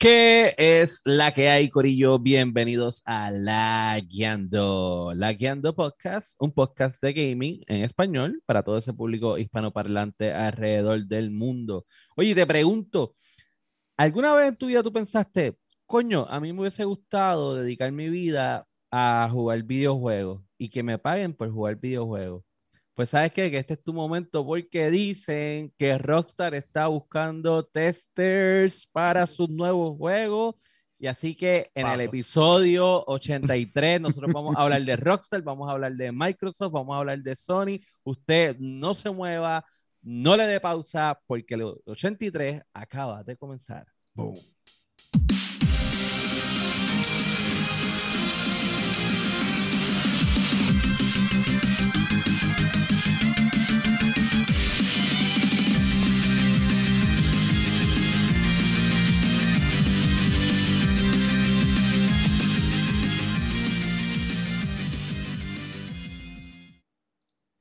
¿Qué 0.00 0.54
es 0.56 1.02
la 1.04 1.34
que 1.34 1.50
hay, 1.50 1.68
Corillo? 1.68 2.18
Bienvenidos 2.18 3.02
a 3.04 3.30
La 3.30 4.00
Guiando. 4.00 5.12
La 5.14 5.34
Guiando 5.34 5.76
Podcast, 5.76 6.40
un 6.40 6.52
podcast 6.52 7.02
de 7.02 7.12
gaming 7.12 7.62
en 7.66 7.84
español 7.84 8.42
para 8.46 8.62
todo 8.62 8.78
ese 8.78 8.94
público 8.94 9.36
hispanoparlante 9.36 10.32
alrededor 10.32 11.04
del 11.04 11.30
mundo. 11.30 11.84
Oye, 12.16 12.34
te 12.34 12.46
pregunto, 12.46 13.12
¿alguna 13.98 14.34
vez 14.34 14.48
en 14.48 14.56
tu 14.56 14.68
vida 14.68 14.82
tú 14.82 14.90
pensaste, 14.90 15.58
coño, 15.84 16.26
a 16.30 16.40
mí 16.40 16.50
me 16.54 16.60
hubiese 16.60 16.84
gustado 16.86 17.56
dedicar 17.56 17.92
mi 17.92 18.08
vida 18.08 18.66
a 18.90 19.28
jugar 19.30 19.62
videojuegos 19.64 20.42
y 20.56 20.70
que 20.70 20.82
me 20.82 20.98
paguen 20.98 21.34
por 21.34 21.50
jugar 21.50 21.76
videojuegos? 21.76 22.42
Pues 23.00 23.08
sabes 23.08 23.32
qué? 23.32 23.50
que 23.50 23.56
este 23.56 23.72
es 23.72 23.82
tu 23.82 23.94
momento 23.94 24.44
porque 24.44 24.90
dicen 24.90 25.72
que 25.78 25.96
Rockstar 25.96 26.54
está 26.54 26.86
buscando 26.88 27.64
testers 27.64 28.86
para 28.88 29.26
sus 29.26 29.48
nuevos 29.48 29.96
juegos. 29.96 30.56
Y 30.98 31.06
así 31.06 31.34
que 31.34 31.70
en 31.74 31.86
el 31.86 31.98
episodio 32.02 33.02
83 33.06 34.00
nosotros 34.02 34.30
vamos 34.34 34.54
a 34.54 34.60
hablar 34.60 34.84
de 34.84 34.96
Rockstar, 34.96 35.40
vamos 35.40 35.66
a 35.66 35.72
hablar 35.72 35.94
de 35.94 36.12
Microsoft, 36.12 36.72
vamos 36.72 36.94
a 36.94 36.98
hablar 36.98 37.18
de 37.20 37.34
Sony. 37.34 37.80
Usted 38.04 38.58
no 38.58 38.92
se 38.92 39.10
mueva, 39.10 39.64
no 40.02 40.36
le 40.36 40.46
dé 40.46 40.60
pausa 40.60 41.18
porque 41.26 41.54
el 41.54 41.62
83 41.86 42.60
acaba 42.74 43.24
de 43.24 43.34
comenzar. 43.34 43.86
Boom. 44.12 44.34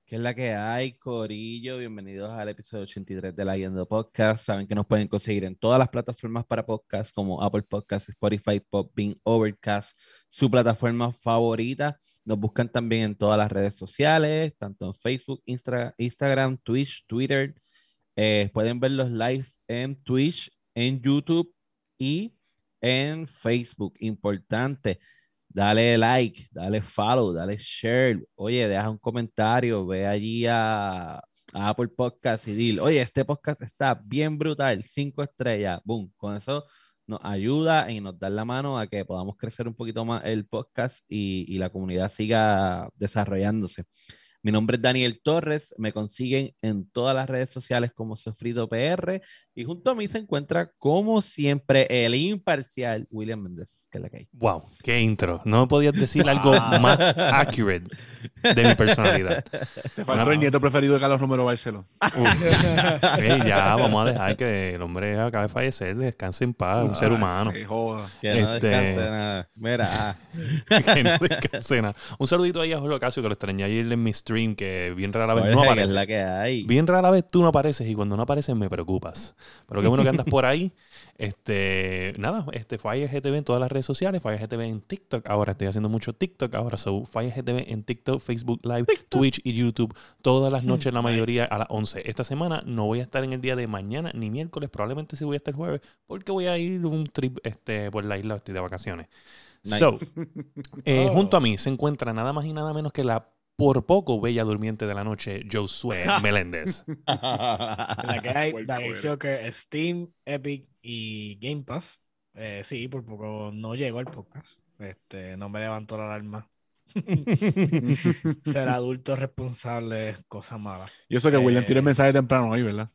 ¿Qué 0.09 0.15
es 0.15 0.21
la 0.23 0.33
que 0.33 0.55
hay, 0.55 0.93
Corillo? 0.93 1.77
Bienvenidos 1.77 2.31
al 2.31 2.49
episodio 2.49 2.81
83 2.85 3.35
de 3.35 3.45
la 3.45 3.55
Yendo 3.55 3.87
Podcast. 3.87 4.43
Saben 4.43 4.65
que 4.65 4.73
nos 4.73 4.87
pueden 4.87 5.07
conseguir 5.07 5.45
en 5.45 5.55
todas 5.55 5.77
las 5.77 5.89
plataformas 5.89 6.47
para 6.47 6.65
podcast 6.65 7.13
como 7.13 7.43
Apple 7.43 7.61
Podcasts, 7.61 8.09
Spotify, 8.09 8.59
Podbean, 8.59 9.13
Overcast, 9.21 9.95
su 10.27 10.49
plataforma 10.49 11.13
favorita. 11.13 11.99
Nos 12.25 12.39
buscan 12.39 12.71
también 12.71 13.03
en 13.03 13.15
todas 13.15 13.37
las 13.37 13.51
redes 13.51 13.75
sociales, 13.75 14.55
tanto 14.57 14.87
en 14.87 14.95
Facebook, 14.95 15.43
Instagram, 15.45 16.57
Twitch, 16.57 17.05
Twitter. 17.05 17.53
Eh, 18.15 18.49
pueden 18.51 18.79
ver 18.79 18.89
los 18.89 19.11
live 19.11 19.45
en 19.67 19.95
Twitch, 20.01 20.51
en 20.73 21.03
YouTube 21.03 21.53
y 21.99 22.33
en 22.81 23.27
Facebook. 23.27 23.93
Importante 23.99 24.99
dale 25.49 25.97
like, 25.97 26.47
dale 26.51 26.81
follow, 26.81 27.33
dale 27.33 27.57
share. 27.57 28.19
Oye, 28.35 28.67
deja 28.67 28.89
un 28.89 28.97
comentario, 28.97 29.85
ve 29.85 30.07
allí 30.07 30.45
a, 30.47 31.21
Apple 31.53 31.87
Podcast 31.89 32.47
y 32.47 32.53
dile, 32.53 32.81
oye, 32.81 33.01
este 33.01 33.25
podcast 33.25 33.61
está 33.63 33.95
bien 33.95 34.37
brutal, 34.37 34.83
cinco 34.83 35.23
estrellas, 35.23 35.81
boom. 35.83 36.11
Con 36.15 36.35
eso 36.35 36.65
nos 37.07 37.19
ayuda 37.23 37.89
y 37.91 38.01
nos 38.01 38.19
da 38.19 38.29
la 38.29 38.45
mano 38.45 38.77
a 38.77 38.87
que 38.87 39.03
podamos 39.03 39.35
crecer 39.35 39.67
un 39.67 39.73
poquito 39.75 40.05
más 40.05 40.23
el 40.25 40.45
podcast 40.45 41.03
y, 41.09 41.45
y 41.47 41.57
la 41.57 41.69
comunidad 41.71 42.09
siga 42.11 42.89
desarrollándose. 42.95 43.85
Mi 44.41 44.53
nombre 44.53 44.77
es 44.77 44.81
Daniel 44.81 45.19
Torres, 45.21 45.75
me 45.77 45.91
consiguen 45.91 46.53
en 46.61 46.89
todas 46.89 47.13
las 47.13 47.29
redes 47.29 47.49
sociales 47.49 47.91
como 47.93 48.15
Sofrito 48.15 48.69
PR 48.69 49.21
y 49.53 49.65
junto 49.65 49.91
a 49.91 49.95
mí 49.95 50.07
se 50.07 50.19
encuentra 50.19 50.71
como 50.77 51.21
siempre 51.21 51.85
el 51.89 52.15
imparcial 52.15 53.05
William 53.11 53.41
Méndez, 53.41 53.89
que 53.91 53.97
es 53.97 54.01
la 54.01 54.09
que 54.09 54.17
hay. 54.17 54.29
Wow, 54.31 54.63
qué 54.81 55.01
intro. 55.01 55.41
No 55.43 55.59
me 55.59 55.67
podías 55.67 55.93
decir 55.93 56.29
algo 56.29 56.53
más 56.79 56.97
accurate 57.01 57.87
de 58.41 58.63
mi 58.63 58.75
personalidad. 58.75 59.43
Te 59.93 60.05
faltó 60.05 60.31
el 60.31 60.39
nieto 60.39 60.61
preferido 60.61 60.93
de 60.93 61.01
Carlos 61.01 61.19
Romero 61.19 61.43
Barceló. 61.43 61.85
ya, 63.45 63.75
vamos 63.75 64.07
a 64.07 64.11
dejar 64.11 64.37
que 64.37 64.75
el 64.75 64.81
hombre 64.81 65.19
acabe 65.19 65.47
de 65.47 65.49
fallecer, 65.49 65.97
descanse 65.97 66.45
en 66.45 66.53
paz, 66.53 66.85
un 66.85 66.95
ser 66.95 67.11
ah, 67.11 67.15
humano. 67.15 67.51
Que 67.51 67.65
no 67.65 68.55
este... 68.55 68.67
descanse 68.67 69.11
nada. 69.11 69.49
Mira. 69.55 70.17
que 70.67 71.03
no 71.03 71.17
descanse 71.19 71.81
nada. 71.81 71.95
Un 72.17 72.27
saludito 72.27 72.61
ahí 72.61 72.71
a 72.71 72.79
Julio 72.79 72.97
Casio 73.01 73.21
que 73.21 73.27
lo 73.27 73.33
extrañé 73.33 73.65
ayer 73.65 73.91
en 73.91 74.01
mi 74.01 74.11
stream, 74.29 74.55
que 74.55 74.93
bien 74.95 75.11
rara 75.11 75.33
vez 75.33 75.45
no 75.53 75.63
aparece. 75.63 75.93
la 75.93 76.05
que 76.05 76.21
hay. 76.21 76.63
Bien 76.63 76.85
rara 76.85 77.09
vez 77.09 77.25
tú 77.27 77.41
no 77.41 77.47
apareces 77.47 77.87
y 77.87 77.95
cuando 77.95 78.15
no 78.15 78.23
apareces 78.23 78.55
me 78.55 78.69
preocupas. 78.69 79.35
Pero 79.67 79.81
qué 79.81 79.87
bueno 79.87 80.03
que 80.03 80.09
andas 80.09 80.25
por 80.25 80.45
ahí. 80.45 80.71
Este, 81.19 82.13
nada, 82.17 82.45
este 82.53 82.77
Fire 82.77 83.09
GTV 83.09 83.35
en 83.35 83.43
todas 83.43 83.59
las 83.59 83.69
redes 83.69 83.85
sociales, 83.85 84.21
Fire 84.21 84.39
GTV 84.39 84.61
en 84.61 84.79
TikTok. 84.79 85.29
Ahora 85.29 85.51
estoy 85.51 85.67
haciendo 85.67 85.89
mucho 85.89 86.13
TikTok. 86.13 86.55
Ahora 86.55 86.77
so 86.77 87.05
Fire 87.05 87.33
GTV 87.35 87.73
en 87.73 87.83
TikTok, 87.83 88.21
Facebook 88.21 88.61
Live, 88.63 88.85
Twitch 89.09 89.41
y 89.43 89.51
YouTube. 89.51 89.93
Todas 90.21 90.51
las 90.51 90.63
noches, 90.63 90.93
la 90.93 91.01
mayoría 91.01 91.43
a 91.43 91.57
las 91.57 91.67
11. 91.71 92.09
Esta 92.09 92.23
semana 92.23 92.63
no 92.65 92.85
voy 92.85 92.99
a 92.99 93.03
estar 93.03 93.21
en 93.25 93.33
el 93.33 93.41
día 93.41 93.57
de 93.57 93.67
mañana 93.67 94.11
ni 94.15 94.29
miércoles. 94.29 94.69
Probablemente 94.69 95.17
sí 95.17 95.25
voy 95.25 95.35
a 95.35 95.37
estar 95.37 95.53
el 95.53 95.57
jueves 95.57 95.81
porque 96.07 96.31
voy 96.31 96.47
a 96.47 96.57
ir 96.57 96.85
un 96.85 97.05
trip 97.05 97.39
este, 97.43 97.91
por 97.91 98.05
la 98.05 98.17
isla. 98.17 98.37
Estoy 98.37 98.53
de 98.53 98.61
vacaciones. 98.61 99.07
So, 99.63 99.93
eh, 100.85 101.07
oh. 101.09 101.13
junto 101.13 101.35
a 101.35 101.41
mí 101.41 101.57
se 101.57 101.69
encuentra 101.69 102.13
nada 102.13 102.31
más 102.31 102.45
y 102.45 102.53
nada 102.53 102.73
menos 102.73 102.93
que 102.93 103.03
la 103.03 103.27
por 103.59 103.85
poco 103.85 104.21
bella 104.21 104.45
durmiente 104.45 104.87
de 104.87 104.95
la 104.95 105.03
noche, 105.03 105.41
Josué 105.51 106.05
Meléndez. 106.23 106.85
la 107.05 108.19
que 108.23 108.29
hay, 108.29 108.53
Daniel 108.65 108.95
Soccer, 108.95 109.53
Steam, 109.53 110.07
Epic 110.25 110.65
y 110.81 111.37
Game 111.41 111.63
Pass. 111.63 112.01
Eh, 112.35 112.61
sí, 112.63 112.87
por 112.87 113.03
poco 113.03 113.51
no 113.53 113.75
llegó 113.75 113.99
al 113.99 114.05
podcast. 114.05 114.59
Este, 114.79 115.35
no 115.35 115.49
me 115.49 115.59
levantó 115.59 115.97
la 115.97 116.05
alarma. 116.05 116.49
Ser 118.45 118.69
adulto 118.69 119.17
responsable 119.17 120.11
es 120.11 120.23
cosa 120.29 120.57
mala. 120.57 120.89
Yo 121.09 121.19
sé 121.19 121.29
que 121.29 121.37
William 121.37 121.65
tiene 121.65 121.79
el 121.79 121.83
eh, 121.83 121.87
mensaje 121.87 122.13
temprano 122.13 122.53
ahí, 122.53 122.63
¿verdad? 122.63 122.89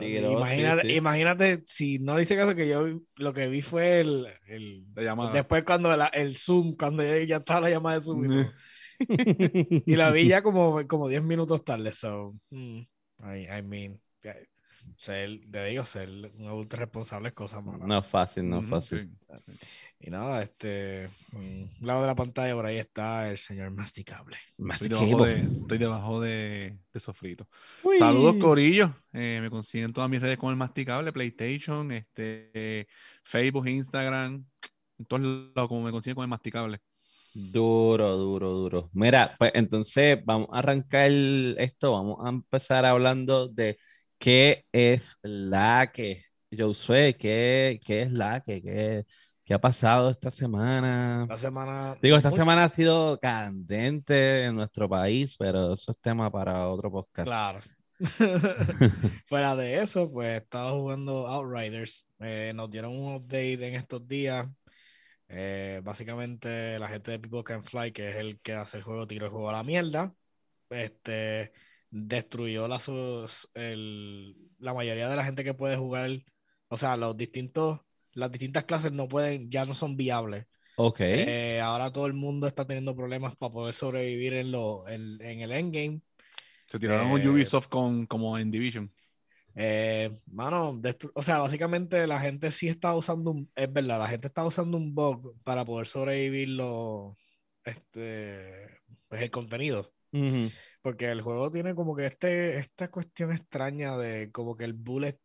imagínate, 0.00 0.92
imagínate 0.92 1.62
si 1.64 1.98
no 1.98 2.14
le 2.14 2.22
hice 2.22 2.36
caso 2.36 2.54
que 2.54 2.68
yo 2.68 2.86
lo 3.16 3.32
que 3.32 3.48
vi 3.48 3.62
fue 3.62 4.00
el, 4.00 4.26
el 4.46 4.84
después 5.32 5.64
cuando 5.64 5.90
el 6.12 6.36
Zoom, 6.36 6.76
cuando 6.76 7.02
ya 7.02 7.38
estaba 7.38 7.62
la 7.62 7.70
llamada 7.70 7.98
de 7.98 8.04
Zoom. 8.04 8.50
y 9.86 9.96
la 9.96 10.10
vi 10.10 10.28
ya 10.28 10.42
como, 10.42 10.86
como 10.86 11.08
10 11.08 11.22
minutos 11.22 11.64
tarde. 11.64 11.92
So, 11.92 12.34
mm, 12.50 12.80
I, 13.20 13.62
mean, 13.64 14.00
ser, 14.96 15.40
te 15.50 15.64
digo, 15.66 15.84
ser 15.84 16.08
un 16.36 16.46
adulto 16.46 16.76
responsable 16.76 17.28
es 17.28 17.34
cosa 17.34 17.60
mala. 17.60 17.86
No 17.86 17.98
es 17.98 18.06
fácil, 18.06 18.48
no 18.48 18.60
es 18.60 18.68
fácil. 18.68 19.10
Y 20.00 20.10
nada, 20.10 20.42
este, 20.42 21.10
un 21.32 21.70
lado 21.80 22.02
de 22.02 22.06
la 22.06 22.14
pantalla 22.14 22.54
por 22.54 22.66
ahí 22.66 22.78
está 22.78 23.30
el 23.30 23.38
señor 23.38 23.70
masticable. 23.70 24.36
Estoy 24.72 24.88
debajo 24.88 25.24
de, 25.24 25.34
estoy 25.34 25.78
debajo 25.78 26.20
de, 26.20 26.78
de 26.92 27.00
sofrito. 27.00 27.48
Saludos, 27.98 28.36
Corillo. 28.36 28.94
Eh, 29.12 29.38
me 29.42 29.50
consiguen 29.50 29.92
todas 29.92 30.10
mis 30.10 30.20
redes 30.20 30.38
con 30.38 30.50
el 30.50 30.56
masticable, 30.56 31.12
PlayStation, 31.12 31.92
este, 31.92 32.86
Facebook, 33.22 33.66
Instagram, 33.68 34.44
en 34.98 35.04
todos 35.06 35.22
lados 35.54 35.68
como 35.68 35.82
me 35.82 35.90
consiguen 35.90 36.16
con 36.16 36.24
el 36.24 36.30
masticable. 36.30 36.80
Duro, 37.34 38.16
duro, 38.16 38.50
duro. 38.50 38.90
Mira, 38.92 39.34
pues 39.38 39.52
entonces 39.54 40.18
vamos 40.24 40.48
a 40.52 40.58
arrancar 40.58 41.10
esto, 41.10 41.92
vamos 41.92 42.18
a 42.24 42.30
empezar 42.30 42.84
hablando 42.84 43.48
de 43.48 43.78
qué 44.18 44.64
es 44.72 45.18
la 45.22 45.90
que, 45.92 46.22
yo 46.50 46.74
sé, 46.74 47.16
qué, 47.16 47.80
qué 47.84 48.02
es 48.02 48.12
la 48.12 48.40
que, 48.40 48.62
qué, 48.62 49.04
qué 49.44 49.54
ha 49.54 49.60
pasado 49.60 50.10
esta 50.10 50.30
semana. 50.30 51.22
Esta 51.22 51.38
semana. 51.38 51.96
Digo, 52.02 52.16
esta 52.16 52.32
semana 52.32 52.64
ha 52.64 52.68
sido 52.68 53.18
candente 53.18 54.44
en 54.44 54.56
nuestro 54.56 54.88
país, 54.88 55.36
pero 55.38 55.72
eso 55.72 55.90
es 55.90 55.98
tema 56.00 56.30
para 56.30 56.68
otro 56.68 56.90
podcast. 56.90 57.26
Claro. 57.26 57.60
Fuera 59.26 59.56
de 59.56 59.78
eso, 59.80 60.10
pues 60.10 60.28
he 60.28 60.36
estado 60.36 60.80
jugando 60.80 61.26
Outriders. 61.26 62.04
Eh, 62.20 62.52
nos 62.54 62.70
dieron 62.70 62.96
un 62.96 63.16
update 63.16 63.66
en 63.66 63.74
estos 63.74 64.06
días. 64.06 64.46
Eh, 65.28 65.80
básicamente, 65.84 66.78
la 66.78 66.88
gente 66.88 67.10
de 67.10 67.18
People 67.18 67.44
Can 67.44 67.62
Fly, 67.62 67.92
que 67.92 68.10
es 68.10 68.16
el 68.16 68.40
que 68.40 68.54
hace 68.54 68.78
el 68.78 68.82
juego, 68.82 69.06
tiró 69.06 69.26
el 69.26 69.32
juego 69.32 69.50
a 69.50 69.52
la 69.52 69.62
mierda. 69.62 70.10
Este 70.70 71.52
destruyó 71.90 72.68
la, 72.68 72.78
la 73.54 74.74
mayoría 74.74 75.08
de 75.08 75.16
la 75.16 75.24
gente 75.24 75.44
que 75.44 75.54
puede 75.54 75.76
jugar. 75.76 76.10
O 76.68 76.76
sea, 76.76 76.96
los 76.96 77.16
distintos, 77.16 77.80
las 78.12 78.30
distintas 78.30 78.64
clases 78.64 78.92
no 78.92 79.08
pueden, 79.08 79.50
ya 79.50 79.64
no 79.64 79.74
son 79.74 79.96
viables. 79.96 80.46
Ok. 80.76 81.00
Eh, 81.00 81.60
ahora 81.60 81.90
todo 81.90 82.06
el 82.06 82.12
mundo 82.12 82.46
está 82.46 82.66
teniendo 82.66 82.94
problemas 82.94 83.36
para 83.36 83.52
poder 83.52 83.74
sobrevivir 83.74 84.34
en, 84.34 84.52
lo, 84.52 84.86
en, 84.88 85.20
el 85.20 85.50
endgame. 85.50 86.02
Se 86.66 86.78
tiraron 86.78 87.10
un 87.10 87.20
eh, 87.20 87.28
Ubisoft 87.28 87.68
con, 87.68 88.06
como 88.06 88.38
en 88.38 88.50
Division. 88.50 88.92
Eh, 89.60 90.10
mano, 90.26 90.80
o 91.14 91.22
sea, 91.22 91.38
básicamente 91.40 92.06
la 92.06 92.20
gente 92.20 92.52
sí 92.52 92.68
está 92.68 92.94
usando 92.94 93.32
un, 93.32 93.50
es 93.56 93.72
verdad, 93.72 93.98
la 93.98 94.06
gente 94.08 94.28
está 94.28 94.46
usando 94.46 94.76
un 94.76 94.94
bug 94.94 95.36
para 95.42 95.64
poder 95.64 95.88
sobrevivir 95.88 96.50
lo, 96.50 97.18
este, 97.64 98.68
pues 99.08 99.22
el 99.22 99.30
contenido. 99.32 99.92
Porque 100.82 101.06
el 101.10 101.22
juego 101.22 101.50
tiene 101.50 101.74
como 101.74 101.96
que 101.96 102.06
este, 102.06 102.58
esta 102.58 102.90
cuestión 102.90 103.32
extraña 103.32 103.96
de 103.98 104.30
como 104.32 104.56
que 104.56 104.64
el 104.64 104.74
bullet 104.74 105.18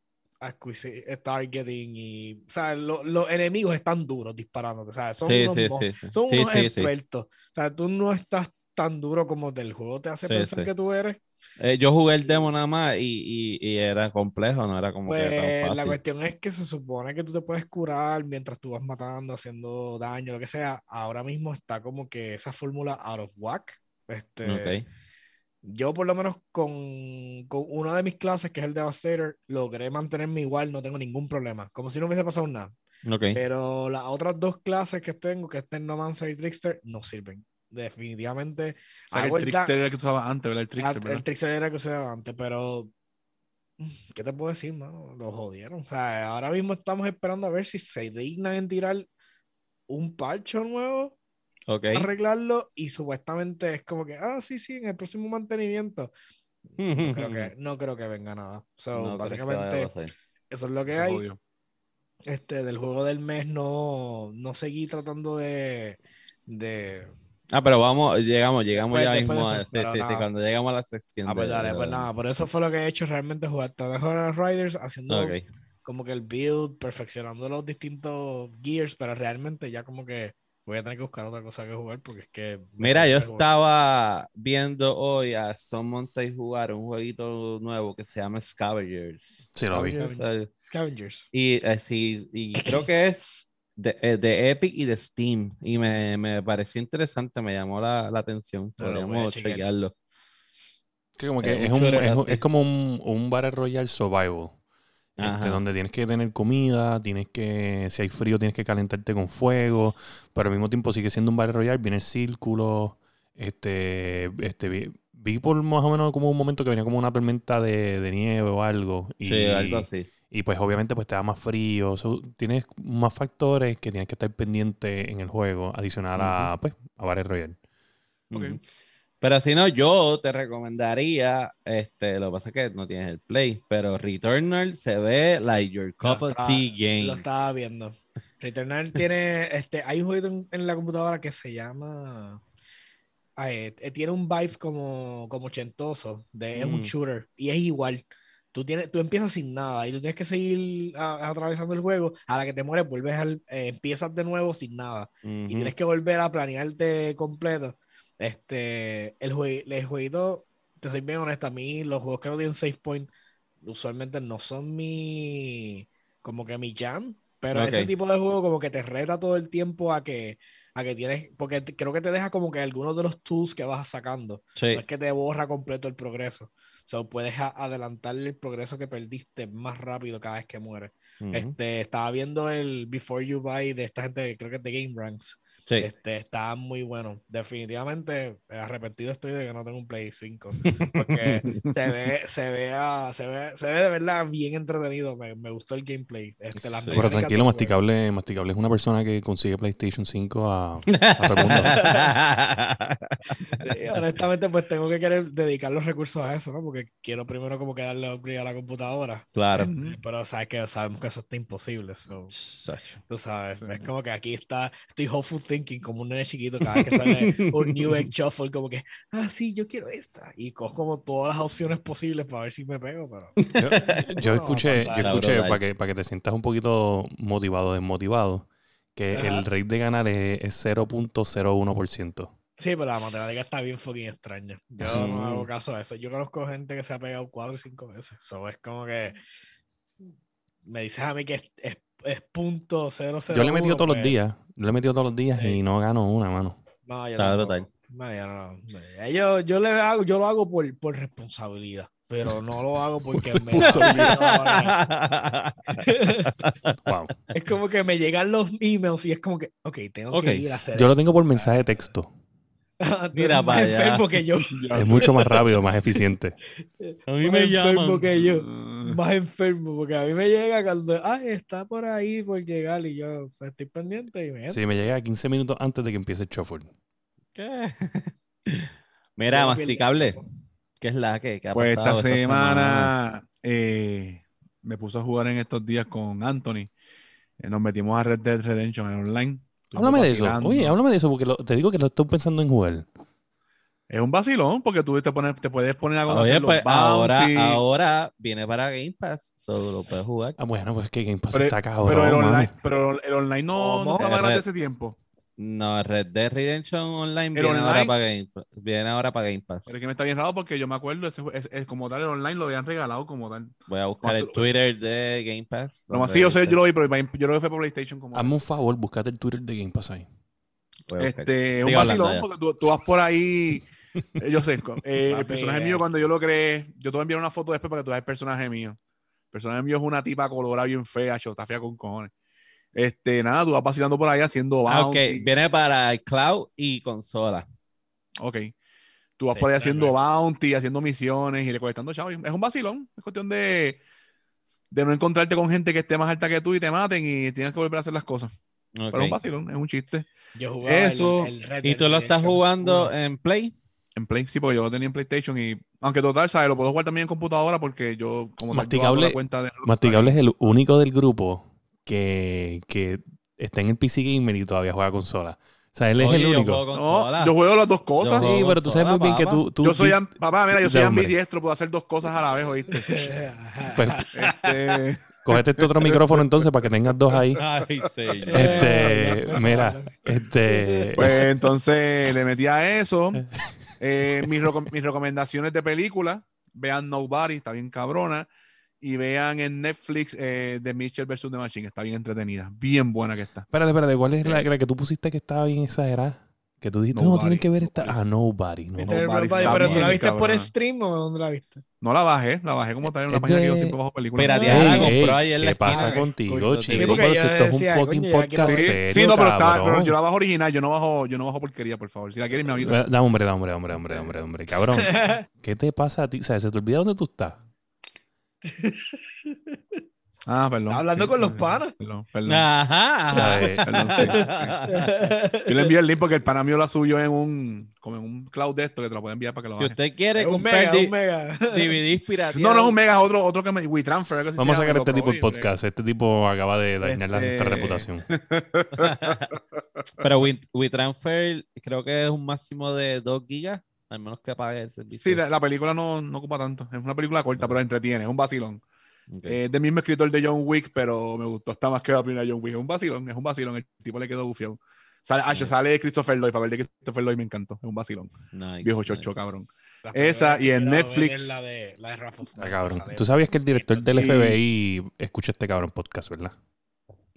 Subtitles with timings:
[1.24, 5.58] targeting y, o sea, lo- los enemigos están duros disparándote, o sea, son Sí, unos,
[5.70, 10.02] sí, sí, son unos expertos, o sea, tú no estás tan duro como del juego
[10.02, 11.18] te hace pensar que tú eres.
[11.60, 15.12] Eh, yo jugué el demo nada más y, y- y era complejo, no era como
[15.12, 15.30] que Pues
[15.62, 15.86] tan la fácil.
[15.86, 19.98] cuestión es que se supone que tú te puedes curar mientras tú vas matando, haciendo
[20.00, 20.82] daño, lo que sea.
[20.88, 23.72] Ahora mismo está como que esa fórmula out of whack.
[24.08, 24.88] Este, Ok.
[25.66, 29.90] Yo por lo menos con, con una de mis clases, que es el Devastator, logré
[29.90, 32.74] mantenerme igual, no tengo ningún problema, como si no hubiese pasado nada.
[33.10, 33.24] Ok.
[33.34, 37.46] Pero las otras dos clases que tengo, que es Technomancer y Trickster, no sirven.
[37.74, 38.76] Definitivamente.
[39.10, 40.62] O sea, que el Trickster era el que tú usabas antes, ¿verdad?
[40.64, 41.24] El Ah, Trickster, el ¿verdad?
[41.24, 42.90] Trickster era el que usaba antes, pero.
[44.16, 45.14] ¿Qué te puedo decir, mano?
[45.16, 45.82] Lo jodieron.
[45.82, 49.06] O sea, ahora mismo estamos esperando a ver si se dignan en tirar
[49.88, 51.18] un parche nuevo,
[51.68, 51.86] Ok.
[51.94, 56.12] arreglarlo, y supuestamente es como que, ah, sí, sí, en el próximo mantenimiento.
[56.98, 58.66] No creo que, no creo que venga nada.
[58.76, 59.84] So, No básicamente,
[60.50, 61.30] eso es lo que hay.
[62.26, 65.98] Este, del juego del mes no, no seguí tratando de.
[66.46, 67.08] de
[67.52, 69.80] Ah, pero vamos, llegamos, llegamos Después- ya después de mismo.
[69.80, 71.30] a- sí, sí, sí, cuando llegamos a la sección.
[71.30, 73.48] ah, pues de- dale, de- pues nada, por eso fue lo que he hecho realmente
[73.48, 75.32] jugar todas las Riders haciendo Ok.
[75.82, 80.34] como que el build, perfeccionando los distintos gears, pero realmente ya como que
[80.66, 82.60] voy a tener que buscar otra cosa que jugar porque es que...
[82.72, 88.40] Mira, yo estaba viendo hoy a Stone Mountain jugar un jueguito nuevo que se llama
[88.40, 89.52] Scavengers.
[89.54, 89.92] Sí, lo vi.
[89.92, 91.28] Scavengers, Scavengers.
[91.34, 95.56] Y, eh, sí, y creo que es de, eh, de Epic y de Steam.
[95.62, 98.74] Y me, me pareció interesante, me llamó la, la atención.
[98.74, 99.62] Podríamos chequear.
[99.62, 99.96] chequearlo.
[101.18, 104.52] Que como Eh, que es, un, es, es como un, un Battle Royale Survival.
[105.18, 109.30] este, donde tienes que tener comida, tienes que, si hay frío, tienes que calentarte con
[109.30, 109.96] fuego,
[110.34, 113.00] pero al mismo tiempo sigue siendo un Battle Royale, viene el círculo,
[113.36, 117.12] este, este, vi, vi por más o menos como un momento que venía como una
[117.14, 120.13] tormenta de, de nieve o algo, y, Sí, algo así.
[120.36, 121.94] Y pues obviamente pues te da más frío,
[122.36, 127.06] tienes más factores que tienes que estar pendiente en el juego, adicional a, pues, a
[127.06, 127.56] Battle Royale.
[129.20, 133.20] Pero si no, yo te recomendaría, este, lo que pasa es que no tienes el
[133.20, 137.04] play, pero Returnal se ve like your cup Lo of estaba- tea game.
[137.04, 137.96] Lo estaba viendo.
[138.40, 142.42] Returnal tiene, este, hay un jueguito en, en la computadora que se llama,
[143.36, 146.84] ay, eh, tiene un vibe como, como ochentoso, de, es un Mm.
[146.84, 148.06] shooter y es igual.
[148.54, 152.14] Tú, tienes, tú empiezas sin nada y tú tienes que seguir a- atravesando el juego.
[152.28, 155.12] A la que te mueres, vuelves al, eh, empiezas de nuevo sin nada
[155.48, 155.58] y Ujú.
[155.58, 157.78] tienes que volver a planearte completo.
[158.20, 160.48] Este, el, jue- el jueguito,
[160.80, 163.10] te soy bien honesto, a mí los juegos que no tienen save point
[163.64, 165.90] usualmente no son mi,
[166.22, 167.88] como que mi jam, pero ese Ok.
[167.88, 170.38] tipo de juego como que te reta todo el tiempo a que,
[170.76, 173.64] a que tienes, porque creo que te deja como que algunos de los tools que
[173.64, 174.74] vas sacando, Sí.
[174.74, 176.52] no es que te borra completo el progreso, o
[176.86, 180.92] sea, puedes a- adelantar el progreso que perdiste más rápido cada vez que mueres.
[181.20, 184.94] Este, estaba viendo el Before You Buy de esta gente, creo que es de Game
[184.96, 185.40] Ranks.
[185.66, 185.76] Sí.
[185.76, 187.22] Este, está muy bueno.
[187.28, 190.52] Definitivamente eh, arrepentido estoy de que no tengo un Play 5.
[190.94, 191.42] Porque
[191.74, 195.16] se ve, se ve, a- se ve, se ve de verdad bien entretenido.
[195.16, 196.36] Me, me gustó el gameplay.
[196.40, 196.92] Este, las Sí.
[196.96, 197.46] Pero tranquilo.
[197.46, 200.82] Masticable, Masticable es una persona que consigue PlayStation 5 a, a
[201.28, 201.64] todo el mundo.
[203.74, 206.62] Sí, honestamente, pues tengo que querer dedicar los recursos a eso, ¿no?
[206.62, 209.28] Porque quiero primero como que darle upgrade a la computadora.
[209.32, 209.64] claro.
[209.64, 211.96] Eh, Pero sabes que sabemos que eso está imposible.
[211.96, 212.28] so,
[213.08, 213.66] Tú sabes, Sí.
[213.70, 216.98] es como que aquí está, estoy hopeful thinking como un nene chiquito cada vez que
[216.98, 220.32] sale un New Egg Shuffle, como que, ah, sí, yo quiero esta.
[220.36, 223.32] Y cojo como todas las opciones posibles para ver si me pego, pero...
[223.36, 223.70] Yo,
[224.22, 227.74] yo No, escuché, yo escuché para que, para que te sientas un poquito motivado o
[227.74, 228.48] desmotivado,
[228.96, 229.28] que Ajá.
[229.28, 232.38] el rate de ganar es, es 0.01%.
[232.56, 234.62] Sí, pero la matemática está bien fucking extraña.
[234.70, 235.22] Yo no Mm.
[235.26, 235.96] hago caso a eso.
[235.96, 238.18] Yo conozco gente que se ha pegado cuatro y cinco veces.
[238.20, 239.14] Eso es como que
[240.66, 243.76] me dices a mí que es, es, es punto cero cero Yo le he metido
[243.76, 245.48] uno, todos los pues, días, yo le he metido todos los días Sí.
[245.48, 246.64] y no gano una, mano.
[246.86, 247.18] No, yo.
[247.18, 247.38] No,
[248.12, 248.54] yo no.
[248.54, 248.60] no.
[249.10, 253.34] Yo, yo, le hago, yo lo hago por, por responsabilidad, pero no lo hago porque
[253.40, 253.52] me
[256.86, 257.08] Wow.
[257.34, 260.52] Es como que me llegan los emails y es como que, ok, tengo que ir
[260.52, 261.30] a hacer Yo lo tengo por ¿sabes?
[261.30, 262.12] mensaje de texto.
[263.14, 263.78] Mira más allá.
[263.86, 264.38] enfermo que yo.
[264.38, 266.34] Es mucho más rápido, más eficiente.
[267.06, 268.00] A mí Más me enfermo llaman.
[268.00, 268.42] que yo.
[268.44, 272.96] Más enfermo, porque a mí me llega cuando, ay, está por ahí por llegar y
[272.96, 276.30] yo estoy pendiente y me Sí, me llega 15 minutos antes de que empiece el
[276.30, 276.60] shuffle.
[277.34, 277.74] ¿Qué?
[279.16, 280.16] Mira, masticable.
[280.80, 281.40] ¿Qué es la que?
[281.40, 284.22] ¿Qué ha Pues esta pasado semana eh,
[284.62, 286.68] me puse a jugar en estos días con Anthony.
[287.38, 289.40] Eh, nos metimos a Red Dead Redemption en online.
[289.74, 290.26] Háblame de eso.
[290.44, 292.86] Oye, háblame de eso porque lo- te digo que lo estoy pensando en jugar.
[293.90, 296.64] Es un vacilón porque tú te, pones, te puedes poner a Oye, conocer los pues
[296.66, 300.34] ahora, ahora viene para Game Pass, solo lo puedes jugar.
[300.38, 301.90] Ah, bueno, pues que Game Pass Pero, está cabrón.
[301.90, 304.98] pero el online, pero el online no, no estaba grande ese tiempo.
[305.36, 308.46] No, Red Dead Redemption Online viene ahora online- para Game Pass.
[308.52, 309.64] Viene ahora para Game Pass.
[309.66, 311.90] Pero es que me está bien raro porque yo me acuerdo, ese, es, es como
[311.90, 313.50] tal, el online lo habían regalado como tal.
[313.68, 315.86] Voy a buscar el Twitter de Game Pass.
[315.88, 318.16] Donde sí, yo sé, yo lo vi, pero yo lo vi fue por PlayStation como.
[318.16, 320.08] Hazme un favor, búscate el Twitter de Game Pass ahí.
[321.00, 323.64] Este, es un vacilón porque tú, tú vas por ahí.
[323.94, 325.66] eh, Yo sé, eh, el personaje eh.
[325.66, 327.86] mío, cuando yo lo creé, yo te voy a enviar una foto después para que
[327.86, 328.72] tú veas el personaje mío.
[328.72, 332.12] El personaje mío es una tipa colorada bien fea, cho, está fea con cojones.
[332.74, 334.94] Este, nada, tú vas vacilando por ahí haciendo Ah, ok.
[334.96, 335.20] bounty.
[335.20, 337.48] Viene para el cloud y consola.
[338.20, 338.38] Ok.
[339.18, 342.14] Tú vas Sí, por ahí haciendo bounty, haciendo misiones y recolectando chavos.
[342.24, 342.90] Es un vacilón.
[342.98, 343.80] Es cuestión de,
[344.72, 347.32] de no encontrarte con gente que esté más alta que tú y te maten y
[347.32, 348.32] tienes que volver a hacer las cosas.
[348.76, 348.86] Ok.
[348.92, 350.06] Pero es un vacilón, es un chiste.
[350.40, 351.26] Yo jugaba el- Eso.
[351.28, 352.92] el Red ¿Y tú lo estás jugando uno.
[352.98, 353.54] en Play?
[353.96, 356.50] En Play, sí, porque yo lo tenía en PlayStation y aunque total, ¿sabes?
[356.50, 359.52] Lo puedo jugar también en computadora porque yo, como tal, yo Masticable- la cuenta de.
[359.68, 361.53] Masticable es el único del grupo
[361.84, 363.00] que, que
[363.38, 365.40] está en el PC Gamer y todavía juega consola.
[365.42, 366.54] O sea, él es Oye, el yo único.
[366.54, 367.20] juego consola.
[367.22, 368.22] No, yo juego las dos cosas.
[368.22, 369.52] Yo Sí, juego pero tú sabes muy bien que tú...
[369.52, 372.34] tú yo soy, am- papá, mira, yo soy ambidiestro, puedo hacer dos cosas a la
[372.34, 372.84] vez, ¿oíste?
[373.76, 377.36] Pues, Este, cógete este otro micrófono entonces para que tengas dos ahí.
[377.40, 378.28] Ay, señor.
[378.40, 380.94] Este, mira, este...
[380.96, 383.12] pues entonces le metí a eso.
[383.86, 386.24] Eh, mis, reco- mis recomendaciones de película,
[386.54, 388.30] vean Nobody, está bien cabrona.
[388.86, 391.22] Y vean en Netflix eh, The Mitchell vs.
[391.22, 393.42] The Machine, está bien entretenida, bien buena que está.
[393.42, 396.20] Espérate, espérate, ¿cuál es la, la que tú pusiste que estaba bien exagerada?
[396.60, 397.84] Que tú dijiste, no, Nobody, tienen que ver esta...
[397.86, 398.00] Nobody.
[398.00, 398.66] Ah, Nobody.
[398.70, 399.02] no, ¿Viste no.
[399.04, 399.44] Nobody Nobody?
[399.44, 401.62] está ¿Pero tú la viste por stream o dónde la viste?
[401.82, 403.92] No la bajé, la bajé como tal en una página que yo de- siempre bajo
[403.92, 404.24] películas.
[404.24, 406.00] Espérate, ya la ey, compró ayer en la ¿Qué pasa esquina.
[406.02, 406.62] contigo, chico?
[406.62, 409.62] sí, Pero yo si esto es un fucking podcast Sí, serio, sí, no, pero, está-
[409.64, 412.14] pero yo la bajo original, yo no bajo, yo no bajo porquería, por favor.
[412.14, 412.84] Si la quieres me avisa.
[412.84, 414.46] Da hombre, da hombre, da hombre, da hombre, da hombre, da hombre.
[414.46, 414.78] Cabrón,
[415.42, 416.20] ¿qué te pasa a ti?
[416.20, 417.34] O sea, ¿se te olvida dónde tú estás?
[420.26, 420.74] Ah, perdón.
[420.74, 421.74] Hablando sí, con los panas.
[421.78, 422.32] Perdón, perdón.
[422.32, 423.40] Ajá.
[423.42, 424.04] Perdón, sí.
[425.50, 428.04] Yo le envié el link porque el pana mío la subió en un, como en
[428.04, 429.72] un cloud de esto que te lo puede enviar para que lo Si bajes.
[429.72, 431.28] usted quiere un mega, di- un mega.
[431.38, 432.40] DVDs pirateados.
[432.40, 433.68] No, no es un mega, es otro, otro que me.
[433.68, 434.32] WeTransfer.
[434.32, 435.66] Vamos a sacar este lo tipo de podcast.
[435.66, 438.06] Este tipo acaba de dañar nuestra Este- reputación.
[439.98, 443.62] Pero We- WeTransfer creo que es un máximo de 2 gigas,
[443.94, 445.12] al menos que pague el servicio.
[445.12, 446.68] Sí, la, la película no, no ocupa tanto.
[446.72, 448.04] Es una película corta, pero entretiene.
[448.04, 448.62] Es un vacilón.
[449.24, 452.04] Eh, Es del mismo escritor de John Wick, pero me gustó hasta más que la
[452.04, 452.54] primera John Wick.
[452.54, 453.56] Es un vacilón, es un vacilón.
[453.58, 454.60] El tipo le quedó bufiado.
[455.02, 455.46] Sale, ah, Nice.
[455.46, 456.32] sale Christopher Lloyd.
[456.32, 457.56] Para ver de Christopher Lloyd me encantó.
[457.56, 458.10] Es un vacilón.
[458.32, 458.94] Nice, Viejo nice.
[458.96, 459.44] chocho, cabrón.
[459.84, 462.80] La Esa, y en Netflix- es La de, la de Rafa Está cabrón.
[462.80, 466.32] Sale- Tú sabías que el director del FBI escucha este cabrón podcast, ¿verdad?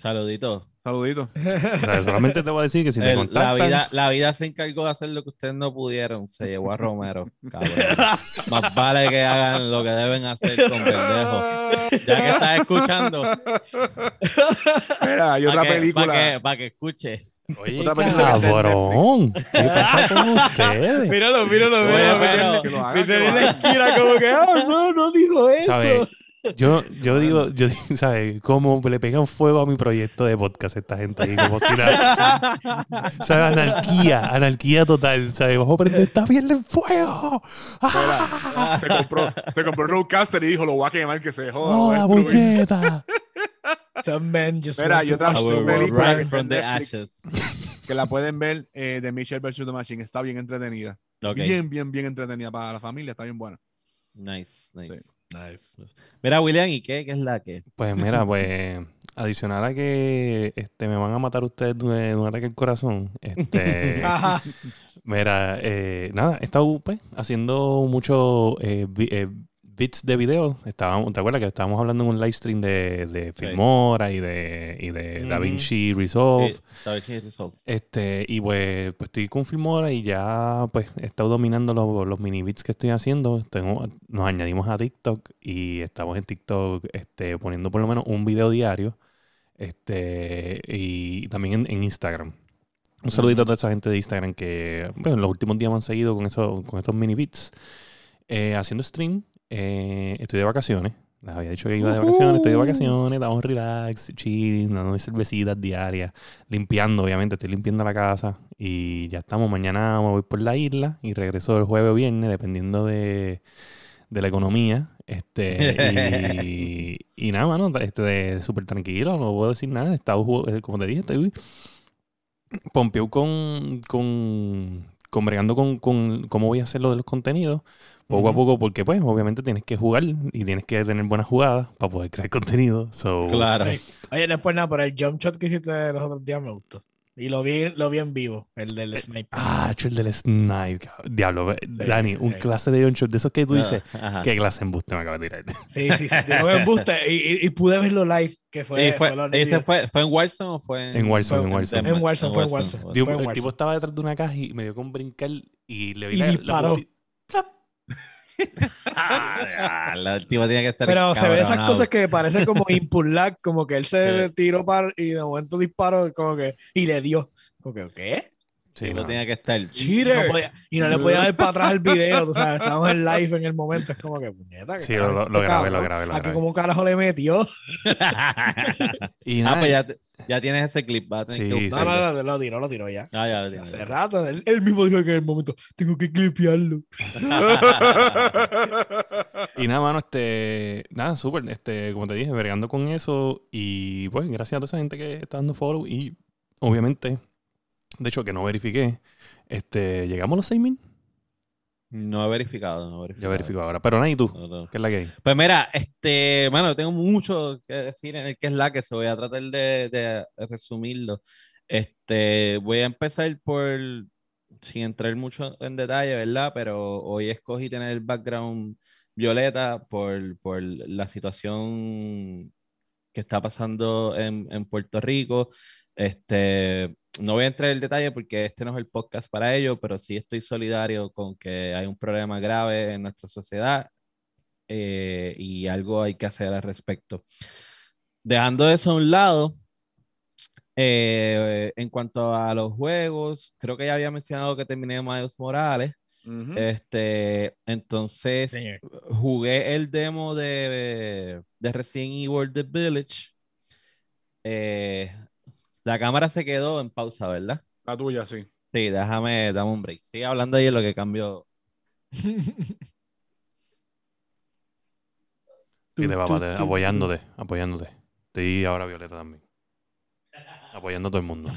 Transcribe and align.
Saludito. 0.06 0.66
Saludito. 0.84 1.28
O 1.34 1.78
sea, 1.80 2.00
solamente 2.02 2.44
te 2.44 2.50
voy 2.50 2.60
a 2.60 2.62
decir 2.62 2.84
que 2.84 2.92
si 2.92 3.00
te 3.00 3.10
El- 3.10 3.16
la, 3.18 3.24
contactan... 3.24 3.66
vida, 3.66 3.88
la 3.90 4.08
vida 4.10 4.32
se 4.34 4.46
encargó 4.46 4.84
de 4.84 4.90
hacer 4.90 5.08
lo 5.08 5.24
que 5.24 5.30
ustedes 5.30 5.52
no 5.52 5.74
pudieron. 5.74 6.28
Se 6.28 6.46
llevó 6.46 6.70
a 6.70 6.76
Romero. 6.76 7.28
Cabrón. 7.50 7.72
Más 8.48 8.72
vale 8.72 9.08
que 9.08 9.20
hagan 9.22 9.68
lo 9.72 9.82
que 9.82 9.90
deben 9.90 10.24
hacer 10.26 10.56
con 10.70 10.84
pendejos. 10.84 11.44
Ya 12.06 12.16
que 12.16 12.30
estás 12.30 12.60
escuchando, 12.60 13.22
Mira, 15.02 15.34
hay 15.34 15.46
otra 15.46 15.60
para 15.62 15.68
que, 15.74 15.74
película. 15.80 16.06
pa' 16.06 16.12
que, 16.12 16.40
pa' 16.40 16.56
que 16.56 16.66
escuche. 16.66 17.22
Oye, 17.60 17.80
Otra 17.88 17.94
cabrón. 18.12 19.32
¿Qué 19.32 19.42
pasa 19.62 20.14
con 20.14 20.28
ustedes? 20.30 21.08
Míralo, 21.08 21.46
míralo, 21.46 21.82
Oye, 21.82 21.92
míralo. 21.92 22.20
pero- 22.20 22.62
Que 22.62 22.70
lo 22.70 22.78
haga, 22.80 22.94
Me 22.94 23.04
que 23.04 23.12
lo 23.12 23.24
tenía 23.24 23.28
en 23.28 23.34
la 23.44 23.50
esquina 23.50 23.98
como 23.98 24.18
que, 24.20 24.28
ah, 24.30 24.64
no, 24.68 24.92
no 24.92 25.10
dijo 25.12 25.50
eso. 25.50 25.66
¿Sabes? 25.66 26.08
Yo, 26.56 26.84
yo 27.02 27.18
digo, 27.18 27.48
yo 27.50 27.68
¿sabes? 27.96 28.40
Cómo 28.42 28.80
le 28.88 29.00
pegan 29.00 29.26
fuego 29.26 29.60
a 29.60 29.66
mi 29.66 29.76
proyecto 29.76 30.24
de 30.24 30.36
podcast 30.36 30.76
esta 30.76 30.96
gente 30.96 31.22
ahí, 31.22 31.36
como 31.36 31.58
si 31.58 31.72
nada. 31.76 32.58
¿Sabes? 33.22 33.58
Anarquía, 33.58 34.26
anarquía 34.26 34.84
total. 34.84 35.32
¿Sabes? 35.34 35.58
Vamos 35.58 35.74
a 35.74 35.76
prender 35.84 36.02
esta 36.02 36.26
mierda 36.26 36.54
en 36.54 36.64
fuego. 36.64 37.42
¡Ah! 37.80 38.38
Mira, 38.56 38.78
se 38.78 38.88
compró, 38.88 39.34
se 39.52 39.64
compró 39.64 39.84
el 39.84 39.90
Roadcaster 39.90 40.42
y 40.44 40.48
dijo, 40.48 40.66
lo 40.66 40.72
voy 40.74 40.86
a 40.86 40.90
quemar 40.90 41.20
que 41.20 41.32
se 41.32 41.50
joda. 41.50 41.76
lo 41.76 41.82
¡Oh, 41.82 41.86
voy 41.86 41.96
a 41.96 41.98
la 41.98 42.06
destruir". 42.06 42.26
puñeta! 42.26 43.04
Some 44.04 44.30
men 44.30 44.60
just 44.62 44.80
Mira, 44.80 44.96
want 44.96 45.06
y 45.06 45.08
to 45.08 45.14
otra 45.14 45.28
watch 45.30 45.38
the 45.38 45.42
I 45.42 45.46
will 45.48 45.64
world 45.64 45.78
película 45.78 46.26
from 46.26 46.48
the 46.48 46.58
ashes. 46.62 47.08
Que 47.86 47.94
la 47.94 48.06
pueden 48.06 48.38
ver 48.38 48.68
eh, 48.74 49.00
de 49.02 49.10
Michelle 49.12 49.40
vs. 49.40 49.56
The 49.64 49.72
Machine. 49.72 50.02
Está 50.02 50.20
bien 50.22 50.36
entretenida. 50.36 50.98
Ok. 51.22 51.36
Bien, 51.36 51.68
bien, 51.70 51.90
bien 51.90 52.06
entretenida 52.06 52.50
para 52.50 52.74
la 52.74 52.80
familia. 52.80 53.12
Está 53.12 53.24
bien 53.24 53.38
buena. 53.38 53.58
Nice, 54.16 54.70
nice. 54.74 54.94
Sí. 54.94 55.10
Nice. 55.34 55.76
Mira, 56.22 56.40
William, 56.40 56.68
¿y 56.68 56.80
qué? 56.80 57.04
¿Qué 57.04 57.10
es 57.10 57.18
la 57.18 57.40
que? 57.40 57.62
Pues 57.74 57.94
mira, 57.96 58.24
pues 58.24 58.78
adicional 59.16 59.64
a 59.64 59.74
que 59.74 60.52
este, 60.56 60.88
me 60.88 60.96
van 60.96 61.12
a 61.12 61.18
matar 61.18 61.42
ustedes 61.44 61.76
de, 61.78 61.88
de 61.88 62.16
un 62.16 62.26
ataque 62.26 62.46
al 62.46 62.54
corazón, 62.54 63.10
este, 63.20 64.02
Ajá. 64.04 64.42
mira, 65.04 65.58
eh, 65.62 66.10
nada, 66.14 66.38
he 66.40 66.44
estado 66.44 66.78
pues, 66.80 67.00
haciendo 67.16 67.86
muchos 67.88 68.54
eh, 68.60 68.86
vi- 68.88 69.08
eh, 69.10 69.28
bits 69.76 70.04
de 70.04 70.16
video. 70.16 70.58
Estábamos, 70.64 71.12
¿Te 71.12 71.20
acuerdas 71.20 71.40
que 71.40 71.48
estábamos 71.48 71.78
hablando 71.78 72.04
en 72.04 72.10
un 72.10 72.16
live 72.18 72.32
stream 72.32 72.60
de, 72.60 73.06
de 73.06 73.32
Filmora 73.32 74.10
y 74.10 74.20
de, 74.20 74.76
y 74.80 74.90
de. 74.90 75.26
DaVinci 75.26 75.92
Resolve? 75.92 76.54
Sí, 76.54 76.60
DaVinci 76.84 77.20
Resolve. 77.20 77.56
Este, 77.66 78.24
y 78.26 78.40
pues, 78.40 78.94
pues 78.94 79.08
estoy 79.08 79.28
con 79.28 79.44
Filmora 79.44 79.92
y 79.92 80.02
ya 80.02 80.66
pues 80.72 80.86
he 81.00 81.06
estado 81.06 81.28
dominando 81.28 81.74
los, 81.74 82.06
los 82.06 82.20
mini 82.20 82.42
bits 82.42 82.64
que 82.64 82.72
estoy 82.72 82.90
haciendo. 82.90 83.44
Tengo, 83.50 83.88
nos 84.08 84.26
añadimos 84.26 84.68
a 84.68 84.78
TikTok 84.78 85.30
y 85.40 85.80
estamos 85.80 86.16
en 86.16 86.24
TikTok 86.24 86.84
este, 86.92 87.38
poniendo 87.38 87.70
por 87.70 87.80
lo 87.80 87.86
menos 87.86 88.04
un 88.06 88.24
video 88.24 88.50
diario. 88.50 88.96
Este, 89.58 90.60
y 90.66 91.28
también 91.28 91.66
en, 91.66 91.70
en 91.70 91.84
Instagram. 91.84 92.32
Un 93.02 93.10
saludito 93.10 93.42
a 93.42 93.44
toda 93.44 93.54
esa 93.54 93.68
gente 93.68 93.88
de 93.88 93.96
Instagram 93.96 94.34
que 94.34 94.90
bueno, 94.96 95.14
en 95.14 95.20
los 95.20 95.30
últimos 95.30 95.58
días 95.58 95.70
me 95.70 95.76
han 95.76 95.82
seguido 95.82 96.16
con, 96.16 96.26
eso, 96.26 96.64
con 96.66 96.78
estos 96.78 96.94
mini 96.94 97.14
bits. 97.14 97.52
Eh, 98.28 98.56
haciendo 98.56 98.82
stream. 98.82 99.22
Eh, 99.50 100.16
estoy 100.20 100.38
de 100.38 100.44
vacaciones. 100.44 100.92
Les 101.22 101.34
había 101.34 101.50
dicho 101.50 101.68
que 101.68 101.76
iba 101.76 101.92
de 101.92 101.98
vacaciones. 101.98 102.36
Estoy 102.36 102.52
de 102.52 102.58
vacaciones. 102.58 103.12
Estamos 103.14 103.44
relax, 103.44 104.12
chilling, 104.14 104.74
dando 104.74 104.98
cervecitas 104.98 105.60
diarias. 105.60 106.12
Limpiando, 106.48 107.02
obviamente. 107.02 107.34
Estoy 107.34 107.50
limpiando 107.50 107.84
la 107.84 107.94
casa. 107.94 108.38
Y 108.58 109.08
ya 109.08 109.18
estamos. 109.18 109.50
Mañana 109.50 110.00
me 110.00 110.08
voy 110.08 110.22
por 110.22 110.40
la 110.40 110.56
isla. 110.56 110.98
Y 111.02 111.14
regreso 111.14 111.58
el 111.58 111.64
jueves 111.64 111.90
o 111.90 111.94
viernes, 111.94 112.30
dependiendo 112.30 112.84
de, 112.84 113.42
de 114.10 114.22
la 114.22 114.28
economía. 114.28 114.90
Este, 115.06 116.42
y, 116.44 116.98
y 117.16 117.32
nada, 117.32 117.46
mano. 117.46 117.72
Este, 117.78 118.40
súper 118.42 118.66
tranquilo. 118.66 119.16
No 119.16 119.32
puedo 119.32 119.48
decir 119.50 119.68
nada. 119.68 119.96
Jug- 119.96 120.48
eh, 120.48 120.60
como 120.60 120.78
te 120.78 120.86
dije, 120.86 121.00
estoy 121.00 121.32
pompeó 122.72 123.08
con, 123.10 123.80
con, 123.88 124.86
bregando 125.24 125.56
con, 125.56 125.78
con 125.78 126.28
cómo 126.28 126.46
voy 126.46 126.60
a 126.60 126.64
hacer 126.64 126.80
lo 126.80 126.90
de 126.90 126.96
los 126.96 127.04
contenidos, 127.04 127.62
poco 128.06 128.28
a 128.28 128.32
poco, 128.34 128.58
porque 128.58 128.84
pues 128.84 129.00
obviamente 129.02 129.42
tienes 129.42 129.64
que 129.64 129.76
jugar 129.76 130.04
y 130.04 130.44
tienes 130.44 130.64
que 130.64 130.84
tener 130.84 131.04
buenas 131.04 131.26
jugadas 131.26 131.68
para 131.78 131.90
poder 131.90 132.10
crear 132.10 132.30
contenido. 132.30 132.88
So, 132.92 133.26
Claro. 133.30 133.66
Oye, 134.10 134.38
por 134.38 134.54
nada, 134.54 134.68
pero 134.68 134.82
el 134.84 134.94
jump 134.98 135.20
shot 135.20 135.36
que 135.36 135.46
hiciste 135.46 135.92
los 135.92 136.02
otros 136.02 136.24
días 136.24 136.40
me 136.40 136.50
gustó. 136.52 136.82
Y 137.18 137.30
lo 137.30 137.42
vi, 137.42 137.70
lo 137.70 137.88
vi 137.88 137.98
en 137.98 138.12
vivo, 138.12 138.46
el 138.56 138.74
del 138.74 139.00
sniper. 139.00 139.28
Ah, 139.32 139.70
hecho 139.72 139.88
el 139.88 139.94
del 139.94 140.12
snipe. 140.12 140.80
cabrón. 140.86 141.16
Diablo, 141.16 141.52
eh, 141.52 141.56
Dani, 141.66 142.14
un 142.14 142.34
sí. 142.34 142.38
clase 142.40 142.70
de 142.70 142.90
shot 142.92 143.08
de 143.10 143.16
esos 143.16 143.32
que 143.32 143.46
tú 143.46 143.54
dices, 143.54 143.82
Ah, 143.94 144.08
Ajá. 144.08 144.22
¿qué 144.22 144.36
clase 144.36 144.58
de 144.60 144.64
embuste 144.66 144.94
me 144.94 145.00
acaba 145.00 145.16
de 145.18 145.26
tirar? 145.30 145.44
Sí, 145.66 145.88
sí, 145.96 146.10
sí. 146.10 146.16
Tiró 146.26 146.50
embuste 146.50 147.10
y, 147.10 147.14
y- 147.14 147.46
y 147.46 147.50
pude 147.50 147.78
verlo 147.78 148.04
live, 148.04 148.34
que 148.50 148.66
fue, 148.66 148.88
¿Y 148.88 148.92
fue, 148.92 149.14
ese 149.32 149.60
fue, 149.60 149.88
fue 149.88 150.02
en 150.02 150.12
Warzone 150.12 150.50
o 150.50 150.60
fue 150.60 150.90
en, 150.90 150.96
En 150.98 151.10
Warzone, 151.10 151.40
fue 151.40 151.48
en 151.48 151.54
Warzone. 151.54 151.88
En 151.88 152.02
Warzone, 152.02 152.34
fue 152.34 152.44
en 152.44 152.50
Warzone. 152.52 152.84
Digo, 152.92 153.10
el 153.18 153.32
tipo 153.32 153.48
estaba 153.48 153.72
detrás 153.72 153.94
de 153.94 154.00
una 154.02 154.14
caja 154.14 154.34
y 154.36 154.52
me 154.52 154.64
dio 154.64 154.74
con 154.74 154.92
brincar 154.92 155.30
y 155.66 155.94
le 155.94 156.08
vi 156.08 156.16
Y 156.22 156.36
la. 156.44 156.74
Ah, 158.94 159.94
la- 159.96 160.16
el 160.16 160.26
tipo 160.26 160.46
tiene 160.46 160.62
que 160.62 160.68
estar 160.70 160.86
Pero 160.86 161.14
se 161.14 161.28
ve 161.28 161.40
esas 161.40 161.58
cosas 161.66 161.88
que 161.88 162.08
parece 162.08 162.44
como 162.46 162.64
input 162.68 163.06
lag, 163.06 163.38
como 163.40 163.66
que 163.66 163.76
él 163.76 163.84
se 163.84 164.30
tiró 164.30 164.64
para 164.64 164.92
y 164.96 165.10
de 165.10 165.22
momento 165.22 165.58
disparó 165.58 166.12
como 166.12 166.36
que 166.36 166.56
y 166.74 166.86
le 166.86 167.00
dio. 167.00 167.30
Como 167.62 167.74
que, 167.74 167.88
¿qué? 167.94 168.32
Sí, 168.76 168.92
no. 168.94 169.04
tenía 169.06 169.24
que 169.26 169.32
estar 169.32 169.58
Y 169.60 169.64
no, 169.64 169.70
cheater. 169.72 170.28
podía- 170.28 170.52
y 170.70 170.78
no 170.80 170.88
le 170.88 170.98
podía 170.98 171.18
dar 171.18 171.36
para 171.36 171.50
atrás 171.50 171.72
el 171.72 171.80
video, 171.80 172.26
tú 172.26 172.34
sabes, 172.34 172.60
estábamos 172.60 172.90
en 172.90 173.04
live 173.04 173.36
en 173.38 173.44
el 173.46 173.54
momento, 173.54 173.90
es 173.92 173.98
como 173.98 174.20
que 174.20 174.30
puñeta. 174.30 174.74
¿qué 174.76 174.82
Sí, 174.84 174.94
lo- 174.96 175.08
es 175.08 175.12
lo 175.14 175.22
esto, 175.22 175.40
grabé, 175.40 175.70
lo 175.70 175.82
grabé, 175.82 176.06
lo 176.06 176.12
Aquí 176.12 176.20
grabé. 176.22 176.34
como 176.34 176.52
carajo 176.52 176.84
le 176.84 176.94
metió. 176.96 177.46
Y 179.24 179.40
ah, 179.40 179.44
nada, 179.44 179.58
pues 179.60 179.70
ya, 179.70 179.86
ya 180.28 180.40
tienes 180.40 180.68
ese 180.70 180.84
clip. 180.86 181.08
Vas 181.08 181.22
a 181.22 181.24
tener 181.26 181.42
Sí, 181.42 181.48
que 181.52 181.60
sí. 181.62 181.68
No, 181.70 181.84
no, 181.84 182.12
no, 182.12 182.22
lo 182.22 182.38
tiró, 182.38 182.60
lo 182.60 182.68
tiró 182.68 182.88
ya. 182.88 183.08
Ah, 183.12 183.28
ya 183.28 183.44
hace 183.62 183.84
rato, 183.84 184.24
él, 184.26 184.42
él 184.46 184.62
mismo 184.62 184.84
dijo 184.84 185.02
que 185.02 185.10
en 185.10 185.16
el 185.16 185.24
momento 185.24 185.54
tengo 185.74 185.96
que 185.98 186.12
clipearlo. 186.12 186.82
y 189.56 189.68
nada, 189.68 189.80
mano, 189.80 189.98
este, 189.98 190.84
nada, 190.90 191.16
súper, 191.16 191.48
este, 191.48 191.92
como 191.92 192.06
te 192.06 192.14
dije, 192.14 192.30
bregando 192.30 192.68
con 192.68 192.88
eso 192.88 193.42
y 193.50 194.08
pues 194.10 194.28
gracias 194.28 194.58
a 194.58 194.60
toda 194.60 194.66
esa 194.66 194.78
gente 194.78 194.96
que 194.96 195.14
está 195.16 195.38
dando 195.38 195.54
follow 195.54 195.86
y 195.86 196.16
obviamente, 196.60 197.18
de 197.98 198.08
hecho 198.08 198.24
que 198.24 198.32
no 198.32 198.44
verifiqué, 198.44 199.00
este, 199.48 200.08
llegamos 200.08 200.34
a 200.34 200.38
los 200.38 200.46
6000, 200.46 200.78
No 201.90 202.24
he 202.26 202.30
verificado, 202.30 202.88
no 202.90 202.98
he 202.98 203.02
verificado. 203.08 203.30
verifico 203.30 203.60
ahora, 203.60 203.80
pero 203.80 203.96
nada, 203.98 204.10
¿y 204.10 204.16
tú? 204.16 204.30
No, 204.32 204.48
no. 204.48 204.68
¿Qué 204.68 204.78
es 204.78 204.82
la 204.82 204.88
que 204.90 204.96
hay? 204.96 205.14
Pues 205.22 205.36
mira, 205.36 205.68
este, 205.72 206.48
bueno, 206.50 206.74
tengo 206.76 206.92
mucho 206.92 207.60
que 207.66 207.74
decir 207.74 208.16
en 208.16 208.26
el 208.28 208.36
que 208.38 208.48
es 208.48 208.52
la 208.52 208.72
que 208.72 208.82
se 208.82 208.94
voy 208.94 209.06
a 209.06 209.16
tratar 209.16 209.42
de, 209.42 209.88
de 209.90 210.26
resumirlo. 210.48 211.20
Este, 211.68 212.58
voy 212.58 212.80
a 212.80 212.86
empezar 212.86 213.38
por, 213.42 213.78
sin 214.60 214.82
entrar 214.82 215.14
mucho 215.16 215.56
en 215.60 215.76
detalle, 215.76 216.16
¿verdad? 216.16 216.52
Pero 216.54 217.00
hoy 217.02 217.30
escogí 217.30 217.70
tener 217.70 217.90
el 217.92 218.00
background 218.00 218.76
violeta 219.14 219.84
por, 219.88 220.38
por 220.40 220.62
la 220.62 221.08
situación 221.08 222.52
que 223.12 223.20
está 223.22 223.40
pasando 223.40 224.16
en, 224.16 224.46
en 224.50 224.64
Puerto 224.66 225.00
Rico. 225.00 225.50
Este, 225.94 226.96
no 227.20 227.34
voy 227.34 227.44
a 227.44 227.48
entrar 227.48 227.70
en 227.70 227.80
detalle 227.80 228.10
porque 228.12 228.46
este 228.46 228.64
no 228.64 228.72
es 228.72 228.78
el 228.78 228.86
podcast 228.86 229.30
para 229.30 229.54
ello, 229.54 229.78
pero 229.80 229.98
sí 229.98 230.16
estoy 230.16 230.40
solidario 230.40 231.10
con 231.10 231.36
que 231.36 231.74
hay 231.74 231.86
un 231.86 231.96
problema 231.96 232.40
grave 232.40 232.94
en 232.94 233.02
nuestra 233.02 233.28
sociedad 233.28 233.88
eh, 234.68 235.34
y 235.38 235.66
algo 235.68 236.02
hay 236.02 236.16
que 236.16 236.26
hacer 236.26 236.48
al 236.48 236.62
respecto. 236.62 237.24
Dejando 238.22 238.68
eso 238.68 238.90
a 238.90 238.94
un 238.94 239.10
lado, 239.10 239.54
eh, 240.74 241.72
en 241.76 241.88
cuanto 241.88 242.34
a 242.34 242.54
los 242.54 242.74
juegos, 242.74 243.54
creo 243.58 243.76
que 243.76 243.86
ya 243.86 243.94
había 243.94 244.10
mencionado 244.10 244.56
que 244.56 244.66
terminé 244.66 245.00
Miles 245.02 245.38
Morales. 245.38 245.92
Este, 246.56 247.54
entonces 247.66 248.50
Señor. 248.50 248.80
jugué 249.14 249.76
el 249.76 249.92
demo 249.92 250.34
de, 250.34 251.40
de 251.60 251.72
Resident 251.72 252.14
Evil 252.14 252.52
The 252.52 252.62
Village. 252.64 253.28
Eh, 254.42 255.12
la 255.86 256.00
cámara 256.00 256.28
se 256.28 256.44
quedó 256.44 256.80
en 256.80 256.90
pausa, 256.90 257.28
¿verdad? 257.28 257.62
La 257.84 257.96
tuya, 257.96 258.26
sí. 258.26 258.44
Sí, 258.72 258.90
déjame, 258.90 259.52
dame 259.52 259.70
un 259.70 259.82
break. 259.82 260.02
Sigue 260.02 260.24
hablando 260.24 260.56
ahí 260.56 260.66
en 260.66 260.74
lo 260.74 260.80
que 260.80 260.94
cambió. 260.94 261.46
Y 265.98 266.06
te 266.06 266.14
va, 266.14 266.26
Tú, 266.26 266.34
Pate, 266.34 266.54
tú, 266.56 266.64
apoyándote, 266.64 267.20
apoyándote. 267.38 267.88
Estoy 268.26 268.66
ahora 268.66 268.84
Violeta 268.84 269.16
también. 269.16 269.42
Apoyando 270.74 271.08
a 271.08 271.10
todo 271.10 271.20
el 271.22 271.26
mundo. 271.26 271.50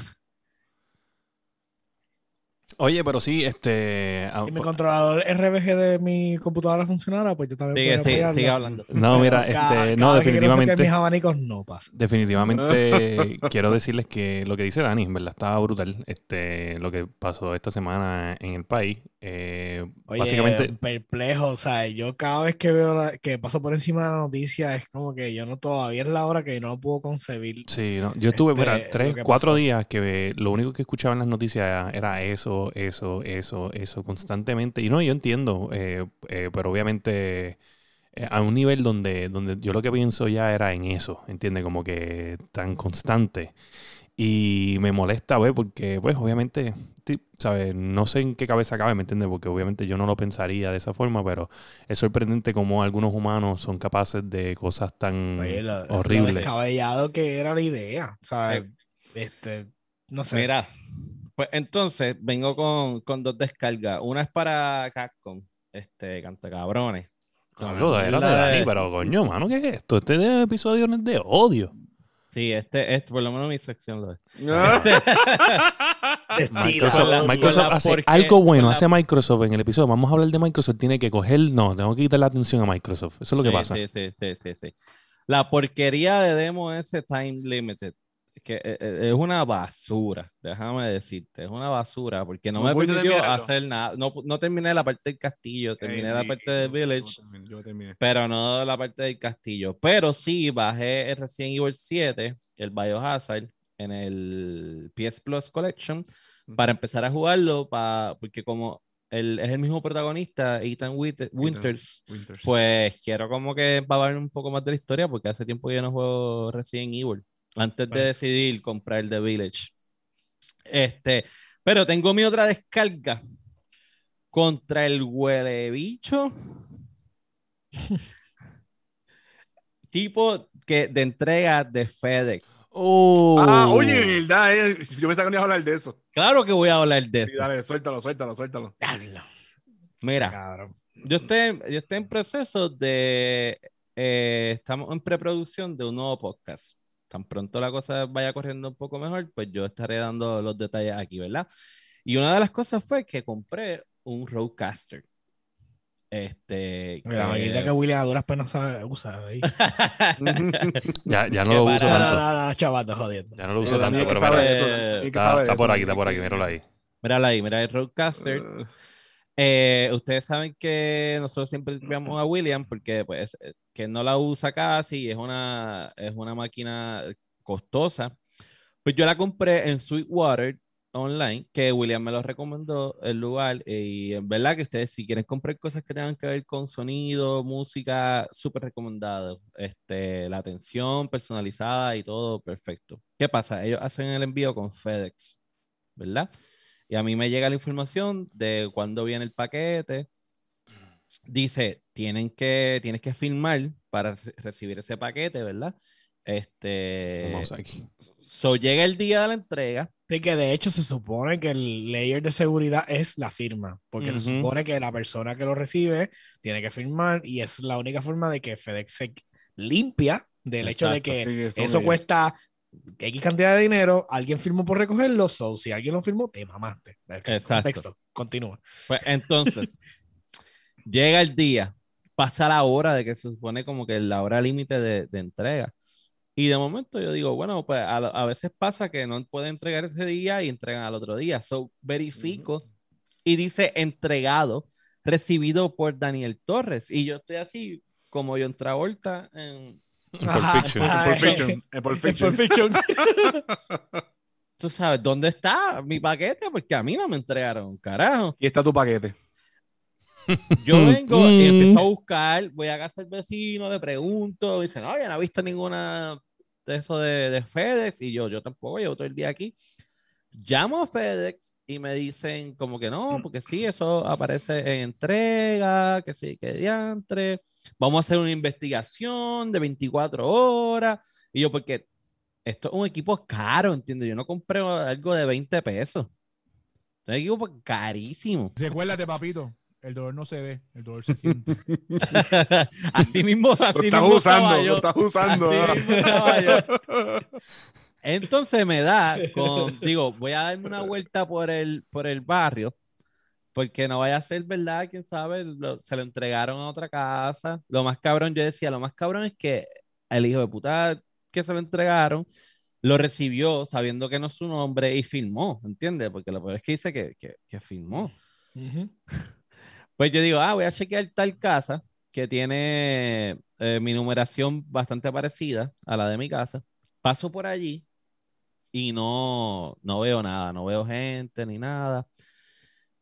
Oye, 2.78 3.04
pero 3.04 3.20
sí, 3.20 3.44
este... 3.44 4.28
ah, 4.32 4.44
Si 4.46 4.52
mi 4.52 4.58
po- 4.58 4.64
controlador 4.64 5.22
RBG 5.26 5.76
de 5.76 5.98
mi 5.98 6.36
computadora 6.38 6.86
funcionara, 6.86 7.34
pues 7.34 7.48
yo 7.50 7.56
también 7.56 7.76
Sigue, 7.86 7.98
podría 7.98 8.12
sigue, 8.12 8.24
apoyarlo. 8.24 8.34
sigue 8.34 8.48
hablando. 8.48 8.84
No, 8.88 9.18
mira, 9.18 9.46
cada- 9.46 9.46
este, 9.48 9.74
cada 9.74 9.96
no, 9.96 10.12
que 10.12 10.18
definitivamente... 10.18 10.82
mis 10.82 10.90
abanicos 10.92 11.36
no 11.36 11.64
pasa. 11.64 11.90
Definitivamente 11.94 13.38
quiero 13.50 13.70
decirles 13.70 14.06
que 14.06 14.44
lo 14.46 14.56
que 14.56 14.62
dice 14.64 14.82
Dani, 14.82 15.02
en 15.04 15.14
verdad, 15.14 15.30
estaba 15.30 15.58
brutal. 15.60 16.02
Este, 16.06 16.78
lo 16.78 16.90
que 16.90 17.06
pasó 17.06 17.54
esta 17.54 17.70
semana 17.70 18.36
en 18.40 18.54
el 18.54 18.64
país. 18.64 18.98
Eh, 19.22 19.84
Oye, 20.06 20.20
básicamente, 20.20 20.68
perplejo, 20.80 21.48
o 21.48 21.56
sea, 21.56 21.86
yo 21.86 22.16
cada 22.16 22.42
vez 22.44 22.56
que 22.56 22.72
veo 22.72 22.94
la- 22.94 23.18
que 23.18 23.38
paso 23.38 23.60
por 23.60 23.74
encima 23.74 24.04
de 24.04 24.10
la 24.10 24.16
noticia 24.18 24.76
es 24.76 24.88
como 24.88 25.14
que 25.14 25.34
yo 25.34 25.44
no 25.44 25.58
todavía 25.58 26.02
es 26.02 26.08
la 26.08 26.24
hora 26.26 26.42
que 26.42 26.54
yo 26.54 26.60
no 26.60 26.68
lo 26.68 26.80
puedo 26.80 27.00
concebir. 27.00 27.64
sí, 27.68 27.98
no, 28.00 28.14
yo 28.16 28.30
estuve, 28.30 28.52
este, 28.52 28.60
mira, 28.64 28.90
tres, 28.90 29.16
cuatro 29.22 29.50
pasó. 29.52 29.56
días 29.56 29.86
que 29.86 30.32
lo 30.36 30.50
único 30.50 30.72
que 30.72 30.82
escuchaba 30.82 31.12
en 31.12 31.18
las 31.20 31.28
noticias 31.28 31.92
era 31.94 32.22
eso, 32.22 32.59
eso, 32.74 33.22
eso, 33.24 33.72
eso 33.72 34.04
constantemente. 34.04 34.82
Y 34.82 34.90
no, 34.90 35.00
yo 35.02 35.12
entiendo, 35.12 35.70
eh, 35.72 36.06
eh, 36.28 36.50
pero 36.52 36.70
obviamente 36.70 37.58
eh, 38.14 38.28
a 38.30 38.42
un 38.42 38.54
nivel 38.54 38.82
donde, 38.82 39.28
donde 39.30 39.58
yo 39.60 39.72
lo 39.72 39.82
que 39.82 39.92
pienso 39.92 40.28
ya 40.28 40.54
era 40.54 40.72
en 40.74 40.84
eso, 40.86 41.24
¿entiendes? 41.28 41.64
Como 41.64 41.84
que 41.84 42.38
tan 42.52 42.76
constante. 42.76 43.54
Y 44.16 44.76
me 44.80 44.92
molesta, 44.92 45.36
güey, 45.36 45.52
porque, 45.52 46.00
pues, 46.00 46.16
obviamente, 46.16 46.74
¿sabes? 47.38 47.74
No 47.74 48.06
sé 48.06 48.20
en 48.20 48.34
qué 48.36 48.46
cabeza 48.46 48.78
cabe, 48.78 48.94
¿me 48.94 49.02
entiendes? 49.02 49.28
Porque 49.28 49.48
obviamente 49.48 49.86
yo 49.86 49.96
no 49.96 50.06
lo 50.06 50.16
pensaría 50.16 50.70
de 50.70 50.76
esa 50.76 50.94
forma, 50.94 51.24
pero 51.24 51.48
es 51.88 51.98
sorprendente 51.98 52.52
cómo 52.54 52.82
algunos 52.82 53.14
humanos 53.14 53.60
son 53.60 53.78
capaces 53.78 54.28
de 54.28 54.54
cosas 54.56 54.96
tan 54.98 55.38
Oye, 55.38 55.62
lo, 55.62 55.86
lo 56.06 56.24
horribles. 56.24 56.24
descabellado 56.24 57.12
que 57.12 57.38
era 57.40 57.54
la 57.54 57.60
idea, 57.60 58.18
Eh, 58.46 58.62
este, 59.14 59.68
no 60.08 60.24
sé. 60.24 60.46
Mira, 60.46 60.66
pues 61.34 61.48
entonces 61.52 62.16
vengo 62.20 62.54
con, 62.56 63.00
con 63.00 63.22
dos 63.22 63.36
descargas. 63.38 64.00
Una 64.02 64.22
es 64.22 64.30
para 64.30 64.90
Capcom, 64.94 65.42
este, 65.72 66.22
canta 66.22 66.50
cabrones. 66.50 67.08
Hablo 67.56 67.92
de, 67.92 68.10
La 68.10 68.18
era 68.18 68.20
de 68.46 68.52
Dani, 68.52 68.64
pero 68.64 68.90
coño, 68.90 69.24
mano, 69.26 69.46
¿qué 69.48 69.56
es 69.58 69.64
esto? 69.64 69.98
Este 69.98 70.42
episodio 70.42 70.86
no 70.86 70.96
es 70.96 71.04
de 71.04 71.20
odio. 71.24 71.72
Sí, 72.28 72.52
este, 72.52 72.94
este, 72.94 73.10
por 73.10 73.22
lo 73.22 73.32
menos 73.32 73.48
mi 73.48 73.58
sección 73.58 74.00
lo 74.02 74.12
es. 74.12 74.18
Estira, 74.24 75.02
Microsoft, 76.64 77.08
la- 77.10 77.22
Microsoft 77.24 77.68
la 77.70 77.76
hace 77.76 78.02
algo 78.06 78.42
bueno, 78.42 78.66
la- 78.66 78.72
hace 78.72 78.88
Microsoft 78.88 79.42
en 79.44 79.54
el 79.54 79.60
episodio. 79.60 79.88
Vamos 79.88 80.10
a 80.10 80.14
hablar 80.14 80.28
de 80.28 80.38
Microsoft, 80.38 80.76
tiene 80.78 80.98
que 80.98 81.10
coger. 81.10 81.40
No, 81.40 81.74
tengo 81.74 81.94
que 81.96 82.02
quitar 82.02 82.20
la 82.20 82.26
atención 82.26 82.62
a 82.62 82.66
Microsoft. 82.72 83.16
Eso 83.20 83.34
es 83.34 83.36
lo 83.36 83.42
que 83.42 83.48
Sí, 83.50 83.54
pasa. 83.54 83.74
Sí, 83.74 83.88
sí, 83.88 84.10
sí, 84.12 84.34
sí, 84.36 84.54
sí. 84.54 84.74
La 85.26 85.50
porquería 85.50 86.20
de 86.20 86.34
demo 86.34 86.72
ese 86.72 87.02
Time 87.02 87.40
Limited, 87.42 87.94
que 88.42 88.54
eh, 88.56 88.76
eh, 88.80 88.98
es 89.08 89.12
una 89.14 89.44
basura, 89.44 90.30
déjame 90.42 90.88
decirte, 90.88 91.44
es 91.44 91.50
una 91.50 91.68
basura, 91.68 92.24
porque 92.24 92.50
no, 92.52 92.60
¿No 92.62 92.74
me 92.74 92.86
permitió 92.86 93.22
hacer 93.24 93.62
nada. 93.64 93.94
No, 93.96 94.12
no 94.24 94.38
terminé 94.38 94.72
la 94.74 94.82
parte 94.84 95.02
del 95.10 95.18
castillo, 95.18 95.76
terminé 95.76 96.12
la 96.12 96.24
parte 96.24 96.50
del 96.50 96.70
Village. 96.70 97.16
Terminé, 97.20 97.48
yo 97.48 97.62
terminé. 97.62 97.94
pero 97.98 98.26
no 98.28 98.64
la 98.64 98.76
parte 98.76 99.02
del 99.02 99.18
castillo. 99.18 99.78
Pero 99.78 100.12
sí 100.12 100.50
bajé 100.50 101.10
el 101.10 101.16
Resident 101.16 101.56
Evil 101.58 101.74
7, 101.74 102.36
el 102.56 102.70
Biohazard, 102.70 103.48
en 103.78 103.92
el 103.92 104.92
PS 104.94 105.20
Plus 105.22 105.50
Collection, 105.50 106.04
para 106.56 106.72
empezar 106.72 107.04
a 107.04 107.10
jugarlo, 107.10 107.68
pa- 107.68 108.16
porque 108.20 108.42
como 108.42 108.82
él 109.08 109.38
es 109.40 109.50
el 109.50 109.58
mismo 109.58 109.82
protagonista, 109.82 110.62
Ethan 110.62 110.92
Wit- 110.96 111.30
Winters, 111.32 112.02
Winters. 112.08 112.40
pues 112.44 113.00
quiero 113.02 113.28
como 113.28 113.54
que 113.54 113.78
empaparme 113.78 114.18
un 114.18 114.30
poco 114.30 114.50
más 114.50 114.64
de 114.64 114.70
la 114.72 114.74
historia, 114.76 115.08
porque 115.08 115.28
hace 115.28 115.44
tiempo 115.44 115.68
que 115.68 115.74
yo 115.76 115.82
no 115.82 115.90
juego 115.90 116.52
Resident 116.52 116.94
Evil, 116.94 117.22
antes 117.56 117.88
de 117.88 117.92
Pues. 117.92 118.04
decidir 118.04 118.60
comprar 118.62 119.00
el 119.00 119.10
The 119.10 119.20
Village. 119.20 119.68
Este, 120.64 121.24
pero 121.64 121.84
tengo 121.86 122.14
mi 122.14 122.24
otra 122.24 122.46
descarga 122.46 123.20
contra 124.30 124.86
el 124.86 125.02
huele 125.02 125.70
bicho. 125.70 126.30
tipo 129.90 130.48
que 130.66 130.86
de 130.88 131.02
entrega 131.02 131.64
de 131.64 131.86
FedEx. 131.86 132.64
Oh. 132.70 133.36
Ah, 133.40 133.68
oye, 133.68 134.20
verdad, 134.20 134.56
eh, 134.56 134.78
yo 134.98 135.08
pensaba 135.08 135.28
que 135.28 135.30
no 135.32 135.36
ibas 135.36 135.40
a 135.40 135.44
hablar 135.44 135.64
de 135.64 135.74
eso. 135.74 136.00
Claro 136.12 136.44
que 136.44 136.52
voy 136.52 136.68
a 136.68 136.76
hablar 136.76 137.04
de 137.08 137.24
Sí, 137.26 137.32
eso. 137.32 137.42
dale, 137.42 137.62
suéltalo, 137.62 138.00
suéltalo, 138.00 138.34
suéltalo. 138.36 138.76
Mira, 140.02 140.30
Cabrón. 140.30 140.76
yo 140.94 141.16
estoy, 141.16 141.58
yo 141.70 141.78
estoy 141.78 141.98
en 141.98 142.08
proceso 142.08 142.68
de. 142.68 143.60
eh, 143.96 144.52
estamos 144.54 144.90
en 144.92 145.00
preproducción 145.00 145.76
de 145.76 145.84
un 145.84 145.96
nuevo 145.96 146.18
podcast. 146.18 146.76
Tan 147.10 147.24
pronto 147.24 147.60
la 147.60 147.72
cosa 147.72 148.06
vaya 148.06 148.32
corriendo 148.32 148.68
un 148.68 148.76
poco 148.76 149.00
mejor, 149.00 149.28
pues 149.34 149.48
yo 149.50 149.66
estaré 149.66 149.96
dando 149.96 150.40
los 150.40 150.56
detalles 150.56 150.94
aquí, 150.94 151.18
¿verdad? 151.18 151.48
Y 152.04 152.16
una 152.16 152.32
de 152.32 152.38
las 152.38 152.52
cosas 152.52 152.84
fue 152.84 153.04
que 153.04 153.24
compré 153.24 153.82
un 154.04 154.28
Roadcaster. 154.28 155.04
Este. 156.08 157.02
La 157.04 157.26
maquinita 157.26 157.64
que 157.64 157.70
William 157.72 158.00
a 158.00 158.04
duras 158.04 158.24
penas 158.24 158.50
sabe 158.50 158.84
usar 158.84 159.24
ahí. 159.24 159.40
Ya, 161.04 161.26
ya 161.28 161.44
no 161.44 161.54
lo 161.54 161.64
uso 161.64 161.86
tanto. 161.86 162.16
no, 162.16 162.46
no, 162.46 162.54
chaval, 162.54 162.94
jodiendo. 162.94 163.36
Ya 163.36 163.46
no 163.48 163.54
lo 163.54 163.60
uso 163.62 163.78
tanto, 163.78 163.98
pero 164.06 164.12
está, 164.12 165.56
por 165.56 165.70
aquí, 165.72 165.82
está 165.82 165.94
por 165.96 166.08
aquí, 166.08 166.18
míralo 166.18 166.44
ahí. 166.44 166.62
Míralo 167.02 167.26
ahí, 167.26 167.42
mira 167.42 167.60
el 167.60 167.68
Roadcaster. 167.70 168.40
Eh, 169.36 169.90
ustedes 169.92 170.24
saben 170.24 170.54
que 170.58 171.18
nosotros 171.20 171.48
siempre 171.48 171.78
llamamos 171.80 172.20
a 172.20 172.24
William 172.24 172.64
porque 172.66 173.04
pues 173.04 173.36
eh, 173.40 173.52
que 173.72 173.88
no 173.88 174.02
la 174.02 174.18
usa 174.18 174.52
casi, 174.52 175.10
es 175.10 175.16
una, 175.16 175.92
es 175.96 176.12
una 176.14 176.34
máquina 176.34 177.04
costosa. 177.42 178.16
Pues 178.82 178.96
yo 178.96 179.06
la 179.06 179.16
compré 179.16 179.70
en 179.70 179.78
Sweetwater 179.78 180.58
online, 180.92 181.46
que 181.52 181.72
William 181.72 182.02
me 182.02 182.10
lo 182.10 182.22
recomendó 182.22 182.98
el 183.02 183.20
lugar 183.20 183.62
y 183.66 184.12
en 184.14 184.28
verdad 184.28 184.56
que 184.56 184.62
ustedes 184.62 184.92
si 184.92 185.06
quieren 185.06 185.24
comprar 185.24 185.58
cosas 185.58 185.84
que 185.84 185.94
tengan 185.94 186.16
que 186.16 186.26
ver 186.26 186.44
con 186.44 186.66
sonido, 186.66 187.44
música, 187.44 188.28
súper 188.32 188.64
recomendado. 188.64 189.40
Este, 189.54 190.28
la 190.28 190.38
atención 190.38 191.08
personalizada 191.08 191.96
y 191.96 192.02
todo 192.04 192.40
perfecto. 192.40 193.00
¿Qué 193.18 193.28
pasa? 193.28 193.64
Ellos 193.64 193.80
hacen 193.82 194.06
el 194.06 194.22
envío 194.22 194.54
con 194.54 194.72
FedEx, 194.72 195.40
¿verdad? 195.94 196.30
Y 196.90 196.96
a 196.96 197.04
mí 197.04 197.14
me 197.14 197.30
llega 197.30 197.48
la 197.48 197.54
información 197.54 198.28
de 198.32 198.68
cuándo 198.74 199.04
viene 199.04 199.24
el 199.24 199.32
paquete. 199.32 200.08
Dice, 201.22 201.82
tienen 201.92 202.30
que, 202.30 202.80
tienes 202.82 203.00
que 203.00 203.14
firmar 203.14 203.70
para 203.90 204.16
re- 204.16 204.34
recibir 204.38 204.78
ese 204.80 204.96
paquete, 204.96 205.42
¿verdad? 205.44 205.74
Este, 206.24 207.30
Vamos 207.32 207.52
aquí. 207.52 207.86
so 208.18 208.56
llega 208.56 208.84
el 208.84 208.96
día 208.96 209.22
de 209.22 209.28
la 209.28 209.34
entrega. 209.34 209.90
Sí, 210.08 210.20
que 210.20 210.34
de 210.34 210.52
hecho 210.52 210.72
se 210.72 210.82
supone 210.82 211.38
que 211.38 211.50
el 211.52 211.92
layer 211.92 212.20
de 212.22 212.32
seguridad 212.32 212.84
es 212.88 213.16
la 213.18 213.30
firma, 213.30 213.78
porque 213.88 214.12
se 214.12 214.20
supone 214.20 214.64
que 214.64 214.80
la 214.80 214.90
persona 214.90 215.36
que 215.36 215.44
lo 215.44 215.54
recibe 215.54 216.10
tiene 216.40 216.60
que 216.60 216.72
firmar 216.72 217.22
y 217.24 217.40
es 217.40 217.60
la 217.60 217.78
única 217.78 218.02
forma 218.02 218.28
de 218.30 218.40
que 218.40 218.56
FedEx 218.56 218.92
se 218.92 219.14
limpia 219.54 220.26
del 220.42 220.66
hecho 220.68 220.88
de 220.88 221.02
que 221.02 221.52
sí, 221.54 221.62
eso 221.62 221.82
cuesta 221.82 222.34
X 222.98 223.22
cantidad 223.22 223.56
de 223.56 223.62
dinero, 223.62 224.06
alguien 224.08 224.38
firmó 224.38 224.64
por 224.64 224.78
recogerlo, 224.78 225.28
so 225.28 225.56
si 225.56 225.72
alguien 225.72 225.94
lo 225.94 226.02
firmó, 226.02 226.28
te 226.28 226.44
mamaste. 226.44 226.98
Exacto. 227.08 227.54
Contexto, 227.54 227.98
continúa. 228.12 228.60
Pues 228.86 229.00
entonces, 229.06 229.78
llega 230.84 231.20
el 231.20 231.34
día, 231.34 231.74
pasa 232.14 232.48
la 232.48 232.62
hora 232.62 232.94
de 232.94 233.04
que 233.04 233.16
se 233.16 233.22
supone 233.22 233.64
como 233.64 233.86
que 233.86 233.98
la 234.00 234.22
hora 234.22 234.40
límite 234.40 234.80
de, 234.80 235.06
de 235.06 235.18
entrega. 235.18 235.72
Y 236.34 236.46
de 236.46 236.56
momento 236.56 237.00
yo 237.00 237.12
digo, 237.12 237.34
bueno, 237.34 237.66
pues 237.66 237.80
a, 237.80 237.96
a 237.96 238.24
veces 238.24 238.50
pasa 238.56 238.88
que 238.88 239.06
no 239.06 239.22
pueden 239.26 239.50
entregar 239.50 239.84
ese 239.84 240.06
día 240.06 240.42
y 240.42 240.48
entregan 240.48 240.84
al 240.84 240.94
otro 240.94 241.16
día. 241.16 241.42
So, 241.42 241.70
verifico 241.80 242.64
y 243.24 243.36
dice 243.36 243.72
entregado, 243.74 244.68
recibido 245.04 245.74
por 245.74 245.98
Daniel 245.98 246.40
Torres. 246.44 246.90
Y 246.90 247.04
yo 247.04 247.16
estoy 247.16 247.36
así, 247.36 247.82
como 248.08 248.38
yo 248.38 248.46
en 248.46 248.56
Travolta, 248.56 249.28
en, 249.34 249.82
Pulp 250.10 250.30
Fiction. 250.62 250.88
Pulp 251.04 251.18
Fiction, 251.18 251.62
en 251.72 251.82
Pulp 251.82 251.98
Fiction. 252.36 252.72
Tú 254.58 254.68
sabes, 254.68 255.02
¿dónde 255.02 255.28
está 255.28 255.80
mi 255.82 255.98
paquete? 256.00 256.50
Porque 256.50 256.74
a 256.74 256.82
mí 256.82 256.94
no 256.96 257.08
me 257.08 257.16
entregaron, 257.16 257.76
carajo. 257.78 258.36
Y 258.38 258.46
está 258.46 258.62
tu 258.62 258.72
paquete. 258.72 259.14
Yo 260.64 260.84
vengo 260.84 261.28
y 261.30 261.44
Mm. 261.44 261.54
empiezo 261.54 261.78
a 261.78 261.82
buscar, 261.82 262.50
voy 262.50 262.68
a 262.68 262.78
casa 262.78 263.00
del 263.02 263.10
vecino, 263.10 263.70
le 263.70 263.80
pregunto, 263.80 264.58
me 264.58 264.64
dicen, 264.66 264.82
no, 264.82 264.96
yo 264.98 265.08
no 265.08 265.14
he 265.16 265.20
visto 265.20 265.40
ninguna 265.42 266.20
de 266.66 266.76
eso 266.76 266.98
de, 266.98 267.30
de 267.30 267.42
FedEx, 267.42 268.02
y 268.02 268.12
yo, 268.12 268.28
yo 268.28 268.42
tampoco, 268.42 268.78
llevo 268.78 268.94
todo 268.94 269.06
el 269.06 269.14
día 269.14 269.30
aquí. 269.30 269.54
Llamo 270.32 270.82
a 270.82 270.86
FedEx 270.86 271.56
y 271.66 271.78
me 271.80 271.92
dicen 271.94 272.54
como 272.54 272.78
que 272.78 272.88
no, 272.88 273.18
porque 273.22 273.40
sí, 273.40 273.64
eso 273.64 274.06
aparece 274.06 274.60
en 274.60 274.84
entrega, 274.84 276.02
que 276.02 276.14
sí, 276.14 276.36
que 276.36 276.52
diantre. 276.52 277.42
Vamos 277.78 277.98
a 277.98 278.00
hacer 278.00 278.18
una 278.18 278.30
investigación 278.30 279.50
de 279.50 279.58
24 279.58 280.28
horas. 280.28 281.00
Y 281.32 281.40
yo, 281.40 281.50
porque 281.50 281.86
esto 282.44 282.68
es 282.68 282.74
un 282.74 282.86
equipo 282.86 283.26
caro, 283.26 283.74
¿entiendes? 283.74 284.08
Yo 284.08 284.14
no 284.14 284.24
compré 284.24 284.60
algo 284.60 285.14
de 285.14 285.26
20 285.26 285.62
pesos. 285.62 286.06
Es 287.06 287.08
un 287.08 287.14
equipo 287.14 287.60
carísimo. 287.64 288.52
Recuérdate, 288.56 289.06
papito, 289.06 289.52
el 289.82 289.94
dolor 289.94 290.14
no 290.14 290.24
se 290.24 290.40
ve, 290.40 290.60
el 290.74 290.84
dolor 290.84 291.04
se 291.04 291.16
siente. 291.16 291.56
así 292.92 293.24
mismo, 293.24 293.48
Lo 293.48 293.54
así 293.54 293.86
estás 293.86 294.00
mismo 294.02 294.16
usando, 294.16 294.16
estaba 294.16 294.56
lo 294.58 294.64
yo. 294.64 294.76
estás 294.76 294.96
usando. 294.96 295.50
Así 295.50 295.82
mismo 295.86 296.40
yo. 296.40 297.18
Entonces 298.02 298.66
me 298.66 298.80
da 298.82 299.22
con, 299.30 299.78
digo, 299.80 300.12
voy 300.12 300.32
a 300.32 300.42
darme 300.42 300.66
una 300.66 300.82
vuelta 300.82 301.26
por 301.26 301.50
el, 301.50 301.84
por 301.90 302.06
el 302.06 302.20
barrio, 302.22 302.74
porque 303.52 303.88
no 303.88 304.00
vaya 304.00 304.16
a 304.18 304.22
ser 304.22 304.44
verdad, 304.44 304.88
quién 304.90 305.04
sabe, 305.04 305.44
lo- 305.44 305.80
se 305.80 305.96
lo 305.96 306.02
entregaron 306.02 306.58
a 306.60 306.70
otra 306.70 306.88
casa. 306.88 307.62
Lo 307.68 307.84
más 307.84 307.98
cabrón, 307.98 308.34
yo 308.34 308.44
decía, 308.44 308.70
lo 308.70 308.80
más 308.80 308.94
cabrón 308.94 309.24
es 309.26 309.34
que 309.36 309.68
el 310.10 310.26
hijo 310.26 310.40
de 310.40 310.48
puta 310.48 311.00
que 311.30 311.44
se 311.44 311.52
lo 311.52 311.58
entregaron 311.60 312.26
lo 312.82 312.98
recibió 312.98 313.66
sabiendo 313.66 314.08
que 314.08 314.18
no 314.18 314.28
es 314.28 314.34
su 314.34 314.48
nombre 314.48 314.96
y 314.96 315.02
filmó, 315.02 315.60
¿entiendes? 315.64 316.10
Porque 316.10 316.32
lo 316.32 316.42
peor 316.42 316.56
es 316.56 316.62
que 316.62 316.72
dice 316.72 316.92
que, 316.92 317.14
que, 317.18 317.36
que 317.48 317.60
filmó. 317.60 318.12
Ujú. 318.54 318.90
Pues 319.96 320.12
yo 320.12 320.20
digo, 320.22 320.40
ah, 320.40 320.54
voy 320.54 320.64
a 320.64 320.72
chequear 320.72 321.08
tal 321.14 321.38
casa 321.38 321.82
que 322.12 322.26
tiene 322.26 323.38
eh, 323.58 323.78
mi 323.80 323.92
numeración 323.92 324.64
bastante 324.70 325.12
parecida 325.12 325.72
a 325.86 325.96
la 325.96 326.08
de 326.08 326.18
mi 326.18 326.28
casa. 326.28 326.62
Paso 327.02 327.30
por 327.30 327.46
allí 327.46 327.84
y 328.72 328.92
no, 328.92 329.76
no 329.82 330.00
veo 330.00 330.22
nada, 330.22 330.52
no 330.52 330.64
veo 330.64 330.84
gente 330.84 331.44
ni 331.46 331.58
nada. 331.58 332.06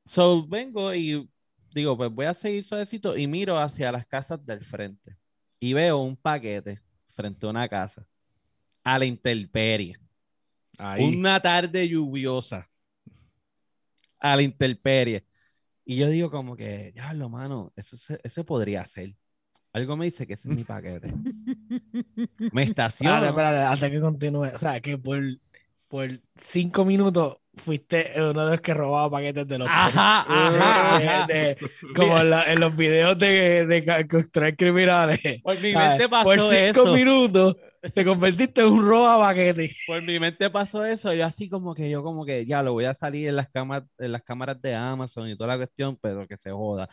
So 0.05 0.47
vengo 0.47 0.95
y 0.95 1.29
digo, 1.75 1.97
pues 1.97 2.11
voy 2.11 2.27
a 2.27 2.35
seguir 2.35 2.65
suavecito 2.65 3.17
y 3.17 3.27
miro 3.27 3.59
hacia 3.59 3.93
las 3.93 4.07
casas 4.07 4.45
del 4.45 4.65
frente 4.65 5.17
y 5.61 5.73
veo 5.73 5.99
un 5.99 6.17
paquete 6.17 6.81
frente 7.11 7.47
a 7.47 7.51
una 7.51 7.69
casa 7.69 8.07
a 8.83 8.99
la 8.99 9.05
intemperie. 9.05 9.99
Ahí. 10.79 11.05
Una 11.05 11.41
tarde 11.41 11.89
lluviosa 11.89 12.71
a 14.19 14.37
la 14.37 14.43
intemperie. 14.43 15.25
Y 15.85 15.97
yo 15.97 16.09
digo 16.09 16.31
como 16.31 16.57
que, 16.57 16.93
diablo, 16.93 17.29
mano, 17.29 17.73
eso, 17.77 18.17
eso 18.23 18.45
podría 18.45 18.85
ser. 18.87 19.15
Algo 19.73 19.97
me 19.97 20.07
dice 20.07 20.27
que 20.27 20.35
ese 20.35 20.49
es 20.49 20.57
mi 20.57 20.65
paquete. 20.65 21.13
Me 22.53 22.63
estaciono. 22.63 23.15
Espérate, 23.15 23.29
espérate, 23.29 23.59
hasta 23.59 23.91
que 23.91 24.01
continúe. 24.01 24.55
O 24.55 24.59
sea, 24.59 24.81
que 24.81 24.97
por, 24.97 25.23
por 25.89 26.09
cinco 26.37 26.85
minutos 26.85 27.37
fuiste 27.57 28.13
uno 28.17 28.45
de 28.47 28.53
los 28.53 28.61
que 28.61 28.73
robaba 28.73 29.11
paquetes 29.11 29.47
de 29.49 29.59
los 29.59 29.67
Ajá, 29.69 30.21
ajá, 30.29 30.99
de- 30.99 31.09
ajá. 31.09 31.27
de- 31.27 31.57
como 31.97 32.19
en, 32.21 32.31
la- 32.31 32.53
en 32.53 32.61
los 32.61 32.77
videos 32.77 33.19
de, 33.19 33.67
de 33.67 34.07
construir 34.09 34.57
criminales. 34.57 35.19
Por 35.43 35.61
mi 35.61 35.75
mente 35.75 36.09
pasó 36.09 36.25
Por 36.25 36.41
cinco 36.41 36.83
eso. 36.83 36.95
minutos 36.95 37.57
te 37.95 38.05
convertiste 38.05 38.61
en 38.61 38.69
un 38.69 38.85
roba 38.87 39.19
paquete. 39.19 39.71
Por 39.87 40.03
mi 40.03 40.19
mente 40.21 40.51
pasó 40.51 40.85
eso. 40.85 41.13
Yo 41.15 41.25
así 41.27 41.49
como 41.49 41.75
que 41.75 41.89
yo 41.91 42.03
como 42.03 42.25
que 42.25 42.45
ya 42.47 42.63
lo 42.63 42.73
voy 42.73 42.85
a 42.87 42.95
salir 42.95 43.29
en 43.29 43.37
las 43.37 43.49
cámaras, 43.49 43.89
en 43.99 44.13
las 44.13 44.23
cámaras 44.23 44.61
de 44.61 44.75
Amazon 44.75 45.29
y 45.29 45.37
toda 45.37 45.49
la 45.49 45.57
cuestión, 45.57 45.97
pero 46.01 46.27
que 46.27 46.37
se 46.37 46.51
joda. 46.51 46.89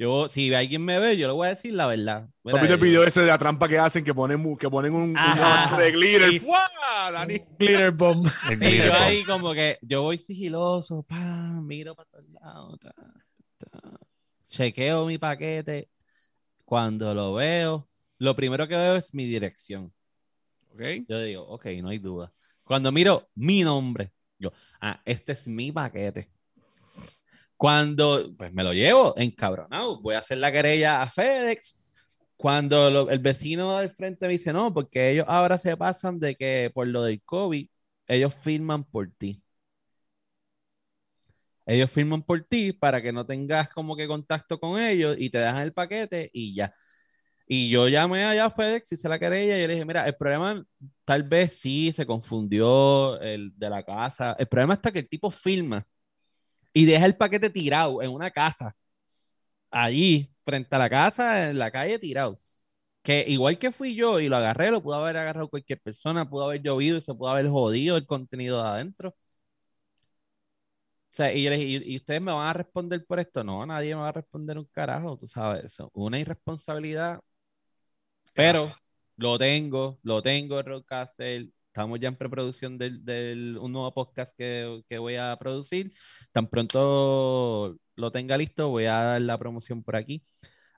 Yo, 0.00 0.30
si 0.30 0.52
alguien 0.54 0.82
me 0.82 0.98
ve, 0.98 1.18
yo 1.18 1.26
le 1.26 1.34
voy 1.34 1.46
a 1.48 1.50
decir 1.50 1.74
la 1.74 1.86
verdad. 1.86 2.26
Mira, 2.42 2.56
¿Tú 2.56 2.62
viste 2.62 2.72
el 2.74 2.80
yo- 2.80 2.84
video 2.84 3.04
ese 3.04 3.20
de 3.20 3.26
la 3.26 3.36
trampa 3.36 3.68
que 3.68 3.78
hacen 3.78 4.02
que 4.02 4.14
ponen, 4.14 4.56
que 4.56 4.70
ponen 4.70 4.94
un, 4.94 5.10
un 5.10 5.78
de 5.78 5.92
glitter? 5.92 6.32
Y- 6.32 6.38
¡Fua! 6.38 6.58
Dani. 7.12 7.38
Glitter 7.58 7.90
bomb. 7.90 8.26
El 8.50 8.54
Y 8.54 8.56
glitter 8.56 8.86
yo 8.86 8.92
bomb. 8.92 9.02
ahí 9.02 9.24
como 9.24 9.52
que 9.52 9.78
yo 9.82 10.00
voy 10.02 10.16
sigiloso, 10.16 11.02
pa, 11.02 11.16
miro 11.60 11.94
para 11.94 12.08
todos 12.08 12.28
lados, 12.30 12.78
ta, 12.80 12.94
ta. 13.58 13.80
chequeo 14.48 15.04
mi 15.04 15.18
paquete. 15.18 15.90
Cuando 16.64 17.12
lo 17.14 17.34
veo, 17.34 17.86
lo 18.18 18.34
primero 18.34 18.66
que 18.68 18.76
veo 18.76 18.96
es 18.96 19.12
mi 19.12 19.26
dirección. 19.26 19.92
¿Ok? 20.72 20.80
Yo 21.08 21.20
digo, 21.20 21.42
ok, 21.48 21.66
no 21.82 21.90
hay 21.90 21.98
duda. 21.98 22.32
Cuando 22.64 22.90
miro 22.90 23.28
mi 23.34 23.62
nombre, 23.64 24.12
yo, 24.38 24.50
ah, 24.80 25.00
este 25.04 25.32
es 25.32 25.46
mi 25.46 25.70
paquete. 25.72 26.30
Cuando, 27.60 28.34
pues 28.38 28.52
me 28.54 28.64
lo 28.64 28.72
llevo 28.72 29.14
encabronado, 29.18 30.00
voy 30.00 30.14
a 30.14 30.20
hacer 30.20 30.38
la 30.38 30.50
querella 30.52 31.02
a 31.02 31.10
FedEx. 31.10 31.78
Cuando 32.36 32.90
lo- 32.90 33.10
el 33.10 33.18
vecino 33.20 33.78
del 33.78 33.90
frente 33.90 34.26
me 34.26 34.32
dice, 34.34 34.52
no, 34.52 34.72
porque 34.74 35.10
ellos 35.12 35.26
ahora 35.28 35.58
se 35.58 35.76
pasan 35.76 36.18
de 36.20 36.36
que 36.36 36.70
por 36.74 36.88
lo 36.88 37.02
del 37.04 37.22
COVID, 37.24 37.68
ellos 38.08 38.34
firman 38.36 38.84
por 38.84 39.10
ti. 39.12 39.42
Ellos 41.66 41.90
firman 41.90 42.22
por 42.22 42.42
ti 42.44 42.72
para 42.72 43.00
que 43.02 43.12
no 43.12 43.24
tengas 43.26 43.68
como 43.70 43.94
que 43.96 44.08
contacto 44.08 44.58
con 44.58 44.80
ellos 44.80 45.16
y 45.18 45.30
te 45.30 45.38
dejan 45.38 45.58
el 45.62 45.72
paquete 45.72 46.30
y 46.32 46.54
ya. 46.54 46.74
Y 47.46 47.70
yo 47.70 47.88
llamé 47.88 48.24
allá 48.24 48.46
a 48.46 48.50
FedEx, 48.50 48.92
hice 48.92 49.08
la 49.08 49.18
querella 49.18 49.58
y 49.58 49.62
yo 49.62 49.68
le 49.68 49.74
dije, 49.74 49.84
mira, 49.86 50.06
el 50.06 50.16
problema 50.16 50.64
tal 51.04 51.24
vez 51.24 51.58
sí 51.60 51.92
se 51.92 52.06
confundió 52.06 53.20
el 53.20 53.52
de 53.58 53.70
la 53.70 53.82
casa. 53.84 54.36
El 54.38 54.48
problema 54.48 54.74
está 54.74 54.92
que 54.92 55.00
el 55.00 55.08
tipo 55.08 55.30
firma 55.30 55.86
y 56.72 56.84
deja 56.86 57.06
el 57.06 57.16
paquete 57.16 57.50
tirado 57.50 58.02
en 58.02 58.10
una 58.10 58.30
casa, 58.30 58.76
allí, 59.70 60.32
frente 60.44 60.74
a 60.76 60.78
la 60.78 60.90
casa, 60.90 61.50
en 61.50 61.58
la 61.58 61.70
calle 61.70 61.98
tirado. 61.98 62.40
Que 63.02 63.24
igual 63.28 63.58
que 63.58 63.72
fui 63.72 63.94
yo 63.96 64.20
y 64.20 64.28
lo 64.28 64.36
agarré, 64.36 64.70
lo 64.70 64.82
pudo 64.82 64.96
haber 64.96 65.16
agarrado 65.18 65.48
cualquier 65.50 65.80
persona, 65.80 66.28
pudo 66.30 66.44
haber 66.46 66.62
llovido 66.62 66.98
y 66.98 67.02
se 67.02 67.14
pudo 67.14 67.30
haber 67.30 67.48
jodido 67.48 67.96
el 67.98 68.06
contenido 68.06 68.62
de 68.62 68.68
adentro. 68.68 69.16
sea, 71.10 71.32
y, 71.32 71.42
yo 71.42 71.50
les 71.50 71.60
¿y, 71.60 71.92
y 71.94 71.96
ustedes 71.96 72.20
me 72.22 72.32
van 72.32 72.48
a 72.48 72.52
responder 72.52 73.04
por 73.06 73.20
esto? 73.20 73.42
No, 73.44 73.64
nadie 73.66 73.94
me 73.94 74.02
va 74.02 74.08
a 74.08 74.12
responder 74.12 74.58
un 74.58 74.66
carajo, 74.66 75.16
tú 75.16 75.26
sabes 75.26 75.64
eso. 75.64 75.90
Una 75.94 76.18
irresponsabilidad, 76.18 77.20
pero 78.34 78.74
lo 79.16 79.38
tengo, 79.38 79.98
lo 80.02 80.22
tengo, 80.22 80.62
Roadcaster. 80.62 81.46
Estamos 81.70 82.00
ya 82.00 82.08
en 82.08 82.16
preproducción 82.16 82.78
del, 82.78 83.04
del 83.04 83.56
un 83.56 83.70
nuevo 83.70 83.94
podcast 83.94 84.36
que, 84.36 84.82
que 84.88 84.98
voy 84.98 85.14
a 85.14 85.36
producir. 85.38 85.92
Tan 86.32 86.48
pronto 86.48 87.76
lo 87.94 88.10
tenga 88.10 88.36
listo, 88.36 88.70
voy 88.70 88.86
a 88.86 88.94
dar 89.02 89.22
la 89.22 89.38
promoción 89.38 89.84
por 89.84 89.94
aquí. 89.94 90.20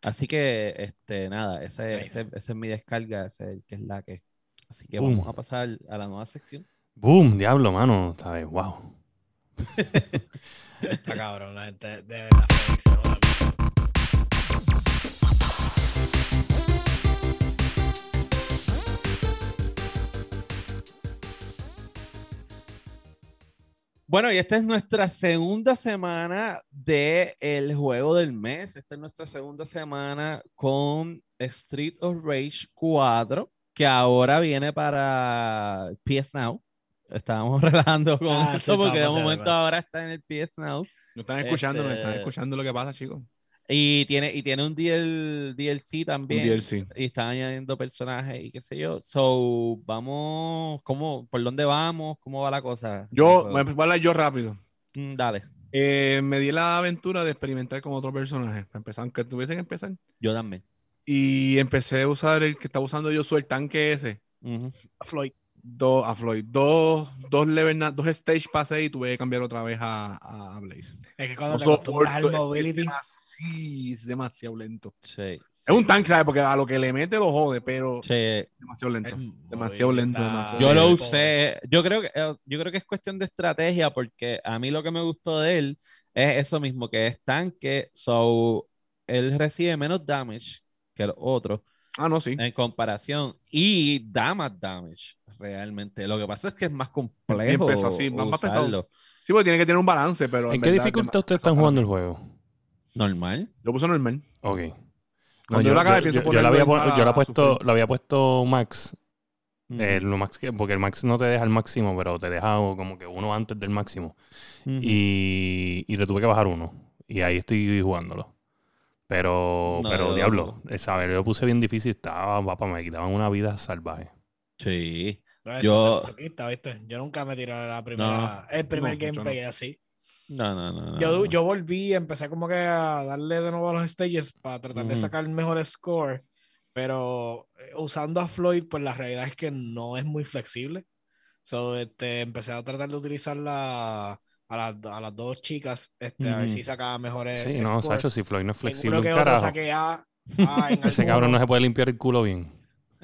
Así 0.02 0.26
que, 0.26 0.74
este, 0.76 1.30
nada, 1.30 1.64
ese, 1.64 1.96
Nice. 2.02 2.20
ese- 2.20 2.36
esa 2.36 2.52
es 2.52 2.56
mi 2.56 2.68
descarga, 2.68 3.24
ese 3.24 3.44
es 3.44 3.50
el 3.52 3.64
que 3.64 3.74
es 3.76 3.80
la 3.80 4.02
que. 4.02 4.22
Así 4.68 4.86
que 4.86 4.98
Boom. 5.00 5.12
vamos 5.12 5.28
a 5.28 5.32
pasar 5.32 5.78
a 5.88 5.96
la 5.96 6.06
nueva 6.08 6.26
sección. 6.26 6.66
Boom, 6.94 7.38
diablo, 7.38 7.72
mano. 7.72 8.14
¿Sabes? 8.18 8.44
Wow. 8.44 8.94
Está 10.82 11.14
cabrón, 11.16 11.54
la 11.54 11.64
gente 11.66 12.02
de 12.02 12.22
verdad. 12.24 12.46
Bueno, 24.12 24.30
y 24.30 24.36
esta 24.36 24.58
es 24.58 24.62
nuestra 24.62 25.08
segunda 25.08 25.74
semana 25.74 26.60
del 26.68 27.32
el 27.40 27.74
juego 27.74 28.14
del 28.14 28.34
mes. 28.34 28.76
Esta 28.76 28.94
es 28.94 29.00
nuestra 29.00 29.26
segunda 29.26 29.64
semana 29.64 30.42
con 30.54 31.22
Street 31.38 31.94
of 32.02 32.18
Rage 32.22 32.66
4, 32.74 33.50
que 33.72 33.86
ahora 33.86 34.38
viene 34.40 34.70
para 34.70 35.92
PS 36.04 36.34
Now. 36.34 36.62
Estábamos 37.08 37.62
relajando 37.62 38.18
con 38.18 38.28
Ah, 38.28 38.50
sí, 38.50 38.56
eso 38.58 38.76
porque 38.76 39.00
de 39.00 39.08
momento 39.08 39.50
ahora 39.50 39.78
está 39.78 40.04
en 40.04 40.10
el 40.10 40.20
PS 40.20 40.58
Now. 40.60 40.84
No 41.14 41.20
están 41.22 41.38
escuchando, 41.38 41.82
no 41.82 41.90
están 41.90 42.08
Este- 42.10 42.18
escuchando 42.18 42.54
lo 42.54 42.62
que 42.62 42.72
pasa, 42.74 42.92
chicos. 42.92 43.22
Y 43.74 44.04
tiene, 44.06 44.30
y 44.34 44.42
tiene 44.42 44.66
un 44.66 44.74
DL 44.74 45.54
DLC 45.56 46.00
Un 46.00 46.04
también. 46.04 46.42
DLC. 46.46 46.86
Y 46.94 47.06
están 47.06 47.28
añadiendo 47.30 47.76
personajes 47.78 48.44
y 48.44 48.50
qué 48.50 48.60
sé 48.60 48.76
yo. 48.76 49.00
So, 49.00 49.78
vamos, 49.86 50.80
¿cómo, 50.82 51.26
¿por 51.30 51.42
dónde 51.42 51.64
vamos? 51.64 52.18
¿Cómo 52.20 52.42
va 52.42 52.50
la 52.50 52.60
cosa? 52.60 53.08
Yo, 53.10 53.48
voy 53.50 53.60
a 53.60 53.82
hablar 53.82 53.98
yo 53.98 54.12
rápido. 54.12 54.58
Mm, 54.94 55.14
Dale, 55.16 55.44
Eh, 55.72 56.20
me 56.22 56.38
di 56.38 56.52
la 56.52 56.76
aventura 56.76 57.24
de 57.24 57.30
experimentar 57.30 57.80
con 57.80 57.94
otro 57.94 58.12
personaje. 58.12 58.66
Para 58.66 58.78
empezar, 58.80 59.02
aunque 59.04 59.24
tuviesen 59.24 59.56
que 59.56 59.60
empezar. 59.60 59.92
yo 60.20 60.34
también. 60.34 60.62
Y 61.06 61.58
empecé 61.58 62.02
a 62.02 62.08
usar 62.08 62.42
el 62.42 62.56
que 62.56 62.68
estaba 62.68 62.84
usando 62.84 63.10
yo, 63.10 63.22
el 63.36 63.46
tanque 63.46 63.92
ese. 63.92 64.20
Floyd. 65.00 65.32
Dos, 65.64 66.04
a 66.04 66.14
Floyd. 66.16 66.44
Dos, 66.48 67.08
dos, 67.30 67.46
level, 67.46 67.78
dos 67.94 68.06
stage 68.08 68.46
pasé 68.52 68.82
y 68.82 68.90
tuve 68.90 69.12
que 69.12 69.18
cambiar 69.18 69.42
otra 69.42 69.62
vez 69.62 69.78
a, 69.80 70.16
a, 70.16 70.58
Blaze. 70.58 70.96
Es 71.16 71.28
que 71.28 71.36
cuando 71.36 71.56
No 71.56 71.58
te 71.58 71.70
acostumbras 71.70 72.14
al 72.14 72.32
mobility. 72.32 72.80
Es, 72.80 72.86
demasi- 72.88 73.92
es 73.92 74.06
demasiado 74.06 74.56
lento. 74.56 74.94
Sí, 75.00 75.40
Es 75.66 75.74
un 75.74 75.86
tanque, 75.86 76.08
¿sabes? 76.08 76.24
Porque 76.24 76.40
a 76.40 76.56
lo 76.56 76.66
que 76.66 76.80
le 76.80 76.92
mete 76.92 77.16
lo 77.16 77.30
jode, 77.30 77.60
pero 77.60 78.00
sí. 78.02 78.44
demasiado 78.58 78.90
lento. 78.92 79.10
es 79.10 79.48
demasiado 79.48 79.92
lento, 79.92 80.20
demasiado 80.20 80.58
Yo 80.58 80.74
lo 80.74 80.88
usé, 80.90 81.60
yo 81.70 81.82
creo 81.84 82.00
que 82.00 82.10
eh, 82.12 82.32
yo 82.44 82.58
creo 82.58 82.72
que 82.72 82.78
es 82.78 82.84
cuestión 82.84 83.18
de 83.20 83.26
estrategia 83.26 83.90
porque 83.90 84.40
a 84.42 84.58
mí 84.58 84.72
lo 84.72 84.82
que 84.82 84.90
me 84.90 85.02
gustó 85.02 85.38
de 85.38 85.58
él 85.58 85.78
es 86.12 86.38
eso 86.38 86.58
mismo, 86.58 86.90
que 86.90 87.06
es 87.06 87.22
tanque, 87.22 87.88
so 87.94 88.66
él 89.06 89.38
recibe 89.38 89.76
menos 89.76 90.04
damage 90.04 90.62
que 90.94 91.04
el 91.04 91.12
otro 91.16 91.64
Ah, 91.98 92.08
no, 92.08 92.20
sí. 92.20 92.36
en 92.38 92.52
comparación 92.52 93.36
y 93.50 94.10
da 94.10 94.34
más 94.34 94.58
damage 94.58 95.16
realmente. 95.38 96.06
Lo 96.08 96.18
que 96.18 96.26
pasa 96.26 96.48
es 96.48 96.54
que 96.54 96.66
es 96.66 96.70
más 96.70 96.88
complejo 96.88 97.66
pesado, 97.66 97.92
sí, 97.92 98.10
más- 98.10 98.26
más 98.26 98.40
pesado. 98.40 98.88
Sí, 99.26 99.32
porque 99.32 99.44
tiene 99.44 99.58
que 99.58 99.66
tener 99.66 99.78
un 99.78 99.86
balance, 99.86 100.28
pero. 100.28 100.52
¿En 100.52 100.60
qué 100.60 100.70
verdad, 100.70 100.84
dificultad 100.84 101.20
ustedes 101.20 101.40
están 101.40 101.54
jugando 101.56 101.80
el 101.80 101.86
juego? 101.86 102.18
Normal. 102.94 103.50
Lo 103.62 103.72
puse 103.72 103.86
normal. 103.88 104.22
Ok. 104.40 104.60
Cuando 105.48 105.68
yo 105.68 105.74
la 105.74 105.80
acabe, 105.82 106.02
pienso 106.02 106.20
yo, 106.20 106.24
ponerlo 106.24 106.42
la 106.42 106.48
había, 106.62 106.96
yo 106.96 107.04
la, 107.04 107.14
puesto, 107.14 107.58
la 107.62 107.72
había 107.72 107.86
puesto 107.86 108.44
max, 108.46 108.96
eh, 109.70 110.00
lo 110.02 110.16
max 110.16 110.38
que- 110.38 110.52
porque 110.52 110.72
el 110.72 110.78
max 110.78 111.04
no 111.04 111.18
te 111.18 111.24
deja 111.26 111.44
el 111.44 111.50
máximo, 111.50 111.96
pero 111.96 112.18
te 112.18 112.30
deja 112.30 112.56
como 112.56 112.96
que 112.98 113.06
uno 113.06 113.34
antes 113.34 113.58
del 113.58 113.70
máximo. 113.70 114.16
Y, 114.64 115.84
y 115.88 115.96
le 115.96 116.06
tuve 116.06 116.20
que 116.20 116.26
bajar 116.26 116.46
uno. 116.46 116.72
Y 117.08 117.20
ahí 117.20 117.36
estoy 117.36 117.80
jugándolo. 117.82 118.31
Pero, 119.12 119.80
No, 119.82 119.90
pero 119.90 120.08
yo 120.08 120.14
diablo, 120.14 120.46
tampoco. 120.46 120.68
esa 120.74 120.96
vez 120.96 121.10
lo 121.10 121.22
puse 121.24 121.44
bien 121.44 121.60
difícil. 121.60 121.90
Estaba, 121.90 122.42
papá, 122.44 122.66
me 122.66 122.82
quitaban 122.82 123.12
una 123.12 123.28
vida 123.28 123.58
salvaje. 123.58 124.10
Sí. 124.58 125.22
No, 125.44 125.60
Yo- 125.60 125.98
es 125.98 126.04
masoquista, 126.06 126.48
¿viste? 126.48 126.80
Yo 126.86 126.98
nunca 126.98 127.24
me 127.24 127.36
tiré 127.36 127.52
la 127.52 127.82
primera, 127.84 128.46
el 128.50 128.66
primer 128.66 128.92
No, 128.92 128.98
yo 128.98 129.06
gameplay 129.12 129.42
no. 129.42 129.48
así. 129.50 129.78
No, 130.28 130.54
no, 130.54 130.72
no. 130.72 130.92
no, 130.92 131.00
Yo, 131.00 131.10
no. 131.18 131.24
yo 131.26 131.42
volví, 131.42 131.92
empecé 131.92 132.28
como 132.30 132.48
que 132.48 132.54
a 132.54 133.04
darle 133.04 133.40
de 133.42 133.50
nuevo 133.50 133.68
a 133.68 133.72
los 133.74 133.90
stages 133.90 134.32
para 134.32 134.60
tratar 134.60 134.86
de 134.86 134.96
sacar 134.96 135.24
el 135.24 135.30
mejor 135.30 135.62
score, 135.64 136.24
pero 136.72 137.48
eh, 137.58 137.72
usando 137.76 138.20
a 138.20 138.28
Floyd, 138.28 138.64
pues 138.70 138.82
la 138.82 138.94
realidad 138.94 139.24
es 139.26 139.36
que 139.36 139.50
no 139.50 139.98
es 139.98 140.04
muy 140.06 140.24
flexible. 140.24 140.84
So, 141.42 141.76
este, 141.76 142.20
empecé 142.22 142.52
a 142.52 142.62
tratar 142.62 142.88
de 142.88 142.96
utilizarla 142.96 144.20
a 144.52 144.56
las, 144.56 144.76
a 144.94 145.00
las 145.00 145.14
dos 145.16 145.40
chicas, 145.40 145.92
este, 145.98 146.28
a 146.28 146.38
ver 146.38 146.50
si 146.50 146.62
sacaba 146.62 146.98
mejores 146.98 147.40
Sí, 147.42 147.54
no. 147.54 147.80
Sacho, 147.82 148.10
si 148.10 148.22
Floyd 148.22 148.44
no 148.44 148.52
es 148.52 148.56
flexible, 148.58 148.96
un 148.98 149.02
que 149.02 149.12
otro 149.12 149.24
carajo. 149.24 149.46
saqué 149.46 149.72
A, 149.72 150.04
A 150.44 150.72
en 150.72 150.86
Ese 150.86 151.06
cabrón 151.06 151.32
no 151.32 151.38
se 151.38 151.46
puede 151.46 151.62
limpiar 151.62 151.88
el 151.88 151.98
culo 151.98 152.22
bien. 152.22 152.52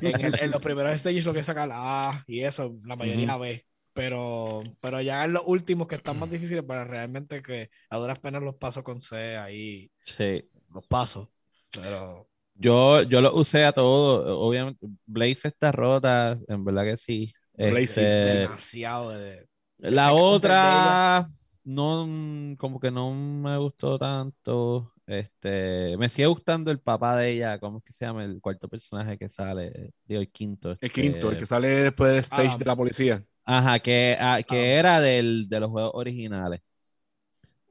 en, 0.00 0.24
el- 0.24 0.40
en 0.40 0.50
los 0.50 0.60
primeros 0.60 0.98
stages 0.98 1.24
lo 1.24 1.32
que 1.34 1.42
saca 1.42 1.66
la 1.66 2.10
A 2.10 2.24
y 2.26 2.40
eso, 2.42 2.76
la 2.84 2.96
mayoría 2.96 3.36
B. 3.36 3.64
Pero, 3.92 4.62
pero 4.80 5.00
ya 5.00 5.24
en 5.24 5.32
los 5.32 5.42
últimos 5.46 5.88
que 5.88 5.96
están 5.96 6.18
más 6.18 6.30
difíciles, 6.30 6.62
para 6.64 6.84
realmente 6.84 7.42
que 7.42 7.70
a 7.90 7.96
duras 7.98 8.18
penas 8.20 8.42
los 8.42 8.54
paso 8.56 8.84
con 8.84 9.00
C 9.00 9.36
ahí, 9.36 9.90
Sí. 10.02 10.42
los 10.72 10.86
paso. 10.86 11.30
Pero 11.72 12.28
Yo, 12.54 13.02
yo 13.02 13.20
lo 13.20 13.34
usé 13.34 13.64
a 13.64 13.72
todo. 13.72 14.38
Obviamente, 14.40 14.86
Blaze 15.06 15.48
está 15.48 15.72
rota, 15.72 16.38
en 16.48 16.64
verdad 16.64 16.84
que 16.84 16.96
sí. 16.96 17.32
Blaze 17.56 17.84
Este, 17.84 18.00
demasiado 18.02 19.10
de. 19.10 19.47
La 19.78 20.12
otra, 20.12 21.24
no, 21.64 22.56
como 22.58 22.80
que 22.80 22.90
no 22.90 23.12
me 23.12 23.56
gustó 23.58 23.98
tanto. 23.98 24.92
Este, 25.06 25.96
me 25.96 26.08
sigue 26.08 26.26
gustando 26.26 26.70
el 26.70 26.80
papá 26.80 27.16
de 27.16 27.30
ella, 27.30 27.58
¿cómo 27.58 27.78
es 27.78 27.84
que 27.84 27.92
se 27.92 28.04
llama? 28.04 28.24
El 28.24 28.40
cuarto 28.42 28.68
personaje 28.68 29.16
que 29.16 29.28
sale, 29.28 29.92
digo, 30.04 30.20
el 30.20 30.30
quinto. 30.30 30.68
El 30.68 30.72
este, 30.80 30.90
quinto, 30.90 31.30
el 31.30 31.38
que 31.38 31.46
sale 31.46 31.68
después 31.68 32.10
del 32.10 32.18
stage 32.20 32.48
Adam. 32.48 32.58
de 32.58 32.64
la 32.64 32.76
policía. 32.76 33.24
Ajá, 33.44 33.78
que, 33.78 34.16
ah, 34.20 34.40
que 34.46 34.56
Adam. 34.56 34.78
era 34.78 35.00
del, 35.00 35.48
de 35.48 35.60
los 35.60 35.70
juegos 35.70 35.92
originales. 35.94 36.60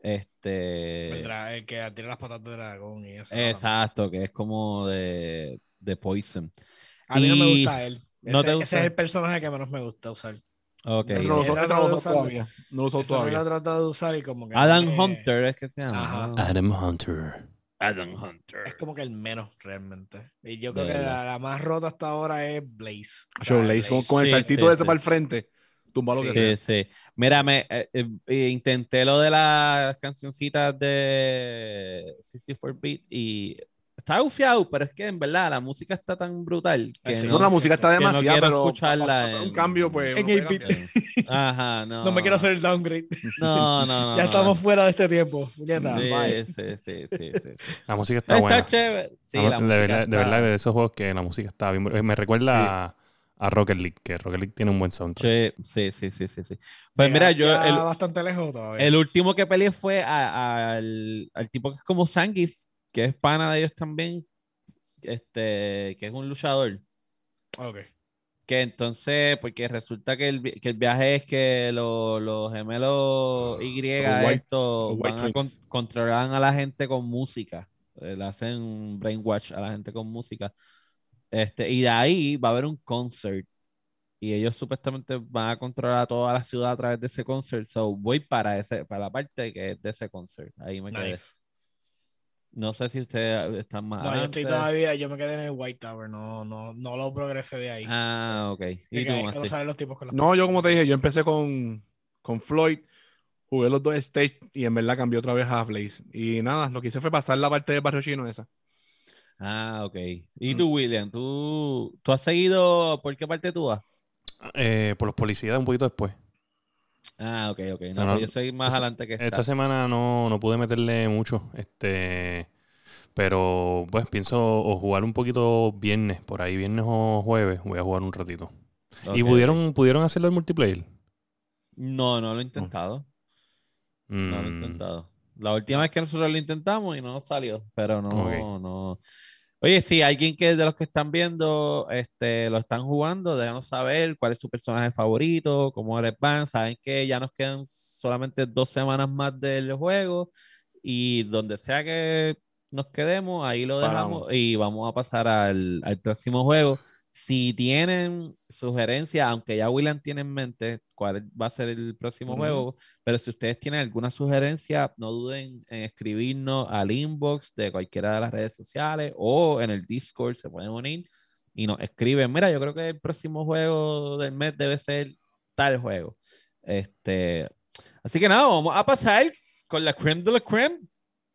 Este, 0.01 1.09
El, 1.09 1.65
que 1.65 1.91
tira 1.93 2.07
las 2.07 2.17
patas 2.17 2.43
de 2.43 2.51
dragón 2.51 3.05
y 3.05 3.17
eso. 3.17 3.35
exacto, 3.35 4.09
que 4.09 4.23
es 4.23 4.31
como 4.31 4.87
de, 4.87 5.59
de 5.79 5.95
Poison. 5.97 6.51
A 7.07 7.19
mí 7.19 7.27
no 7.27 7.35
me 7.35 7.51
gusta 7.51 7.83
él. 7.83 8.01
¿No 8.21 8.41
ese, 8.41 8.53
ese 8.53 8.79
es 8.79 8.85
el 8.85 8.93
personaje 8.93 9.41
que 9.41 9.49
menos 9.49 9.69
me 9.69 9.81
gusta 9.81 10.11
usar. 10.11 10.35
Ok. 10.89 11.09
Eso 11.09 11.27
no 11.29 11.35
lo 11.35 11.41
ha 11.41 11.63
eso 11.63 11.73
no 11.75 11.81
lo 11.81 11.87
de 11.89 11.93
usarlo. 11.95 12.17
todavía. 12.19 12.47
No 12.69 12.81
lo 12.83 12.87
he 12.87 13.03
todavía. 13.03 13.43
tratado 13.43 13.83
de 13.83 13.89
usar 13.89 14.15
y 14.15 14.23
como 14.23 14.47
que. 14.47 14.55
Adam 14.55 14.85
me- 14.85 14.99
Hunter 14.99 15.45
es 15.45 15.55
que 15.55 15.69
se 15.69 15.81
llama. 15.81 16.03
Ajá. 16.03 16.27
¿no? 16.27 16.35
Adam 16.37 16.71
Hunter. 16.71 17.47
Adam 17.79 18.13
Hunter. 18.15 18.59
Es 18.65 18.75
como 18.75 18.95
que 18.95 19.01
el 19.03 19.11
menos 19.11 19.49
realmente. 19.59 20.31
Y 20.43 20.59
yo 20.59 20.73
creo 20.73 20.85
De 20.85 20.93
que 20.93 20.99
la, 20.99 21.23
la 21.23 21.39
más 21.39 21.61
rota 21.61 21.87
hasta 21.87 22.07
ahora 22.09 22.47
es 22.49 22.63
Blaze. 22.65 23.27
O 23.39 23.43
Show 23.43 23.57
sea, 23.57 23.65
Blaze, 23.65 23.89
con, 23.89 24.03
con 24.03 24.21
el 24.21 24.27
Sí, 24.27 24.31
saltito 24.31 24.67
sí, 24.67 24.73
ese 24.73 24.77
sí. 24.77 24.83
para 24.85 24.95
el 24.95 24.99
frente. 25.01 25.49
Tumba 25.93 26.15
lo 26.15 26.21
Sí. 26.23 26.31
que 26.31 26.33
Sí, 26.57 26.63
sea. 26.65 26.83
sí. 26.83 26.89
Mira, 27.15 27.43
me, 27.43 27.65
eh, 27.69 27.89
eh, 27.93 28.07
eh, 28.27 28.47
intenté 28.49 29.05
lo 29.05 29.19
de 29.19 29.29
las 29.29 29.97
cancioncitas 29.97 30.77
de 30.79 32.15
64 32.21 32.79
Beat 32.81 33.01
y 33.09 33.57
estaba 34.07 34.21
bufiado, 34.21 34.69
pero 34.69 34.85
es 34.85 34.93
que 34.93 35.05
en 35.05 35.19
verdad 35.19 35.49
la 35.49 35.59
música 35.59 35.93
está 35.93 36.15
tan 36.15 36.45
brutal 36.45 36.93
que 37.03 37.13
sí. 37.13 37.27
No, 37.27 37.33
no, 37.33 37.39
la 37.39 37.49
música 37.49 37.73
está 37.73 37.97
que 37.97 38.03
no 38.05 38.13
pero 38.21 38.65
escucharla 38.65 39.23
hacer 39.25 39.41
un 39.41 39.47
en- 39.47 39.53
cambio, 39.53 39.91
pues. 39.91 40.15
en 40.15 40.23
uno 40.25 40.25
puede 40.25 40.45
8-bit. 40.47 40.61
cambiar. 40.61 41.27
Ajá, 41.27 41.85
no. 41.87 42.05
No 42.05 42.11
me 42.13 42.21
quiero 42.21 42.37
hacer 42.37 42.51
el 42.53 42.61
downgrade. 42.61 43.05
No, 43.39 43.85
no, 43.85 44.01
no. 44.11 44.11
ya 44.17 44.23
no. 44.23 44.29
estamos 44.29 44.59
fuera 44.59 44.85
de 44.85 44.91
este 44.91 45.09
tiempo. 45.09 45.51
bye. 45.57 46.45
Sí, 46.45 46.63
sí, 46.85 47.05
sí, 47.17 47.31
sí. 47.43 47.49
La 47.85 47.97
música 47.97 48.19
está, 48.19 48.35
Está, 48.37 48.41
buena. 48.47 48.65
chévere. 48.65 49.09
Sí, 49.19 49.37
la 49.37 49.43
de, 49.43 49.49
música 49.49 49.67
verdad, 49.67 49.97
de 49.97 50.03
está- 50.03 50.17
verdad, 50.17 50.41
de 50.41 50.55
esos 50.55 50.71
juegos 50.73 50.91
que 50.93 51.13
la 51.13 51.21
música 51.21 51.49
está 51.49 51.71
bien. 51.71 51.83
Me 52.05 52.15
recuerda 52.15 52.85
a, 52.85 52.95
a 53.39 53.49
Rocket 53.49 53.77
League, 53.77 53.95
que 54.03 54.17
Rocket 54.17 54.39
League 54.39 54.53
tiene 54.55 54.71
un 54.71 54.79
buen 54.79 54.91
soundtrack. 54.93 55.53
Sí, 55.63 55.91
sí, 55.91 55.91
sí, 55.91 56.11
sí, 56.11 56.27
sí, 56.29 56.43
sí. 56.45 56.55
Pues 56.95 57.11
mira, 57.11 57.31
yo 57.31 57.47
Ya 57.47 57.67
el, 57.67 57.75
bastante 57.75 58.23
lejos 58.23 58.53
todavía. 58.53 58.85
el 58.85 58.95
último 58.95 59.35
que 59.35 59.45
peleé 59.45 59.73
fue 59.73 60.01
a- 60.01 60.75
al, 60.77 61.29
al 61.33 61.49
tipo 61.49 61.71
que 61.71 61.75
es 61.77 61.83
como 61.83 62.07
Zangief, 62.07 62.55
que 62.97 63.05
es 63.05 63.15
pana 63.15 63.53
de 63.53 63.59
ellos 63.59 63.75
también, 63.75 64.25
este, 65.01 65.97
que 65.99 66.07
es 66.07 66.13
un 66.13 66.29
luchador. 66.29 66.81
Ok. 67.57 67.77
Que 68.45 68.61
entonces, 68.61 69.37
porque 69.41 69.67
resulta 69.67 70.15
que 70.15 70.29
el, 70.29 70.41
que 70.61 70.69
el 70.69 70.77
viaje 70.77 71.15
es 71.15 71.25
que 71.25 71.71
lo- 71.73 72.19
los 72.19 72.53
gemelos 72.53 73.57
Y, 73.61 73.81
estos, 74.35 74.89
los 74.89 75.01
van 75.01 75.19
a 75.19 75.29
con- 75.31 75.49
a 76.33 76.39
la 76.39 76.53
gente 76.53 76.87
con 76.87 77.05
música. 77.05 77.69
Eh, 77.95 78.15
Le 78.15 78.23
hacen 78.25 78.99
brainwash 78.99 79.51
a 79.53 79.59
la 79.61 79.71
gente 79.71 79.91
con 79.91 80.07
música. 80.11 80.53
Este, 81.31 81.69
y 81.69 81.81
de 81.81 81.89
ahí 81.89 82.37
va 82.37 82.49
a 82.49 82.51
haber 82.53 82.65
un 82.65 82.77
concert 82.77 83.47
y 84.19 84.33
ellos 84.33 84.55
supuestamente 84.57 85.17
van 85.21 85.51
a 85.51 85.57
controlar 85.59 85.99
a 86.03 86.07
toda 86.07 86.33
la 86.33 86.43
ciudad 86.43 86.71
a 86.73 86.77
través 86.77 86.99
de 86.99 87.07
ese 87.07 87.23
concert. 87.25 87.65
So 87.65 87.95
voy 87.95 88.19
para 88.21 88.57
ese, 88.59 88.85
para 88.85 89.01
la 89.03 89.11
parte 89.11 89.53
que 89.53 89.71
es 89.71 89.81
de 89.81 89.89
ese 89.91 90.09
concert. 90.09 90.53
Ahí 90.61 90.81
me 90.81 90.93
quedé. 90.93 91.23
No 92.57 92.73
sé 92.73 92.89
si 92.89 93.01
ustedes 93.01 93.55
están 93.55 93.87
más 93.87 94.03
No, 94.03 94.15
yo 94.15 94.23
estoy 94.23 94.43
todavía, 94.43 94.95
yo 94.95 95.07
me 95.09 95.15
quedé 95.15 95.35
en 95.35 95.39
el 95.41 95.51
White 95.51 95.77
Tower, 95.77 96.09
no, 96.09 96.43
no, 96.43 96.73
no 96.73 96.97
lo 96.97 97.13
progresé 97.13 97.57
de 97.57 97.69
ahí. 97.69 97.85
Ah, 97.87 98.49
ok. 98.51 98.61
¿Y 98.89 99.05
tú, 99.05 99.11
hay 99.11 99.27
que 99.27 99.63
los 99.65 99.77
tipos 99.77 99.95
con 99.95 100.07
las 100.07 100.15
No, 100.15 100.33
yo 100.33 100.47
como 100.47 100.63
te 100.63 100.69
dije, 100.69 100.87
yo 100.87 100.95
empecé 100.95 101.23
con, 101.23 101.83
con 102.23 102.41
Floyd, 102.41 102.79
jugué 103.47 103.69
los 103.69 103.83
dos 103.83 103.93
stage 103.95 104.39
y 104.53 104.65
en 104.65 104.73
verdad 104.73 104.97
cambié 104.97 105.19
otra 105.19 105.35
vez 105.35 105.45
a 105.45 105.63
Blaze. 105.65 106.03
Y 106.11 106.41
nada, 106.41 106.67
lo 106.69 106.81
que 106.81 106.87
hice 106.87 106.99
fue 106.99 107.11
pasar 107.11 107.37
la 107.37 107.49
parte 107.49 107.73
de 107.73 107.79
Barrio 107.79 108.01
Chino 108.01 108.27
esa. 108.27 108.47
Ah, 109.37 109.83
ok. 109.85 109.95
¿Y 110.39 110.55
Mm. 110.55 110.57
tú, 110.57 110.73
William? 110.73 111.11
¿Tú, 111.11 111.99
¿Tú 112.01 112.11
has 112.11 112.21
seguido 112.21 112.99
por 113.03 113.15
qué 113.15 113.27
parte 113.27 113.51
tú 113.51 113.65
vas? 113.65 113.81
Eh, 114.55 114.95
por 114.97 115.07
los 115.07 115.15
policías 115.15 115.59
un 115.59 115.65
poquito 115.65 115.85
después. 115.85 116.11
Ah, 117.17 117.49
ok, 117.51 117.59
ok. 117.73 117.81
No, 117.95 118.05
No, 118.05 118.15
no, 118.15 118.19
yo 118.19 118.27
soy 118.27 118.51
más 118.51 118.67
esta- 118.67 118.77
adelante 118.77 119.07
que 119.07 119.13
Esta 119.15 119.25
esta. 119.25 119.43
semana 119.43 119.87
no, 119.87 120.29
no 120.29 120.39
pude 120.39 120.57
meterle 120.57 121.07
mucho. 121.09 121.49
Este. 121.55 122.47
Pero 123.15 123.87
pues 123.91 124.07
pienso 124.07 124.39
o 124.61 124.77
jugar 124.79 125.03
un 125.03 125.13
poquito 125.13 125.73
viernes, 125.73 126.21
por 126.21 126.41
ahí 126.41 126.57
viernes 126.57 126.85
o 126.87 127.23
jueves, 127.23 127.61
voy 127.65 127.79
a 127.79 127.83
jugar 127.83 128.03
un 128.03 128.13
ratito. 128.13 128.51
¿Y 129.13 129.23
pudieron, 129.23 129.73
pudieron 129.73 130.03
hacerlo 130.03 130.29
en 130.29 130.35
multiplayer? 130.35 130.85
No, 131.77 132.19
no 132.19 132.33
lo 132.33 132.41
he 132.41 132.43
intentado. 132.43 133.05
No 134.23 134.41
lo 134.41 134.47
he 134.47 134.51
Mm, 134.51 134.51
intentado. 134.51 135.09
La 135.37 135.53
última 135.53 135.81
vez 135.81 135.91
que 135.91 136.01
nosotros 136.01 136.31
lo 136.31 136.37
intentamos 136.37 136.97
y 136.97 137.01
no 137.01 137.21
salió, 137.21 137.63
pero 137.75 138.01
no, 138.01 138.59
no. 138.59 138.99
Oye, 139.59 139.81
si 139.81 140.03
alguien 140.03 140.35
que 140.35 140.55
de 140.55 140.65
los 140.65 140.75
que 140.75 140.83
están 140.83 141.11
viendo 141.11 141.87
este, 141.89 142.49
lo 142.49 142.59
están 142.59 142.83
jugando, 142.83 143.35
déjanos 143.35 143.67
saber 143.67 144.15
cuál 144.19 144.33
es 144.33 144.39
su 144.39 144.49
personaje 144.49 144.91
favorito, 144.91 145.71
cómo 145.73 145.99
les 145.99 146.13
van. 146.19 146.45
Saben 146.45 146.77
que 146.81 147.07
ya 147.07 147.19
nos 147.19 147.31
quedan 147.33 147.65
solamente 147.65 148.45
dos 148.45 148.69
semanas 148.69 149.09
más 149.09 149.39
del 149.39 149.73
juego 149.73 150.31
y 150.83 151.23
donde 151.23 151.57
sea 151.57 151.83
que 151.83 152.37
nos 152.69 152.87
quedemos, 152.89 153.47
ahí 153.47 153.65
lo 153.65 153.79
dejamos 153.79 154.21
Paramos. 154.25 154.33
y 154.33 154.55
vamos 154.55 154.89
a 154.89 154.93
pasar 154.93 155.27
al, 155.27 155.81
al 155.83 155.99
próximo 155.99 156.43
juego. 156.43 156.77
Si 157.19 157.51
tienen 157.51 158.37
sugerencias, 158.47 159.27
aunque 159.27 159.57
ya 159.57 159.71
William 159.71 159.99
tiene 159.99 160.21
en 160.21 160.31
mente 160.31 160.81
cuál 160.93 161.27
va 161.29 161.47
a 161.47 161.49
ser 161.49 161.69
el 161.69 161.97
próximo 161.97 162.33
Ujú. 162.33 162.41
juego, 162.41 162.75
pero 163.03 163.17
si 163.17 163.31
ustedes 163.31 163.59
tienen 163.59 163.79
alguna 163.79 164.11
sugerencia, 164.11 164.93
no 164.97 165.11
duden 165.11 165.65
en 165.67 165.83
escribirnos 165.83 166.67
al 166.69 166.91
inbox 166.91 167.55
de 167.55 167.71
cualquiera 167.71 168.13
de 168.13 168.21
las 168.21 168.31
redes 168.31 168.53
sociales 168.53 169.13
o 169.15 169.59
en 169.59 169.71
el 169.71 169.83
Discord, 169.83 170.35
se 170.35 170.47
pueden 170.47 170.69
unir 170.69 171.09
y 171.55 171.65
nos 171.65 171.79
escriben, 171.79 172.31
mira, 172.31 172.51
yo 172.51 172.59
creo 172.59 172.75
que 172.75 172.89
el 172.89 172.99
próximo 172.99 173.45
juego 173.45 174.19
del 174.19 174.31
mes 174.31 174.55
debe 174.55 174.77
ser 174.77 175.15
tal 175.55 175.79
juego. 175.79 176.15
Este, 176.61 177.49
así 178.03 178.19
que 178.19 178.29
nada, 178.29 178.45
vamos 178.45 178.75
a 178.75 178.85
pasar 178.85 179.33
con 179.67 179.83
la 179.83 179.93
creme 179.93 180.21
de 180.21 180.31
la 180.33 180.39
creme, 180.39 180.81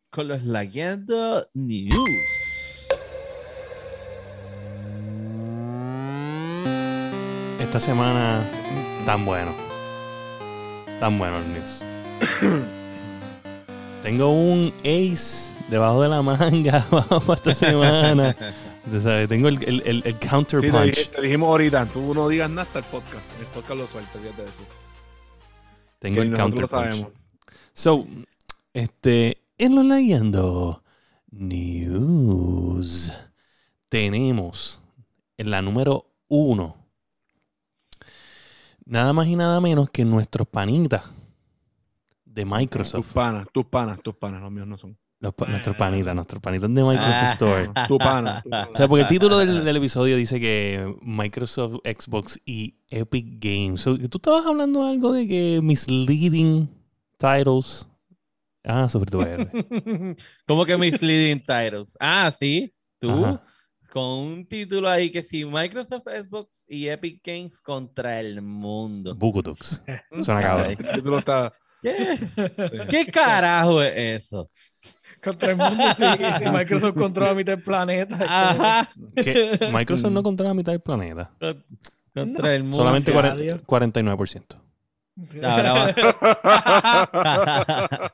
con 0.09 0.29
los 0.29 0.41
Leyenda 0.43 1.45
News. 1.53 2.42
Esta 7.73 7.87
semana 7.87 8.43
tan 9.03 9.25
bueno. 9.25 9.51
Tan 10.99 11.17
bueno 11.17 11.37
el 11.39 11.53
news. 11.53 11.81
Tengo 14.03 14.29
un 14.29 14.71
ace 14.81 15.51
debajo 15.71 16.03
de 16.03 16.09
la 16.09 16.21
manga 16.21 16.85
para 17.25 17.33
esta 17.33 17.51
semana. 17.51 18.35
Sabes, 19.01 19.27
Tengo 19.27 19.47
el, 19.47 19.63
el, 19.63 19.81
el, 19.87 20.03
el 20.05 20.19
counter 20.19 20.61
Sí, 20.61 20.69
punch. 20.69 21.09
te 21.09 21.21
dijimos 21.23 21.47
ahorita, 21.47 21.87
tú 21.87 22.13
no 22.13 22.29
digas 22.29 22.47
nada 22.47 22.61
hasta 22.61 22.77
el 22.77 22.85
podcast. 22.85 23.25
El 23.39 23.47
podcast 23.47 23.79
lo 23.79 23.87
suelta, 23.87 24.19
fíjate 24.19 24.43
de 24.43 24.49
eso. 24.49 24.63
Tengo 25.97 26.15
Que 26.17 26.21
el 26.27 26.33
counter 26.35 26.61
lo 26.61 26.67
punch. 26.67 26.79
sabemos. 26.91 27.07
So, 27.73 28.05
este, 28.71 29.47
en 29.57 29.73
lo 29.73 29.81
leyendo 29.81 30.83
news, 31.31 33.11
tenemos 33.89 34.83
en 35.37 35.49
la 35.49 35.63
número 35.63 36.11
uno, 36.27 36.82
nada 38.85 39.13
más 39.13 39.27
y 39.27 39.35
nada 39.35 39.59
menos 39.61 39.89
que 39.89 40.05
nuestros 40.05 40.47
panitas 40.47 41.03
de 42.25 42.43
Tus 42.43 42.51
Microsoft. 42.51 43.13
panas, 43.13 43.47
tus 43.51 43.65
panas, 43.65 43.99
tus 44.01 44.15
panas, 44.15 44.41
los 44.41 44.51
míos 44.51 44.67
no 44.67 44.77
son. 44.77 44.97
Los 45.19 45.33
pa- 45.35 45.45
nuestros 45.45 45.75
panitas, 45.77 46.13
nuestros 46.13 46.41
panitas 46.41 46.73
de 46.73 46.83
Microsoft 46.83 47.23
Ah. 47.23 47.31
Store. 47.33 47.69
Tu 47.87 47.97
pana. 47.97 48.41
tu 48.43 48.49
pana. 48.49 48.69
O 48.73 48.75
sea, 48.75 48.87
porque 48.89 49.03
el 49.03 49.07
título 49.07 49.37
del, 49.37 49.63
del 49.63 49.77
episodio 49.77 50.17
dice 50.17 50.39
que 50.39 50.93
Microsoft, 51.01 51.77
Xbox 51.85 52.39
y 52.45 52.75
Epic 52.89 53.25
Games. 53.39 53.79
So, 53.81 53.97
¿Tú 53.97 54.17
estabas 54.17 54.45
hablando 54.45 54.85
algo 54.85 55.13
de 55.13 55.27
que 55.27 55.59
misleading 55.63 56.67
titles? 57.17 57.87
Ah, 58.65 58.89
sobre 58.89 59.11
tu 59.11 59.21
R. 59.21 60.15
¿Cómo 60.45 60.65
que 60.65 60.77
misleading 60.77 61.39
titles? 61.39 61.95
Ah, 62.01 62.31
sí, 62.37 62.73
tú. 62.99 63.11
Ajá. 63.11 63.43
Con 63.93 64.03
un 64.09 64.47
título 64.47 64.89
ahí 64.89 65.11
que 65.11 65.21
sí, 65.21 65.45
Microsoft, 65.45 66.07
Xbox 66.07 66.65
y 66.67 66.87
Epic 66.87 67.21
Games 67.23 67.61
contra 67.61 68.19
el 68.19 68.41
mundo. 68.41 69.13
Bukutux. 69.13 69.83
Suena 70.23 70.41
cabrón. 70.41 70.71
El 70.71 70.77
título 70.95 71.19
está. 71.19 71.53
¿Qué, 71.79 72.17
sí. 72.17 72.77
¿Qué 72.89 73.05
carajo 73.11 73.83
es 73.83 74.23
eso? 74.23 74.49
Contra 75.23 75.51
el 75.51 75.57
mundo, 75.57 75.83
sí, 75.95 76.03
sí, 76.39 76.45
Microsoft 76.49 76.95
controla 76.97 77.35
mitad 77.35 77.53
del 77.53 77.63
planeta. 77.63 78.17
Ajá. 78.27 78.89
Microsoft 79.71 80.11
no 80.11 80.23
controla 80.23 80.49
la 80.49 80.53
mitad 80.55 80.71
del 80.71 80.81
planeta. 80.81 81.31
Con- 81.39 81.63
Contra 82.15 82.55
el 82.55 82.63
mundo. 82.63 82.77
Solamente 82.77 83.11
gracias 83.11 83.59
a 83.61 83.65
40 83.65 84.01
Dios. 84.15 84.55
49%. 85.27 85.43
Ahora, 85.43 85.73
va- 85.73 85.93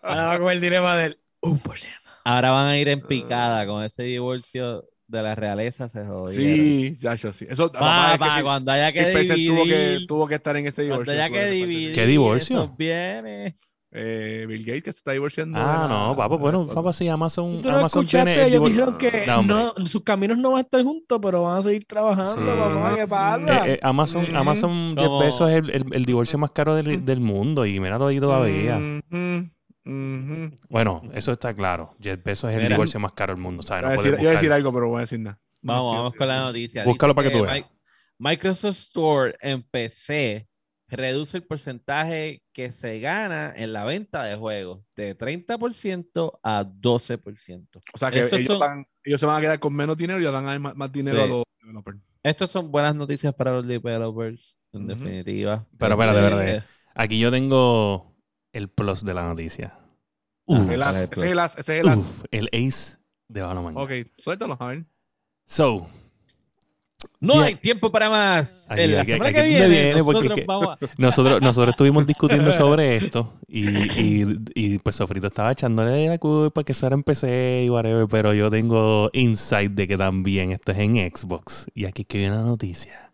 Ahora 0.01 0.27
va 0.27 0.39
con 0.39 0.51
el 0.51 0.59
dilema 0.59 0.97
del 0.97 1.17
1%. 1.41 1.87
ahora 2.25 2.51
van 2.51 2.67
a 2.67 2.77
ir 2.77 2.89
en 2.89 2.99
picada 3.01 3.65
con 3.65 3.81
ese 3.83 4.03
divorcio 4.03 4.83
de 5.09 5.21
la 5.23 5.35
realeza. 5.35 5.89
Se 5.89 6.05
jodieron. 6.05 6.29
Sí, 6.57 6.95
ya, 6.99 7.15
yo 7.15 7.33
sí. 7.33 7.45
Eso, 7.49 7.71
papá, 7.71 8.13
es 8.13 8.19
pa, 8.19 8.37
que 8.37 8.43
cuando 8.43 8.71
haya 8.71 8.91
que 8.93 9.09
dividir. 9.09 9.47
tuvo 9.49 9.63
que, 9.65 9.99
tuvo 10.07 10.27
que 10.27 10.35
estar 10.35 10.55
en 10.57 10.67
ese 10.67 10.87
cuando 10.87 11.03
divorcio. 11.03 11.13
haya 11.13 11.27
tuvo 11.27 11.37
que 11.37 11.45
dividir. 11.51 11.93
¿Qué 11.95 12.05
divorcio? 12.05 12.75
bienes. 12.77 13.55
Eh, 13.91 14.45
Bill 14.47 14.63
Gates 14.65 14.83
que 14.83 14.91
se 14.91 14.97
está 14.99 15.13
divorciando. 15.13 15.57
Ah, 15.59 15.79
la- 15.81 15.87
no, 15.87 16.15
papá. 16.15 16.35
Bueno, 16.35 16.67
papá, 16.67 16.93
sí, 16.93 17.07
Amazon, 17.07 17.59
¿Tú 17.59 17.71
no 17.71 17.77
Amazon 17.79 18.05
tiene 18.05 18.33
escuchaste? 18.33 18.55
el 18.55 18.61
Ellos 18.61 18.69
dijeron 18.69 18.97
que 18.99 19.25
No, 19.43 19.73
sus 19.87 20.03
caminos 20.03 20.37
no 20.37 20.51
van 20.51 20.59
a 20.59 20.61
estar 20.61 20.83
juntos, 20.83 21.19
pero 21.19 21.41
van 21.41 21.57
a 21.57 21.61
seguir 21.63 21.85
trabajando, 21.85 22.35
Sí. 22.35 22.59
papá. 22.59 22.95
¿Qué 22.95 23.07
pasa? 23.07 23.67
Eh, 23.67 23.73
eh, 23.73 23.79
Amazon, 23.81 24.25
Ujú. 24.25 24.35
Amazon 24.35 24.95
Jeff 24.95 25.07
Como- 25.07 25.19
Bezos 25.21 25.49
es 25.49 25.55
el, 25.57 25.69
el- 25.71 25.85
el 25.95 26.05
divorcio 26.05 26.37
más 26.37 26.51
caro 26.51 26.75
del, 26.75 27.03
del 27.03 27.19
mundo 27.19 27.65
y 27.65 27.79
míralo 27.79 28.05
ahí 28.05 28.19
todavía. 28.19 28.77
Bueno, 29.83 31.01
eso 31.13 31.31
está 31.31 31.53
claro. 31.53 31.95
Jeff 31.99 32.21
Bezos 32.23 32.49
es 32.51 32.57
el 32.57 32.63
Mira. 32.63 32.75
divorcio 32.75 32.99
más 32.99 33.13
caro 33.13 33.33
del 33.33 33.41
mundo. 33.41 33.63
¿sabes? 33.63 33.83
No 33.83 33.89
a 33.89 33.91
decir, 33.93 34.11
puedes 34.11 34.21
iba 34.23 34.31
a 34.31 34.33
decir 34.33 34.49
buscar- 34.49 34.57
algo, 34.57 34.71
pero 34.73 34.85
no 34.85 34.89
voy 34.91 34.97
a 34.97 35.01
decir 35.01 35.19
nada. 35.19 35.39
Vamos, 35.61 35.91
vamos 35.97 36.13
con 36.15 36.27
la 36.27 36.39
noticia. 36.39 36.83
Búscalo 36.85 37.13
Dice 37.13 37.15
para 37.15 37.29
que 37.29 37.35
tú 37.37 37.43
veas. 37.43 37.57
Mi- 38.19 38.29
Microsoft 38.29 38.77
Store 38.77 39.35
en 39.41 39.63
PC 39.63 40.47
reduce 40.87 41.37
el 41.37 41.43
porcentaje 41.43 42.41
que 42.53 42.71
se 42.71 42.99
gana 42.99 43.53
en 43.55 43.73
la 43.73 43.83
venta 43.85 44.23
de 44.23 44.35
juegos 44.35 44.81
de 44.95 45.15
30% 45.15 46.39
a 46.43 46.63
12%. 46.65 47.79
O 47.93 47.97
sea 47.97 48.09
que 48.11 48.19
ellos, 48.25 48.43
son- 48.45 48.59
van- 48.59 48.85
ellos 49.03 49.19
se 49.19 49.25
van 49.25 49.37
a 49.37 49.41
quedar 49.41 49.59
con 49.59 49.73
menos 49.73 49.97
dinero 49.97 50.19
y 50.19 50.23
ya 50.23 50.31
dan 50.31 50.47
a 50.47 50.57
más, 50.59 50.75
más 50.75 50.91
dinero 50.91 51.17
Sí. 51.17 51.23
a 51.23 51.27
los 51.27 51.43
developers. 51.61 51.99
Estas 52.23 52.51
son 52.51 52.69
buenas 52.71 52.95
noticias 52.95 53.33
para 53.33 53.53
los 53.53 53.65
developers, 53.67 54.57
en 54.73 54.87
definitiva. 54.87 55.65
Pero 55.77 55.93
espérate, 55.93 56.19
Eh, 56.19 56.23
espérate. 56.27 56.63
Aquí 56.95 57.19
yo 57.19 57.31
tengo 57.31 58.08
el 58.59 58.69
plus 58.69 59.03
de 59.03 59.13
la 59.13 59.23
noticia. 59.23 59.77
Uf, 60.45 60.69
El 60.69 60.81
as, 60.83 60.95
ese 60.95 61.13
es 61.15 61.23
el 61.31 61.39
as, 61.39 61.57
ese 61.57 61.73
es 61.75 61.81
el 61.85 61.89
as. 61.89 61.97
uf, 61.97 62.23
el 62.31 62.47
ace 62.53 62.97
de 63.27 63.41
Balomanga. 63.41 63.81
Ok, 63.81 63.91
suéltalo, 64.17 64.57
a 64.59 64.67
ver. 64.67 64.85
So, 65.45 65.87
No 67.21 67.39
hay 67.41 67.55
tiempo 67.55 67.91
para 67.91 68.09
más. 68.09 68.69
En 68.71 68.93
la 68.95 69.01
aquí- 69.01 69.11
semana 69.13 69.29
aquí 69.29 69.39
que 69.39 69.47
viene, 69.47 69.67
viene, 69.69 70.03
porque 70.03 70.13
nosotros 70.13 70.31
es 70.37 70.41
que- 70.41 70.45
vamos 70.47 70.69
a... 70.69 70.77
nosotros, 70.97 71.41
nosotros 71.41 71.73
estuvimos 71.73 72.05
discutiendo 72.05 72.51
sobre 72.51 72.97
esto 72.97 73.33
y, 73.47 73.69
y, 73.69 74.39
y, 74.55 74.79
pues 74.79 74.95
Sofrito 74.97 75.27
estaba 75.27 75.51
echándole 75.51 76.07
la 76.07 76.17
culpa 76.17 76.63
que 76.63 76.71
eso 76.73 76.87
era 76.87 76.95
en 76.95 77.03
PC 77.03 77.63
y 77.65 77.69
whatever, 77.69 78.07
pero 78.09 78.33
yo 78.33 78.49
tengo 78.49 79.09
insight 79.13 79.71
de 79.71 79.87
que 79.87 79.97
también 79.97 80.51
esto 80.51 80.71
es 80.73 80.79
en 80.79 80.95
Xbox. 80.97 81.67
Y 81.73 81.85
aquí 81.85 82.01
es 82.01 82.07
que 82.07 82.17
viene 82.17 82.35
la 82.35 82.43
noticia. 82.43 83.13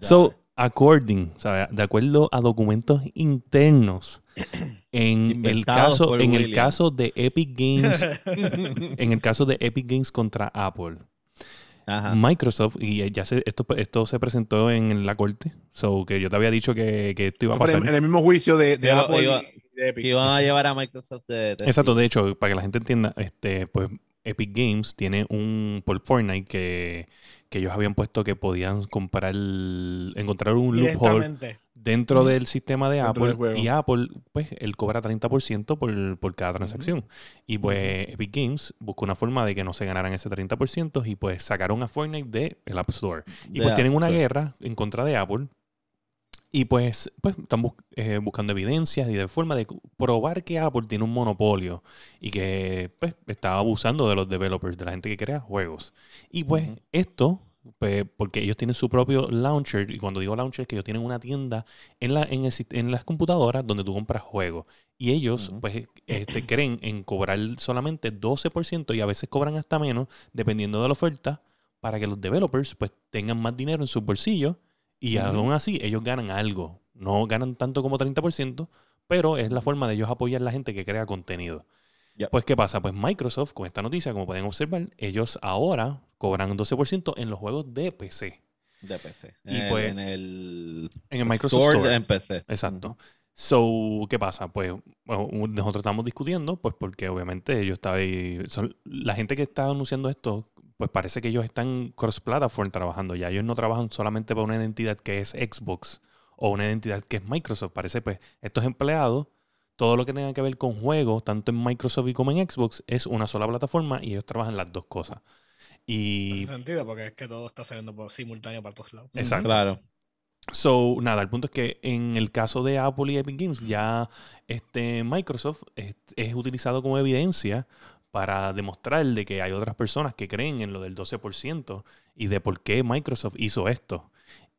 So, 0.00 0.34
according, 0.58 1.32
o 1.36 1.40
sea, 1.40 1.68
de 1.70 1.82
acuerdo 1.82 2.28
a 2.32 2.40
documentos 2.40 3.02
internos, 3.14 4.22
en 4.92 5.44
el 5.46 5.64
caso, 5.64 6.18
en 6.18 6.34
el 6.34 6.52
caso 6.52 6.90
de 6.90 7.12
Epic 7.16 7.50
Games, 7.56 8.02
en 8.26 9.12
el 9.12 9.20
caso 9.20 9.46
de 9.46 9.56
Epic 9.60 9.86
Games 9.88 10.12
contra 10.12 10.48
Apple, 10.52 10.98
Ajá. 11.86 12.14
Microsoft, 12.14 12.76
y 12.80 13.10
ya 13.10 13.24
se, 13.24 13.42
esto, 13.46 13.64
esto 13.76 14.04
se 14.06 14.18
presentó 14.20 14.70
en 14.70 15.06
la 15.06 15.14
corte, 15.14 15.52
so 15.70 16.04
que 16.04 16.20
yo 16.20 16.28
te 16.28 16.36
había 16.36 16.50
dicho 16.50 16.74
que, 16.74 17.14
que 17.16 17.28
esto 17.28 17.46
iba 17.46 17.54
a 17.54 17.56
en, 17.56 17.60
pasar. 17.60 17.88
en 17.88 17.94
el 17.94 18.02
mismo 18.02 18.20
juicio 18.20 18.56
de, 18.56 18.76
de 18.76 18.88
Iba- 18.88 19.00
Apple 19.02 19.22
iba- 19.22 19.42
y 19.42 19.62
de 19.80 19.88
Epic. 19.88 20.02
que 20.02 20.08
iban 20.08 20.28
a 20.28 20.40
llevar 20.42 20.66
a 20.66 20.74
Microsoft 20.74 21.22
de, 21.28 21.56
de- 21.56 21.64
Exacto, 21.64 21.94
de 21.94 22.04
hecho, 22.04 22.34
para 22.38 22.50
que 22.50 22.56
la 22.56 22.62
gente 22.62 22.78
entienda, 22.78 23.14
este, 23.16 23.66
pues 23.68 23.88
Epic 24.24 24.50
Games 24.54 24.94
tiene 24.96 25.24
un 25.30 25.82
por 25.86 26.04
Fortnite 26.04 26.44
que, 26.46 27.08
que 27.48 27.58
ellos 27.58 27.72
habían 27.72 27.94
puesto 27.94 28.24
que 28.24 28.36
podían 28.36 28.84
comprar 28.84 29.34
encontrar 29.34 30.54
un 30.54 30.80
loophole 30.80 31.58
dentro 31.74 32.24
del 32.24 32.46
sistema 32.46 32.90
de 32.90 32.96
Dentro 32.96 33.26
Apple 33.26 33.48
del 33.48 33.58
y 33.58 33.68
Apple 33.68 34.08
pues 34.32 34.52
él 34.58 34.76
cobra 34.76 35.00
30% 35.00 35.78
por, 35.78 36.18
por 36.18 36.34
cada 36.34 36.52
transacción. 36.52 37.04
Y 37.46 37.58
pues 37.58 38.08
Epic 38.10 38.34
Games 38.34 38.74
buscó 38.78 39.04
una 39.04 39.14
forma 39.14 39.46
de 39.46 39.54
que 39.54 39.64
no 39.64 39.72
se 39.72 39.86
ganaran 39.86 40.12
ese 40.12 40.28
30% 40.28 41.06
y 41.06 41.16
pues 41.16 41.42
sacaron 41.42 41.82
a 41.82 41.88
Fortnite 41.88 42.28
de 42.28 42.58
el 42.66 42.78
App 42.78 42.90
Store. 42.90 43.22
Y 43.50 43.58
De 43.58 43.62
pues 43.62 43.74
tienen 43.74 43.94
una 43.94 44.08
guerra 44.08 44.56
en 44.60 44.74
contra 44.74 45.04
de 45.04 45.16
Apple 45.16 45.48
y 46.50 46.64
pues, 46.64 47.12
pues 47.20 47.36
están 47.38 47.62
bus- 47.62 47.74
eh, 47.96 48.18
buscando 48.18 48.52
evidencias 48.52 49.08
y 49.10 49.14
de 49.14 49.28
forma 49.28 49.54
de 49.54 49.66
probar 49.96 50.44
que 50.44 50.58
Apple 50.58 50.82
tiene 50.88 51.04
un 51.04 51.12
monopolio 51.12 51.82
y 52.20 52.30
que 52.30 52.90
pues, 52.98 53.14
está 53.26 53.58
abusando 53.58 54.08
de 54.08 54.14
los 54.16 54.28
developers, 54.28 54.76
de 54.78 54.84
la 54.86 54.92
gente 54.92 55.10
que 55.10 55.16
crea 55.24 55.40
juegos. 55.40 55.92
Y 56.30 56.44
pues 56.44 56.68
esto, 56.92 57.42
pues, 57.78 58.04
porque 58.16 58.40
ellos 58.40 58.56
tienen 58.56 58.74
su 58.74 58.88
propio 58.88 59.28
launcher, 59.30 59.90
y 59.90 59.98
cuando 59.98 60.20
digo 60.20 60.36
launcher, 60.36 60.62
es 60.62 60.68
que 60.68 60.76
ellos 60.76 60.84
tienen 60.84 61.02
una 61.04 61.20
tienda 61.20 61.66
en, 62.00 62.14
la, 62.14 62.22
en, 62.22 62.44
el 62.46 62.52
sis- 62.52 62.66
en 62.72 62.90
las 62.90 63.04
computadoras 63.04 63.66
donde 63.66 63.84
tú 63.84 63.92
compras 63.94 64.22
juegos. 64.22 64.64
Y 64.96 65.12
ellos, 65.12 65.52
pues, 65.60 65.86
este, 66.06 66.46
creen 66.46 66.78
en 66.82 67.04
cobrar 67.04 67.38
solamente 67.58 68.10
12% 68.10 68.94
y 68.94 69.00
a 69.00 69.06
veces 69.06 69.28
cobran 69.28 69.56
hasta 69.56 69.78
menos, 69.78 70.08
dependiendo 70.32 70.80
de 70.82 70.88
la 70.88 70.92
oferta, 70.92 71.42
para 71.80 72.00
que 72.00 72.06
los 72.06 72.20
developers, 72.20 72.74
pues, 72.74 72.92
tengan 73.10 73.40
más 73.40 73.56
dinero 73.56 73.82
en 73.82 73.86
sus 73.88 74.02
bolsillos 74.04 74.56
y 75.00 75.16
aún 75.18 75.52
así 75.52 75.78
ellos 75.82 76.02
ganan 76.02 76.30
algo. 76.30 76.80
No 76.94 77.26
ganan 77.26 77.54
tanto 77.56 77.82
como 77.82 77.96
30%, 77.98 78.68
pero 79.06 79.36
es 79.36 79.52
la 79.52 79.60
forma 79.62 79.86
de 79.88 79.94
ellos 79.94 80.10
apoyar 80.10 80.40
a 80.42 80.44
la 80.44 80.52
gente 80.52 80.74
que 80.74 80.84
crea 80.84 81.06
contenido. 81.06 81.64
Pues, 82.32 82.44
¿qué 82.44 82.56
pasa? 82.56 82.80
Pues 82.82 82.94
Microsoft, 82.94 83.52
con 83.52 83.66
esta 83.66 83.80
noticia, 83.80 84.12
como 84.12 84.26
pueden 84.26 84.44
observar, 84.44 84.88
ellos 84.96 85.38
ahora 85.40 86.02
cobran 86.18 86.56
12% 86.56 87.14
en 87.16 87.30
los 87.30 87.38
juegos 87.38 87.72
de 87.72 87.92
PC. 87.92 88.42
De 88.82 88.98
PC. 88.98 89.34
Y 89.44 89.56
En 89.56 89.62
el- 89.62 89.70
pues- 89.70 89.90
en 89.92 89.98
el, 90.00 90.90
En 91.10 91.20
el 91.20 91.26
Microsoft 91.26 91.62
Store. 91.70 91.94
en 91.94 92.04
PC. 92.04 92.44
Exacto. 92.48 92.96
So, 93.34 94.04
¿qué 94.10 94.18
pasa? 94.18 94.48
Pues 94.48 94.72
bueno, 95.04 95.28
nosotros 95.48 95.76
estamos 95.76 96.04
discutiendo, 96.04 96.56
pues 96.56 96.74
porque 96.76 97.08
obviamente 97.08 97.60
ellos 97.60 97.74
estaban 97.74 98.00
ahí, 98.00 98.40
son- 98.48 98.74
la 98.84 99.14
gente 99.14 99.36
que 99.36 99.42
está 99.42 99.66
anunciando 99.70 100.08
esto, 100.10 100.50
pues 100.78 100.90
parece 100.90 101.22
que 101.22 101.28
ellos 101.28 101.44
están 101.46 101.92
cross-platform 101.96 102.72
trabajando 102.72 103.16
ya. 103.16 103.30
Ellos 103.30 103.44
no 103.44 103.56
trabajan 103.56 103.90
solamente 103.92 104.34
para 104.36 104.44
una 104.46 104.56
identidad 104.56 104.98
que 104.98 105.20
es 105.20 105.30
Xbox 105.32 106.02
o 106.38 106.50
una 106.50 106.66
identidad 106.66 107.02
que 107.02 107.18
es 107.18 107.24
Microsoft. 107.28 107.72
Parece 107.74 108.02
pues 108.02 108.20
estos 108.42 108.64
empleados, 108.64 109.28
todo 109.76 109.96
lo 109.96 110.06
que 110.06 110.14
tenga 110.14 110.34
que 110.34 110.42
ver 110.42 110.58
con 110.58 110.80
juegos, 110.80 111.24
tanto 111.24 111.52
en 111.52 111.64
Microsoft 111.64 112.08
y 112.08 112.14
como 112.14 112.32
en 112.32 112.48
Xbox, 112.50 112.84
es 112.88 113.06
una 113.06 113.28
sola 113.28 113.48
plataforma 113.48 114.00
y 114.02 114.12
ellos 114.12 114.26
trabajan 114.26 114.56
las 114.58 114.72
dos 114.72 114.86
cosas. 114.86 115.22
En 116.28 116.36
Y 116.36 116.36
ese 116.36 116.52
sentido, 116.52 116.86
porque 116.86 117.06
es 117.06 117.12
que 117.14 117.28
todo 117.28 117.46
está 117.46 117.64
saliendo 117.64 117.94
por 117.94 118.10
simultáneo 118.12 118.62
para 118.62 118.74
todos 118.74 118.92
lados. 118.94 119.10
Exacto. 119.14 119.48
Claro. 119.48 119.80
So, 120.52 120.96
nada, 121.02 121.22
el 121.22 121.28
punto 121.30 121.46
es 121.48 121.52
que 121.52 121.80
en 121.82 122.16
el 122.16 122.32
caso 122.32 122.62
de 122.62 122.78
Apple 122.78 123.12
y 123.12 123.18
Epic 123.18 123.40
Games, 123.40 123.60
ya 123.66 124.10
este 124.48 125.04
Microsoft 125.04 125.62
es, 125.76 125.96
es 126.16 126.34
utilizado 126.34 126.82
como 126.82 126.98
evidencia 126.98 127.68
para 128.10 128.52
demostrar 128.52 129.04
de 129.06 129.24
que 129.24 129.42
hay 129.42 129.52
otras 129.52 129.74
personas 129.74 130.14
que 130.14 130.28
creen 130.28 130.60
en 130.60 130.72
lo 130.72 130.80
del 130.80 130.94
12% 130.94 131.84
y 132.16 132.26
de 132.28 132.40
por 132.40 132.62
qué 132.62 132.82
Microsoft 132.82 133.34
hizo 133.38 133.68
esto. 133.68 134.10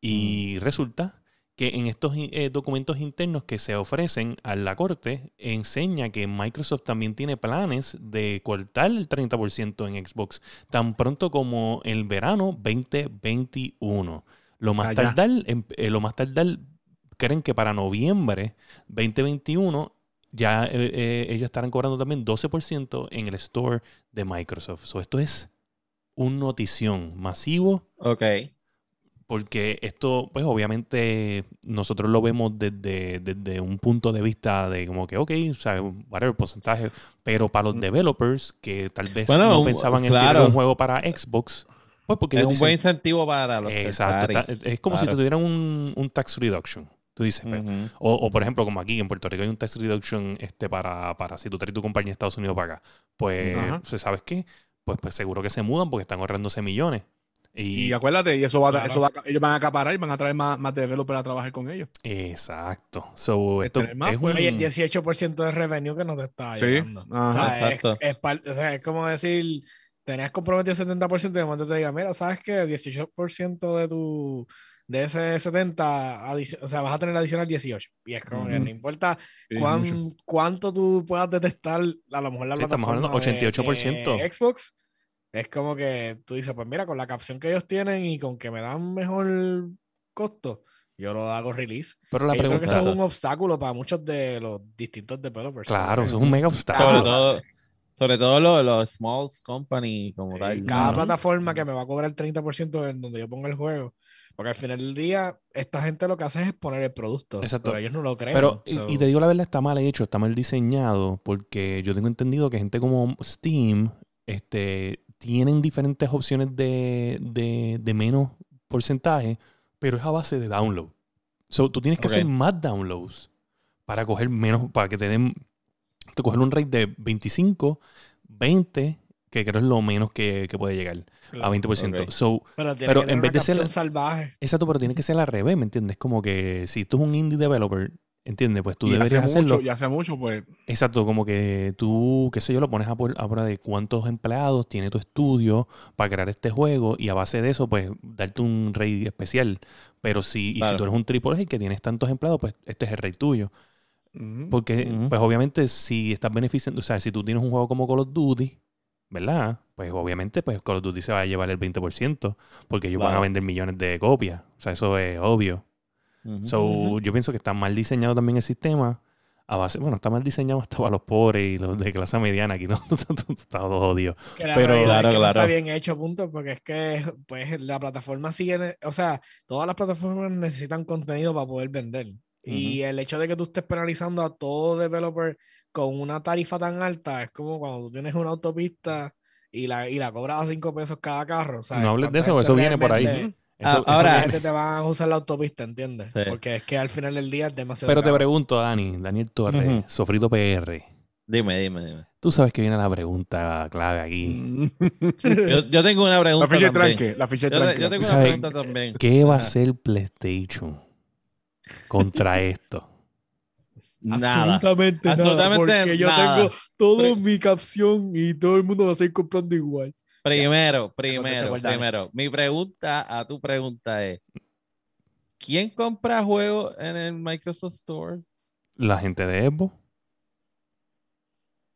Y 0.02 0.60
resulta 0.60 1.22
que 1.60 1.76
en 1.76 1.88
estos 1.88 2.14
eh, 2.16 2.50
documentos 2.50 3.02
internos 3.02 3.44
que 3.44 3.60
se 3.60 3.76
ofrecen 3.76 4.38
a 4.44 4.56
la 4.56 4.78
corte, 4.78 5.34
enseña 5.38 6.10
que 6.10 6.26
Microsoft 6.26 6.84
también 6.84 7.16
tiene 7.16 7.36
planes 7.36 7.98
de 8.00 8.42
cortar 8.46 8.92
el 8.92 9.10
30% 9.10 9.86
en 9.86 10.08
Xbox 10.08 10.42
tan 10.70 10.96
pronto 10.96 11.32
como 11.32 11.82
el 11.84 12.06
verano 12.06 12.58
2021. 12.58 14.24
Lo 14.60 14.74
más 14.74 14.88
sea, 14.88 14.96
tardar, 14.96 15.30
em- 15.48 15.66
eh, 15.76 15.90
lo 15.90 16.00
más 16.00 16.16
tardar, 16.16 16.60
creen 17.18 17.42
que 17.42 17.54
para 17.54 17.74
noviembre 17.74 18.56
2021 18.88 19.99
ya 20.32 20.66
eh, 20.66 20.70
eh, 20.74 21.28
ellos 21.30 21.46
estarán 21.46 21.72
cobrando 21.72 21.98
también 21.98 22.24
12% 22.26 23.08
en 23.12 23.28
el 23.28 23.34
store 23.36 23.82
de 24.12 24.26
Microsoft. 24.26 24.86
So, 24.86 25.00
esto 25.00 25.20
es 25.20 25.50
un 26.16 26.40
notición 26.40 27.10
masivo 27.16 27.88
Ok. 27.98 28.24
porque 29.28 29.78
esto, 29.84 30.30
pues 30.34 30.44
obviamente 30.44 31.46
nosotros 31.64 32.10
lo 32.10 32.22
vemos 32.22 32.52
desde, 32.58 33.20
desde 33.20 33.62
un 33.62 33.78
punto 33.78 34.12
de 34.12 34.22
vista 34.22 34.70
de 34.70 34.88
como 34.88 35.06
que, 35.06 35.18
ok, 35.18 35.32
o 35.52 35.54
sea, 35.54 35.82
whatever 36.10 36.36
porcentaje, 36.36 36.90
pero 37.24 37.48
para 37.50 37.68
los 37.68 37.76
Mm. 37.76 37.80
developers 37.80 38.54
que 38.60 38.90
tal 38.90 39.08
vez 39.08 39.28
Bueno, 39.28 39.50
no 39.50 39.60
un- 39.60 39.66
pensaban 39.66 40.04
en 40.04 40.10
claro. 40.10 40.28
tirar 40.30 40.46
un 40.48 40.54
juego 40.54 40.76
para 40.76 41.00
Xbox, 41.02 41.68
pues 42.08 42.18
porque 42.20 42.38
Es 42.40 42.44
un 42.44 42.50
dicen- 42.50 42.60
buen 42.60 42.72
incentivo 42.74 43.28
para 43.28 43.62
los 43.62 43.72
Exacto, 43.72 44.32
está- 44.40 44.70
es 44.70 44.80
como 44.80 44.98
si 44.98 45.06
te 45.06 45.16
tuvieran 45.16 45.40
un, 45.44 45.94
un 45.96 46.10
tax 46.10 46.38
reduction. 46.38 46.90
Tú 47.20 47.26
dices, 47.26 47.44
Ujú. 47.44 47.90
o, 48.00 48.14
o, 48.16 48.30
por 48.30 48.42
ejemplo, 48.44 48.64
como 48.64 48.80
aquí 48.80 48.98
en 48.98 49.10
Puerto 49.10 49.28
Rico 49.28 49.44
hay 49.44 49.50
un 49.50 49.58
tax 49.58 49.76
reduction 49.76 50.38
este, 50.40 50.70
para, 50.70 51.18
para 51.18 51.38
si 51.38 51.50
tú 51.50 51.58
traes 51.58 51.74
tu 51.74 51.82
compañía 51.82 52.12
de 52.12 52.14
Estados 52.14 52.38
Unidos 52.38 52.56
para 52.56 52.76
acá. 52.76 52.84
Pues, 53.18 53.58
pues, 53.90 54.02
¿sabes 54.02 54.22
qué? 54.22 54.46
Pues, 54.86 54.98
pues 55.02 55.14
seguro 55.16 55.42
que 55.42 55.50
se 55.50 55.62
mudan 55.62 55.90
porque 55.90 56.04
están 56.04 56.22
ahorrándose 56.22 56.62
millones. 56.62 57.04
Y, 57.54 57.88
Y 57.88 57.94
acuérdate, 57.94 58.38
y 58.38 58.44
eso 58.46 58.62
va, 58.62 58.70
a- 58.70 58.72
Claro. 58.72 58.88
eso 58.88 59.02
va 59.02 59.08
a- 59.08 59.24
ellos 59.26 59.42
van 59.42 59.52
a 59.52 59.56
acaparar 59.56 59.94
y 59.94 59.98
van 59.98 60.12
a 60.12 60.18
traer 60.18 60.34
más, 60.34 60.58
más 60.58 60.74
developers 60.74 61.20
a 61.20 61.24
trabajar 61.24 61.52
con 61.52 61.70
ellos. 61.70 61.90
Exacto. 62.04 63.06
So, 63.16 63.64
esto 63.64 63.82
tener 63.82 63.96
más, 63.98 64.14
es 64.14 64.20
pues. 64.20 64.34
un- 64.34 64.38
Oye, 64.40 64.48
el 64.48 64.58
18% 64.58 65.44
de 65.44 65.52
revenue 65.52 65.96
que 65.98 66.06
no 66.06 66.16
te 66.16 66.24
está 66.24 66.56
Sí, 66.58 66.66
llegando. 66.66 67.06
O 67.10 67.16
ajá, 67.18 67.34
sea, 67.34 67.58
es, 67.70 67.76
exacto. 67.76 67.98
es 68.00 68.16
par- 68.18 68.42
o 68.48 68.54
sea, 68.54 68.76
es 68.76 68.82
como 68.82 69.06
decir, 69.08 69.64
tenías 70.06 70.32
comprometido 70.32 70.74
70% 70.76 71.38
y 71.38 71.42
de 71.42 71.46
momento 71.46 71.68
te 71.68 71.76
diga, 71.76 71.92
mira, 71.92 72.14
¿sabes 72.14 72.40
qué? 72.44 72.66
18% 72.66 73.78
de 73.78 73.88
tu 73.88 74.48
de 74.90 75.04
ese 75.04 75.40
70, 75.40 76.26
adici- 76.34 76.58
o 76.62 76.68
sea, 76.68 76.82
vas 76.82 76.96
a 76.96 76.98
tener 77.00 77.16
adicional 77.16 77.48
18. 77.48 77.90
Y 78.08 78.16
es 78.16 78.26
como 78.26 78.48
que 78.48 78.56
Ujú. 78.56 78.64
no 78.64 78.70
importa 78.72 79.20
cuán- 79.60 80.16
cuánto 80.26 80.74
tú 80.74 81.06
puedas 81.08 81.30
detectar, 81.30 81.80
a 81.80 82.22
lo 82.22 82.32
mejor 82.32 82.48
la 82.48 82.56
Sí, 82.58 82.64
estamos 82.64 82.88
plataforma 82.88 82.96
hablando 83.08 83.10
de- 83.10 83.16
88%. 83.18 84.18
de 84.18 84.34
Xbox, 84.34 84.74
es 85.32 85.48
como 85.48 85.76
que 85.76 86.18
tú 86.26 86.34
dices, 86.34 86.56
pues 86.56 86.68
mira, 86.68 86.88
con 86.88 86.98
la 86.98 87.06
capción 87.06 87.40
que 87.40 87.50
ellos 87.50 87.68
tienen 87.68 88.04
y 88.04 88.18
con 88.18 88.36
que 88.40 88.50
me 88.50 88.62
dan 88.62 88.96
mejor 88.96 89.70
costo, 90.14 90.64
yo 90.98 91.14
lo 91.14 91.32
hago 91.32 91.54
release. 91.54 91.94
Pero 92.10 92.26
la 92.26 92.34
Que 92.34 92.40
yo 92.40 92.44
creo 92.46 92.52
que 92.54 92.58
pregunta, 92.66 92.80
eso 92.82 92.90
es 92.90 92.96
un 92.96 93.02
obstáculo 93.04 93.60
para 93.60 93.74
muchos 93.74 94.04
de 94.04 94.40
los 94.42 94.60
distintos 94.76 95.22
developers. 95.22 95.68
claro, 95.68 96.02
eso 96.02 96.18
es 96.18 96.22
un 96.24 96.32
mega 96.32 96.48
Sobre 96.50 96.58
obstáculo. 96.58 97.04
todo, 97.04 97.42
sobre 97.96 98.18
todo 98.18 98.40
los, 98.40 98.66
los 98.66 98.90
small 98.90 99.28
company 99.44 100.14
como 100.16 100.32
sí, 100.32 100.40
tal. 100.40 100.66
cada 100.66 100.88
¿no? 100.88 100.94
plataforma 100.94 101.54
que 101.54 101.64
me 101.64 101.74
va 101.74 101.84
a 101.84 101.86
cobrar 101.86 102.10
el 102.10 102.16
30% 102.16 102.90
en 102.90 103.00
donde 103.02 103.20
yo 103.20 103.30
ponga 103.30 103.50
el 103.50 103.56
juego. 103.56 103.94
Porque 104.40 104.52
al 104.52 104.56
final 104.56 104.78
del 104.78 104.94
día, 104.94 105.38
esta 105.54 105.82
gente 105.82 106.08
lo 106.08 106.16
que 106.16 106.24
hace 106.24 106.42
es 106.42 106.54
poner 106.54 106.82
el 106.82 106.94
producto. 106.94 107.42
Exacto. 107.44 107.72
Pero 107.72 107.80
ellos 107.80 107.92
no 107.92 108.02
lo 108.02 108.16
creen. 108.16 108.34
Pero, 108.34 108.64
y- 108.66 108.72
so- 108.74 108.88
y, 108.88 108.98
te 108.98 109.06
digo 109.06 109.20
la 109.20 109.28
verdad, 109.28 109.42
está 109.42 109.60
mal 109.60 109.78
hecho, 109.80 110.02
está 110.04 110.18
mal 110.18 110.34
diseñado, 110.34 111.20
porque 111.26 111.84
yo 111.84 111.94
tengo 111.94 112.08
entendido 112.08 112.50
que 112.50 112.58
gente 112.58 112.80
como 112.80 113.18
Steam 113.22 113.92
este, 114.28 115.04
tienen 115.18 115.62
diferentes 115.62 116.08
opciones 116.14 116.56
de, 116.56 117.18
de, 117.20 117.80
de 117.82 117.94
menos 117.94 118.30
porcentaje, 118.70 119.40
pero 119.78 119.98
es 119.98 120.06
a 120.06 120.12
base 120.12 120.40
de 120.40 120.48
download. 120.48 120.88
So, 121.50 121.70
tú 121.70 121.82
tienes 121.82 122.00
que 122.00 122.08
hacer 122.08 122.24
más 122.24 122.62
downloads 122.62 123.30
para 123.84 124.06
coger 124.06 124.30
menos, 124.30 124.72
para 124.72 124.88
que 124.88 124.98
te 124.98 125.10
den, 125.10 125.34
te 126.16 126.24
coger 126.24 126.40
un 126.40 126.50
rate 126.50 126.66
de 126.66 126.96
25, 126.98 127.82
20, 128.30 129.00
que 129.30 129.46
creo 129.46 129.62
es 129.62 129.68
lo 129.68 129.82
menos 129.82 130.12
que, 130.12 130.48
que 130.50 130.58
puede 130.58 130.76
llegar, 130.76 130.98
a 130.98 131.32
Claro. 131.32 131.52
20%. 131.52 132.04
Ok. 132.04 132.10
So, 132.10 132.44
Pero, 132.56 132.76
tiene 132.76 132.88
pero 132.88 133.02
que 133.02 133.08
tener 133.08 133.16
en 133.18 133.22
vez 133.22 133.32
de 133.34 133.42
ser- 133.42 133.68
salvaje. 133.68 134.36
Exacto, 134.40 134.66
pero 134.68 134.80
tiene 134.80 134.96
que 134.96 135.04
ser 135.04 135.18
al 135.20 135.28
revés, 135.28 135.56
¿me 135.58 135.64
entiendes? 135.64 135.98
Como 135.98 136.22
que 136.22 136.66
si 136.68 136.86
tú 136.86 136.98
es 136.98 137.04
un 137.04 137.16
indie 137.16 137.38
developer, 137.38 137.92
¿entiendes? 138.26 138.64
Pues 138.64 138.78
tú 138.78 138.88
y 138.88 138.92
deberías 138.92 139.24
hace 139.26 139.32
hacerlo. 139.40 139.56
mucho, 139.58 139.66
y 139.66 139.70
hace 139.70 139.88
mucho, 139.88 140.18
pues. 140.18 140.44
Exacto, 140.68 141.06
como 141.06 141.26
que 141.26 141.74
tú, 141.78 142.30
qué 142.34 142.42
sé 142.42 142.54
yo, 142.54 142.60
lo 142.60 142.70
pones 142.70 142.88
a, 142.88 142.96
por- 142.96 143.12
a 143.20 143.28
prueba 143.28 143.46
de 143.46 143.58
cuántos 143.60 144.08
empleados 144.08 144.68
tiene 144.68 144.90
tu 144.90 144.98
estudio 144.98 145.68
para 145.96 146.10
crear 146.10 146.30
este 146.30 146.50
juego 146.50 146.96
y 146.98 147.10
a 147.10 147.14
base 147.14 147.42
de 147.42 147.50
eso, 147.52 147.68
pues, 147.68 147.90
darte 148.02 148.42
un 148.42 148.72
rey 148.74 149.06
especial. 149.06 149.60
Pero 150.02 150.22
si, 150.22 150.52
y 150.58 150.62
si 150.64 150.76
tú 150.78 150.84
eres 150.84 150.96
un 150.96 151.06
triple 151.06 151.42
A 151.42 151.46
que 151.46 151.60
tienes 151.60 151.82
tantos 151.82 152.10
empleados, 152.10 152.40
pues 152.40 152.56
este 152.66 152.86
es 152.86 152.92
el 152.92 152.98
rey 152.98 153.12
tuyo. 153.14 153.52
Porque, 154.50 154.92
pues 155.08 155.22
obviamente, 155.22 155.68
si 155.68 156.12
estás 156.12 156.34
beneficiando, 156.34 156.80
o 156.80 156.82
sea, 156.82 157.00
si 157.00 157.12
tú 157.12 157.24
tienes 157.24 157.44
un 157.44 157.52
juego 157.52 157.68
como 157.68 157.88
Call 157.88 158.00
of 158.00 158.10
Duty, 158.12 158.58
¿verdad? 159.10 159.60
Pues 159.76 159.92
obviamente, 159.92 160.44
pues 160.44 160.62
Call 160.62 160.78
of 160.78 160.84
Duty 160.84 161.02
se 161.02 161.12
va 161.12 161.22
a 161.22 161.26
llevar 161.26 161.50
el 161.50 161.58
20%, 161.60 162.36
porque 162.68 162.88
ellos 162.90 163.00
van 163.00 163.08
a 163.08 163.12
Claro. 163.12 163.22
vender 163.22 163.44
millones 163.44 163.78
de 163.78 163.98
copias. 164.00 164.42
O 164.58 164.62
sea, 164.62 164.74
eso 164.74 164.98
es 164.98 165.18
obvio. 165.22 165.66
Ujú. 166.26 166.46
So, 166.46 167.00
yo 167.00 167.12
pienso 167.14 167.32
que 167.32 167.38
está 167.38 167.54
mal 167.54 167.74
diseñado 167.76 168.14
también 168.16 168.36
el 168.38 168.44
sistema. 168.44 169.02
A 169.52 169.58
base, 169.58 169.80
bueno, 169.80 169.96
está 169.96 170.12
mal 170.12 170.22
diseñado 170.22 170.62
hasta 170.62 170.78
para 170.78 170.92
los 170.92 171.02
pobres 171.02 171.42
y 171.42 171.58
los 171.58 171.76
de 171.80 171.92
clase 171.92 172.20
mediana. 172.20 172.54
Aquí 172.54 172.68
no 172.68 172.76
está 172.92 173.60
todo 173.60 173.80
odio. 173.80 174.16
Que 174.38 174.46
la 174.46 174.54
Pero- 174.54 174.68
realidad 174.68 174.98
es 174.98 175.02
Claro, 175.02 175.10
que 175.10 175.14
no 175.16 175.20
claro. 175.22 175.40
está 175.40 175.46
bien 175.48 175.68
hecho, 175.70 175.98
punto, 175.98 176.30
porque 176.30 176.52
es 176.52 176.62
que 176.62 177.14
pues 177.28 177.60
la 177.60 177.80
plataforma 177.80 178.32
sigue, 178.32 178.78
o 178.84 178.92
sea, 178.92 179.22
todas 179.48 179.66
las 179.66 179.76
plataformas 179.76 180.30
necesitan 180.32 180.86
contenido 180.86 181.34
para 181.34 181.48
poder 181.48 181.70
vender. 181.70 182.14
Y 182.44 182.82
el 182.84 183.00
hecho 183.00 183.18
de 183.18 183.28
que 183.28 183.36
tú 183.36 183.46
estés 183.46 183.64
penalizando 183.64 184.22
a 184.22 184.36
todo 184.38 184.78
developer 184.78 185.38
con 185.72 186.00
una 186.00 186.22
tarifa 186.24 186.58
tan 186.60 186.82
alta 186.82 187.24
es 187.24 187.32
como 187.32 187.60
cuando 187.60 187.86
tú 187.88 187.92
tienes 187.94 188.14
una 188.16 188.30
autopista 188.32 189.14
y 189.52 189.68
la, 189.68 189.90
y 189.90 189.98
la 190.00 190.12
cobras 190.12 190.42
a 190.42 190.46
5 190.48 190.74
pesos 190.74 190.98
cada 191.02 191.26
carro. 191.26 191.62
¿sabes? 191.64 191.84
No 191.84 191.90
hables 191.92 192.12
de 192.12 192.20
¿Cuánta 192.20 192.32
eso, 192.32 192.42
eso 192.42 192.56
viene 192.56 192.78
por 192.78 192.92
ahí. 192.92 193.06
Eso- 193.06 193.34
Ah, 193.62 193.68
eso 193.72 193.78
ahora- 193.78 193.84
¿Cuánta 193.86 194.04
viene. 194.12 194.22
gente 194.22 194.40
te 194.40 194.50
van 194.52 194.78
a 194.78 194.84
usar 194.84 195.08
la 195.10 195.16
autopista, 195.16 195.66
¿entiendes? 195.66 196.12
Sí. 196.14 196.20
Porque 196.30 196.56
es 196.58 196.64
que 196.64 196.78
al 196.78 196.88
final 196.88 197.16
del 197.16 197.30
día 197.30 197.48
es 197.48 197.56
demasiado. 197.56 197.90
Pero 197.92 198.02
te 198.02 198.14
pregunto, 198.14 198.58
Dani, 198.62 198.96
Daniel 199.02 199.32
Torres, 199.34 199.66
Ujú. 199.68 199.84
Sofrito 199.86 200.30
PR. 200.30 200.82
Dime, 201.28 201.60
dime, 201.60 201.86
dime. 201.86 202.06
Tú 202.22 202.32
sabes 202.32 202.54
que 202.54 202.62
viene 202.62 202.78
la 202.78 202.90
pregunta 202.90 203.68
clave 203.70 204.00
aquí. 204.00 204.72
Yo, 205.24 205.60
yo 205.70 205.84
tengo 205.84 206.04
una 206.06 206.16
La 206.18 206.22
pregunta. 206.22 206.48
ficha 206.48 206.66
de 206.68 206.72
también. 206.72 206.98
tranque, 206.98 207.16
la 207.20 207.28
ficha 207.28 207.50
de 207.50 207.56
Yo, 207.58 207.62
tranque. 207.64 207.82
yo 207.82 207.90
tengo 207.90 208.00
una 208.02 208.08
¿Sabe 208.08 208.24
pregunta 208.24 208.52
también. 208.52 208.94
¿Qué 208.96 209.24
va 209.26 209.36
a 209.36 209.40
hacer 209.40 209.74
PlayStation 209.76 210.80
contra 211.88 212.42
esto? 212.42 212.89
Nada. 214.02 214.56
Absolutamente, 214.56 215.10
Absolutamente 215.10 215.72
nada. 215.74 215.84
Porque 215.84 215.98
yo 215.98 216.08
tengo 216.08 216.52
todo 216.78 216.98
Pre- 216.98 217.16
mi 217.16 217.40
capción 217.40 218.12
y 218.16 218.34
todo 218.34 218.58
el 218.58 218.64
mundo 218.64 218.86
va 218.86 218.94
a 218.94 218.96
seguir 218.96 219.14
comprando 219.14 219.56
igual. 219.56 219.94
Primero, 220.24 220.94
primero, 220.94 221.54
primero. 221.62 222.10
Mi 222.14 222.30
pregunta 222.30 223.06
a 223.20 223.26
tu 223.26 223.40
pregunta 223.40 224.06
es: 224.06 224.22
¿Quién 225.38 225.70
compra 225.70 226.24
juegos 226.24 226.76
en 226.78 226.96
el 226.98 227.14
Microsoft 227.14 227.74
Store? 227.74 228.22
La 228.76 228.98
gente 228.98 229.26
de 229.26 229.50
Xbox. 229.50 229.74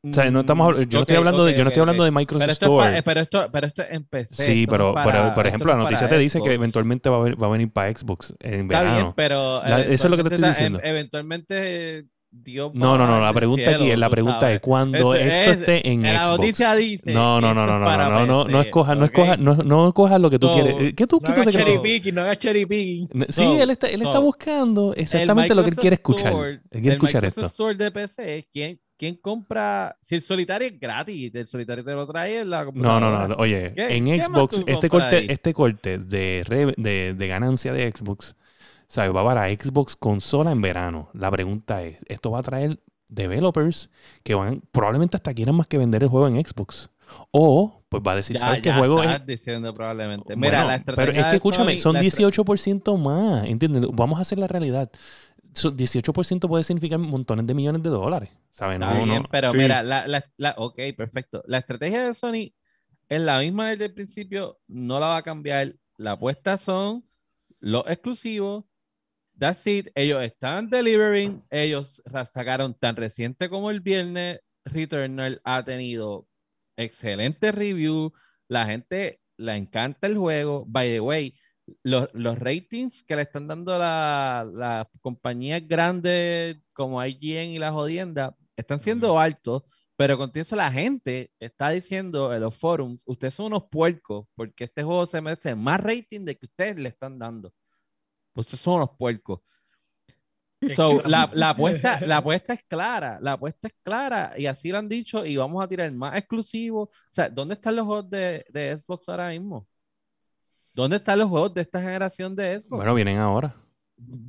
O 0.05 0.13
sea, 0.13 0.29
no 0.29 0.41
estamos, 0.41 0.75
yo 0.89 0.97
no 0.97 0.99
estoy 1.01 1.15
hablando 1.15 1.45
de, 1.45 1.51
ok, 1.53 1.57
yo 1.57 1.63
no 1.63 1.69
estoy 1.69 1.81
hablando 1.81 2.03
de 2.03 2.11
Microsoft 2.11 2.41
Pero 2.41 2.51
esto, 2.51 2.65
es 2.65 2.71
Store. 2.71 2.91
pa- 2.91 2.97
eh, 2.97 3.03
pero, 3.03 3.21
esto, 3.21 3.49
pero 3.53 3.67
esto 3.67 3.81
es 3.83 3.91
en 3.91 4.03
PC. 4.03 4.43
sí, 4.43 4.63
esto 4.63 4.71
no 4.71 4.77
pero, 4.77 4.89
es 4.89 4.93
pero, 5.05 5.17
para- 5.17 5.33
por 5.33 5.45
esto 5.45 5.47
ejemplo, 5.47 5.71
no 5.71 5.77
la 5.77 5.83
es 5.83 5.83
noticia 5.85 6.07
para 6.07 6.17
te 6.17 6.21
dice 6.21 6.37
que 6.39 6.43
Xbox. 6.43 6.55
eventualmente 6.55 7.09
va 7.09 7.15
a, 7.15 7.19
venir, 7.21 7.41
va 7.41 7.47
a 7.47 7.49
venir 7.51 7.71
para 7.71 7.97
Xbox 7.97 8.33
en 8.41 8.61
Está 8.63 8.79
verano. 8.81 8.97
bien, 8.97 9.13
pero. 9.15 9.63
La- 9.63 9.79
eso 9.81 9.93
es 10.07 10.11
lo 10.11 10.17
que 10.17 10.23
te 10.23 10.35
estoy 10.35 10.49
diciendo. 10.49 10.79
ta- 10.79 10.87
Eventualmente, 10.89 12.05
Dios. 12.35 12.71
No, 12.73 12.97
no, 12.97 13.07
no, 13.07 13.21
la 13.21 13.31
pregunta 13.31 13.69
aquí 13.69 13.77
cielo, 13.77 13.93
es, 13.93 13.99
la 13.99 14.09
pregunta 14.09 14.39
sabes. 14.41 14.55
es 14.55 14.61
cuando 14.61 15.13
Ese 15.13 15.27
esto 15.39 15.51
es- 15.51 15.57
esté 15.59 15.89
en 15.89 16.01
La 16.03 16.25
Xbox. 16.25 16.37
noticia 16.39 16.75
dice. 16.75 17.13
No, 17.13 17.39
no, 17.39 17.53
no, 17.53 17.65
no, 17.65 17.73
es 17.75 17.79
no, 17.79 17.85
para 17.85 18.09
no, 18.09 18.19
no, 18.21 18.25
no, 18.25 18.45
no 18.49 18.61
escojas, 18.61 18.97
no 18.97 19.05
escojas, 19.05 19.39
no, 19.39 19.55
no 19.55 19.87
escojas 19.87 20.19
lo 20.19 20.29
que 20.29 20.39
tú 20.39 20.47
So, 20.47 20.53
quieres. 20.53 20.93
¿Qué 20.95 21.07
tú, 21.07 21.19
No 21.21 21.33
qué 21.33 21.41
hagas 21.41 21.53
cherry 21.53 21.77
picking, 21.79 22.15
no 22.15 22.21
hagas 22.23 22.39
cherry 22.39 22.65
picking. 22.65 23.07
No, 23.13 23.25
Sí, 23.29 23.43
él 23.43 23.69
está, 23.69 23.87
él 23.87 24.01
está 24.01 24.19
buscando 24.19 24.93
exactamente 24.95 25.55
lo 25.55 25.63
que 25.63 25.69
él 25.69 25.75
quiere 25.77 25.93
escuchar. 25.93 26.33
Él 26.33 26.61
quiere 26.81 26.93
escuchar 26.93 27.23
el 27.23 27.29
Microsoft 27.29 27.51
esto. 27.51 27.63
Store 27.63 27.75
de 27.75 27.91
PC, 27.91 28.47
¿quién, 28.51 28.79
¿quién 29.03 29.15
compra? 29.15 29.97
Si 30.01 30.15
el 30.15 30.21
solitario 30.21 30.67
es 30.67 30.79
gratis, 30.79 31.35
el 31.35 31.45
solitario 31.45 31.83
te 31.83 31.91
lo 31.93 32.07
trae 32.07 32.39
en 32.39 32.49
la 32.49 32.63
No, 32.73 32.99
no, 33.01 33.27
no. 33.27 33.35
Oye, 33.35 33.73
¿Qué- 33.75 33.97
en 33.97 34.05
qué 34.05 34.21
Xbox, 34.23 34.61
este 34.65 34.87
corte, 34.89 35.15
ahí? 35.17 35.27
este 35.29 35.53
corte 35.53 35.97
de, 35.97 36.43
re- 36.47 36.73
de, 36.77 37.13
de 37.13 37.27
ganancia 37.27 37.73
de 37.73 37.91
Xbox, 37.91 38.35
¿sabes? 38.87 39.13
Va 39.13 39.23
para 39.25 39.49
Xbox 39.49 39.95
consola 39.97 40.51
en 40.51 40.61
verano. 40.61 41.09
La 41.13 41.29
pregunta 41.29 41.83
es, 41.83 41.97
¿esto 42.07 42.31
va 42.31 42.39
a 42.39 42.43
traer 42.43 42.79
developers 43.09 43.89
que 44.23 44.35
van, 44.35 44.61
probablemente 44.71 45.17
hasta 45.17 45.33
quieran 45.33 45.55
más 45.55 45.67
que 45.67 45.77
vender 45.77 46.03
el 46.03 46.09
juego 46.09 46.27
en 46.29 46.43
Xbox? 46.43 46.89
O, 47.31 47.83
pues 47.89 48.01
va 48.07 48.13
a 48.13 48.15
decir, 48.15 48.37
Ya, 48.37 48.39
¿sabes 48.39 48.61
qué 48.61 48.69
ya 48.69 48.77
juego 48.77 49.03
es? 49.03 49.25
diciendo 49.25 49.73
probablemente. 49.73 50.35
Bueno, 50.35 50.39
Mira, 50.39 50.63
la 50.63 50.75
estrategia 50.75 51.11
pero 51.11 51.21
es 51.21 51.29
que 51.31 51.35
escúchame, 51.35 51.73
Sony- 51.73 51.77
son 51.77 51.93
la 51.95 51.99
estra- 52.01 52.17
18% 52.19 52.97
más, 52.97 53.45
¿entiendes? 53.47 53.83
Vamos 53.91 54.17
a 54.17 54.21
hacer 54.21 54.39
la 54.39 54.47
realidad. 54.47 54.89
So, 55.53 55.71
18% 55.71 56.47
puede 56.47 56.63
significar 56.63 56.97
montones 56.99 57.45
de 57.47 57.53
millones 57.53 57.83
de 57.83 57.89
dólares, 57.89 58.29
¿sabes? 58.51 58.79
Está 58.79 58.93
No, 58.93 59.03
bien, 59.05 59.21
no. 59.23 59.29
pero 59.31 59.51
Sí. 59.51 59.57
mira, 59.57 59.83
la, 59.83 60.07
la, 60.07 60.23
la- 60.37 60.55
ok, 60.57 60.79
perfecto. 60.97 61.43
La 61.47 61.59
estrategia 61.59 62.05
de 62.07 62.13
Sony 62.13 62.53
es 63.09 63.21
la 63.21 63.39
misma 63.39 63.69
desde 63.69 63.85
el 63.85 63.93
principio, 63.93 64.59
no 64.67 64.99
la 64.99 65.07
va 65.07 65.17
a 65.17 65.23
cambiar. 65.23 65.75
La 65.97 66.13
apuesta 66.13 66.57
son 66.57 67.03
los 67.59 67.83
exclusivos. 67.87 68.65
That's 69.37 69.65
it. 69.67 69.87
Ellos 69.95 70.23
están 70.23 70.69
delivering. 70.69 71.43
Ellos 71.49 72.01
sacaron 72.27 72.73
tan 72.73 72.95
reciente 72.95 73.49
como 73.49 73.69
el 73.71 73.79
viernes. 73.81 74.39
Returnal 74.65 75.41
ha 75.43 75.63
tenido 75.63 76.27
excelente 76.77 77.51
review. 77.51 78.13
La 78.47 78.65
gente 78.65 79.19
le 79.37 79.55
encanta 79.55 80.07
el 80.07 80.17
juego. 80.17 80.65
By 80.67 80.89
the 80.89 80.99
way, 80.99 81.33
los, 81.83 82.09
los 82.13 82.37
ratings 82.39 83.03
que 83.03 83.15
le 83.15 83.23
están 83.23 83.47
dando 83.47 83.77
la- 83.77 84.45
las 84.51 84.87
compañías 85.01 85.61
grandes 85.67 86.57
como 86.73 87.03
IGN 87.05 87.51
y 87.55 87.59
la 87.59 87.71
jodienda 87.71 88.35
están 88.57 88.79
siendo 88.79 89.19
altos, 89.19 89.63
pero 89.95 90.17
con 90.17 90.31
eso 90.35 90.55
la 90.55 90.71
gente 90.71 91.31
está 91.39 91.69
diciendo 91.69 92.33
en 92.33 92.41
los 92.41 92.57
forums, 92.57 93.03
ustedes 93.07 93.33
son 93.35 93.47
unos 93.47 93.63
puercos, 93.71 94.27
porque 94.35 94.65
este 94.65 94.83
juego 94.83 95.05
se 95.05 95.21
merece 95.21 95.55
más 95.55 95.79
rating 95.81 96.25
de 96.25 96.37
que 96.37 96.45
ustedes 96.47 96.77
le 96.77 96.89
están 96.89 97.17
dando. 97.19 97.53
Pues 98.33 98.47
ustedes 98.47 98.61
son 98.61 98.75
unos 98.77 98.91
puercos. 98.97 99.41
So, 100.65 101.01
la, 101.05 101.29
la 101.33 101.49
apuesta, 101.49 101.99
la 102.05 102.17
apuesta 102.17 102.53
es 102.53 102.63
clara, 102.67 103.17
la 103.21 103.33
apuesta 103.33 103.67
es 103.67 103.73
clara 103.83 104.33
y 104.37 104.45
así 104.45 104.69
lo 104.69 104.77
han 104.77 104.87
dicho 104.87 105.25
y 105.25 105.35
vamos 105.35 105.61
a 105.63 105.67
tirar 105.67 105.91
más 105.91 106.15
exclusivos. 106.17 106.87
O 106.89 106.93
sea, 107.09 107.29
¿dónde 107.29 107.55
están 107.55 107.75
los 107.75 107.85
juegos 107.85 108.09
de, 108.09 108.45
de 108.49 108.79
Xbox 108.79 109.09
ahora 109.09 109.29
mismo? 109.29 109.67
¿Dónde 110.73 110.95
están 110.97 111.19
los 111.19 111.29
juegos 111.29 111.53
de 111.53 111.61
esta 111.61 111.79
generación 111.81 112.35
de 112.35 112.55
Xbox? 112.61 112.69
Bueno, 112.77 112.95
vienen 112.95 113.17
ahora. 113.19 113.55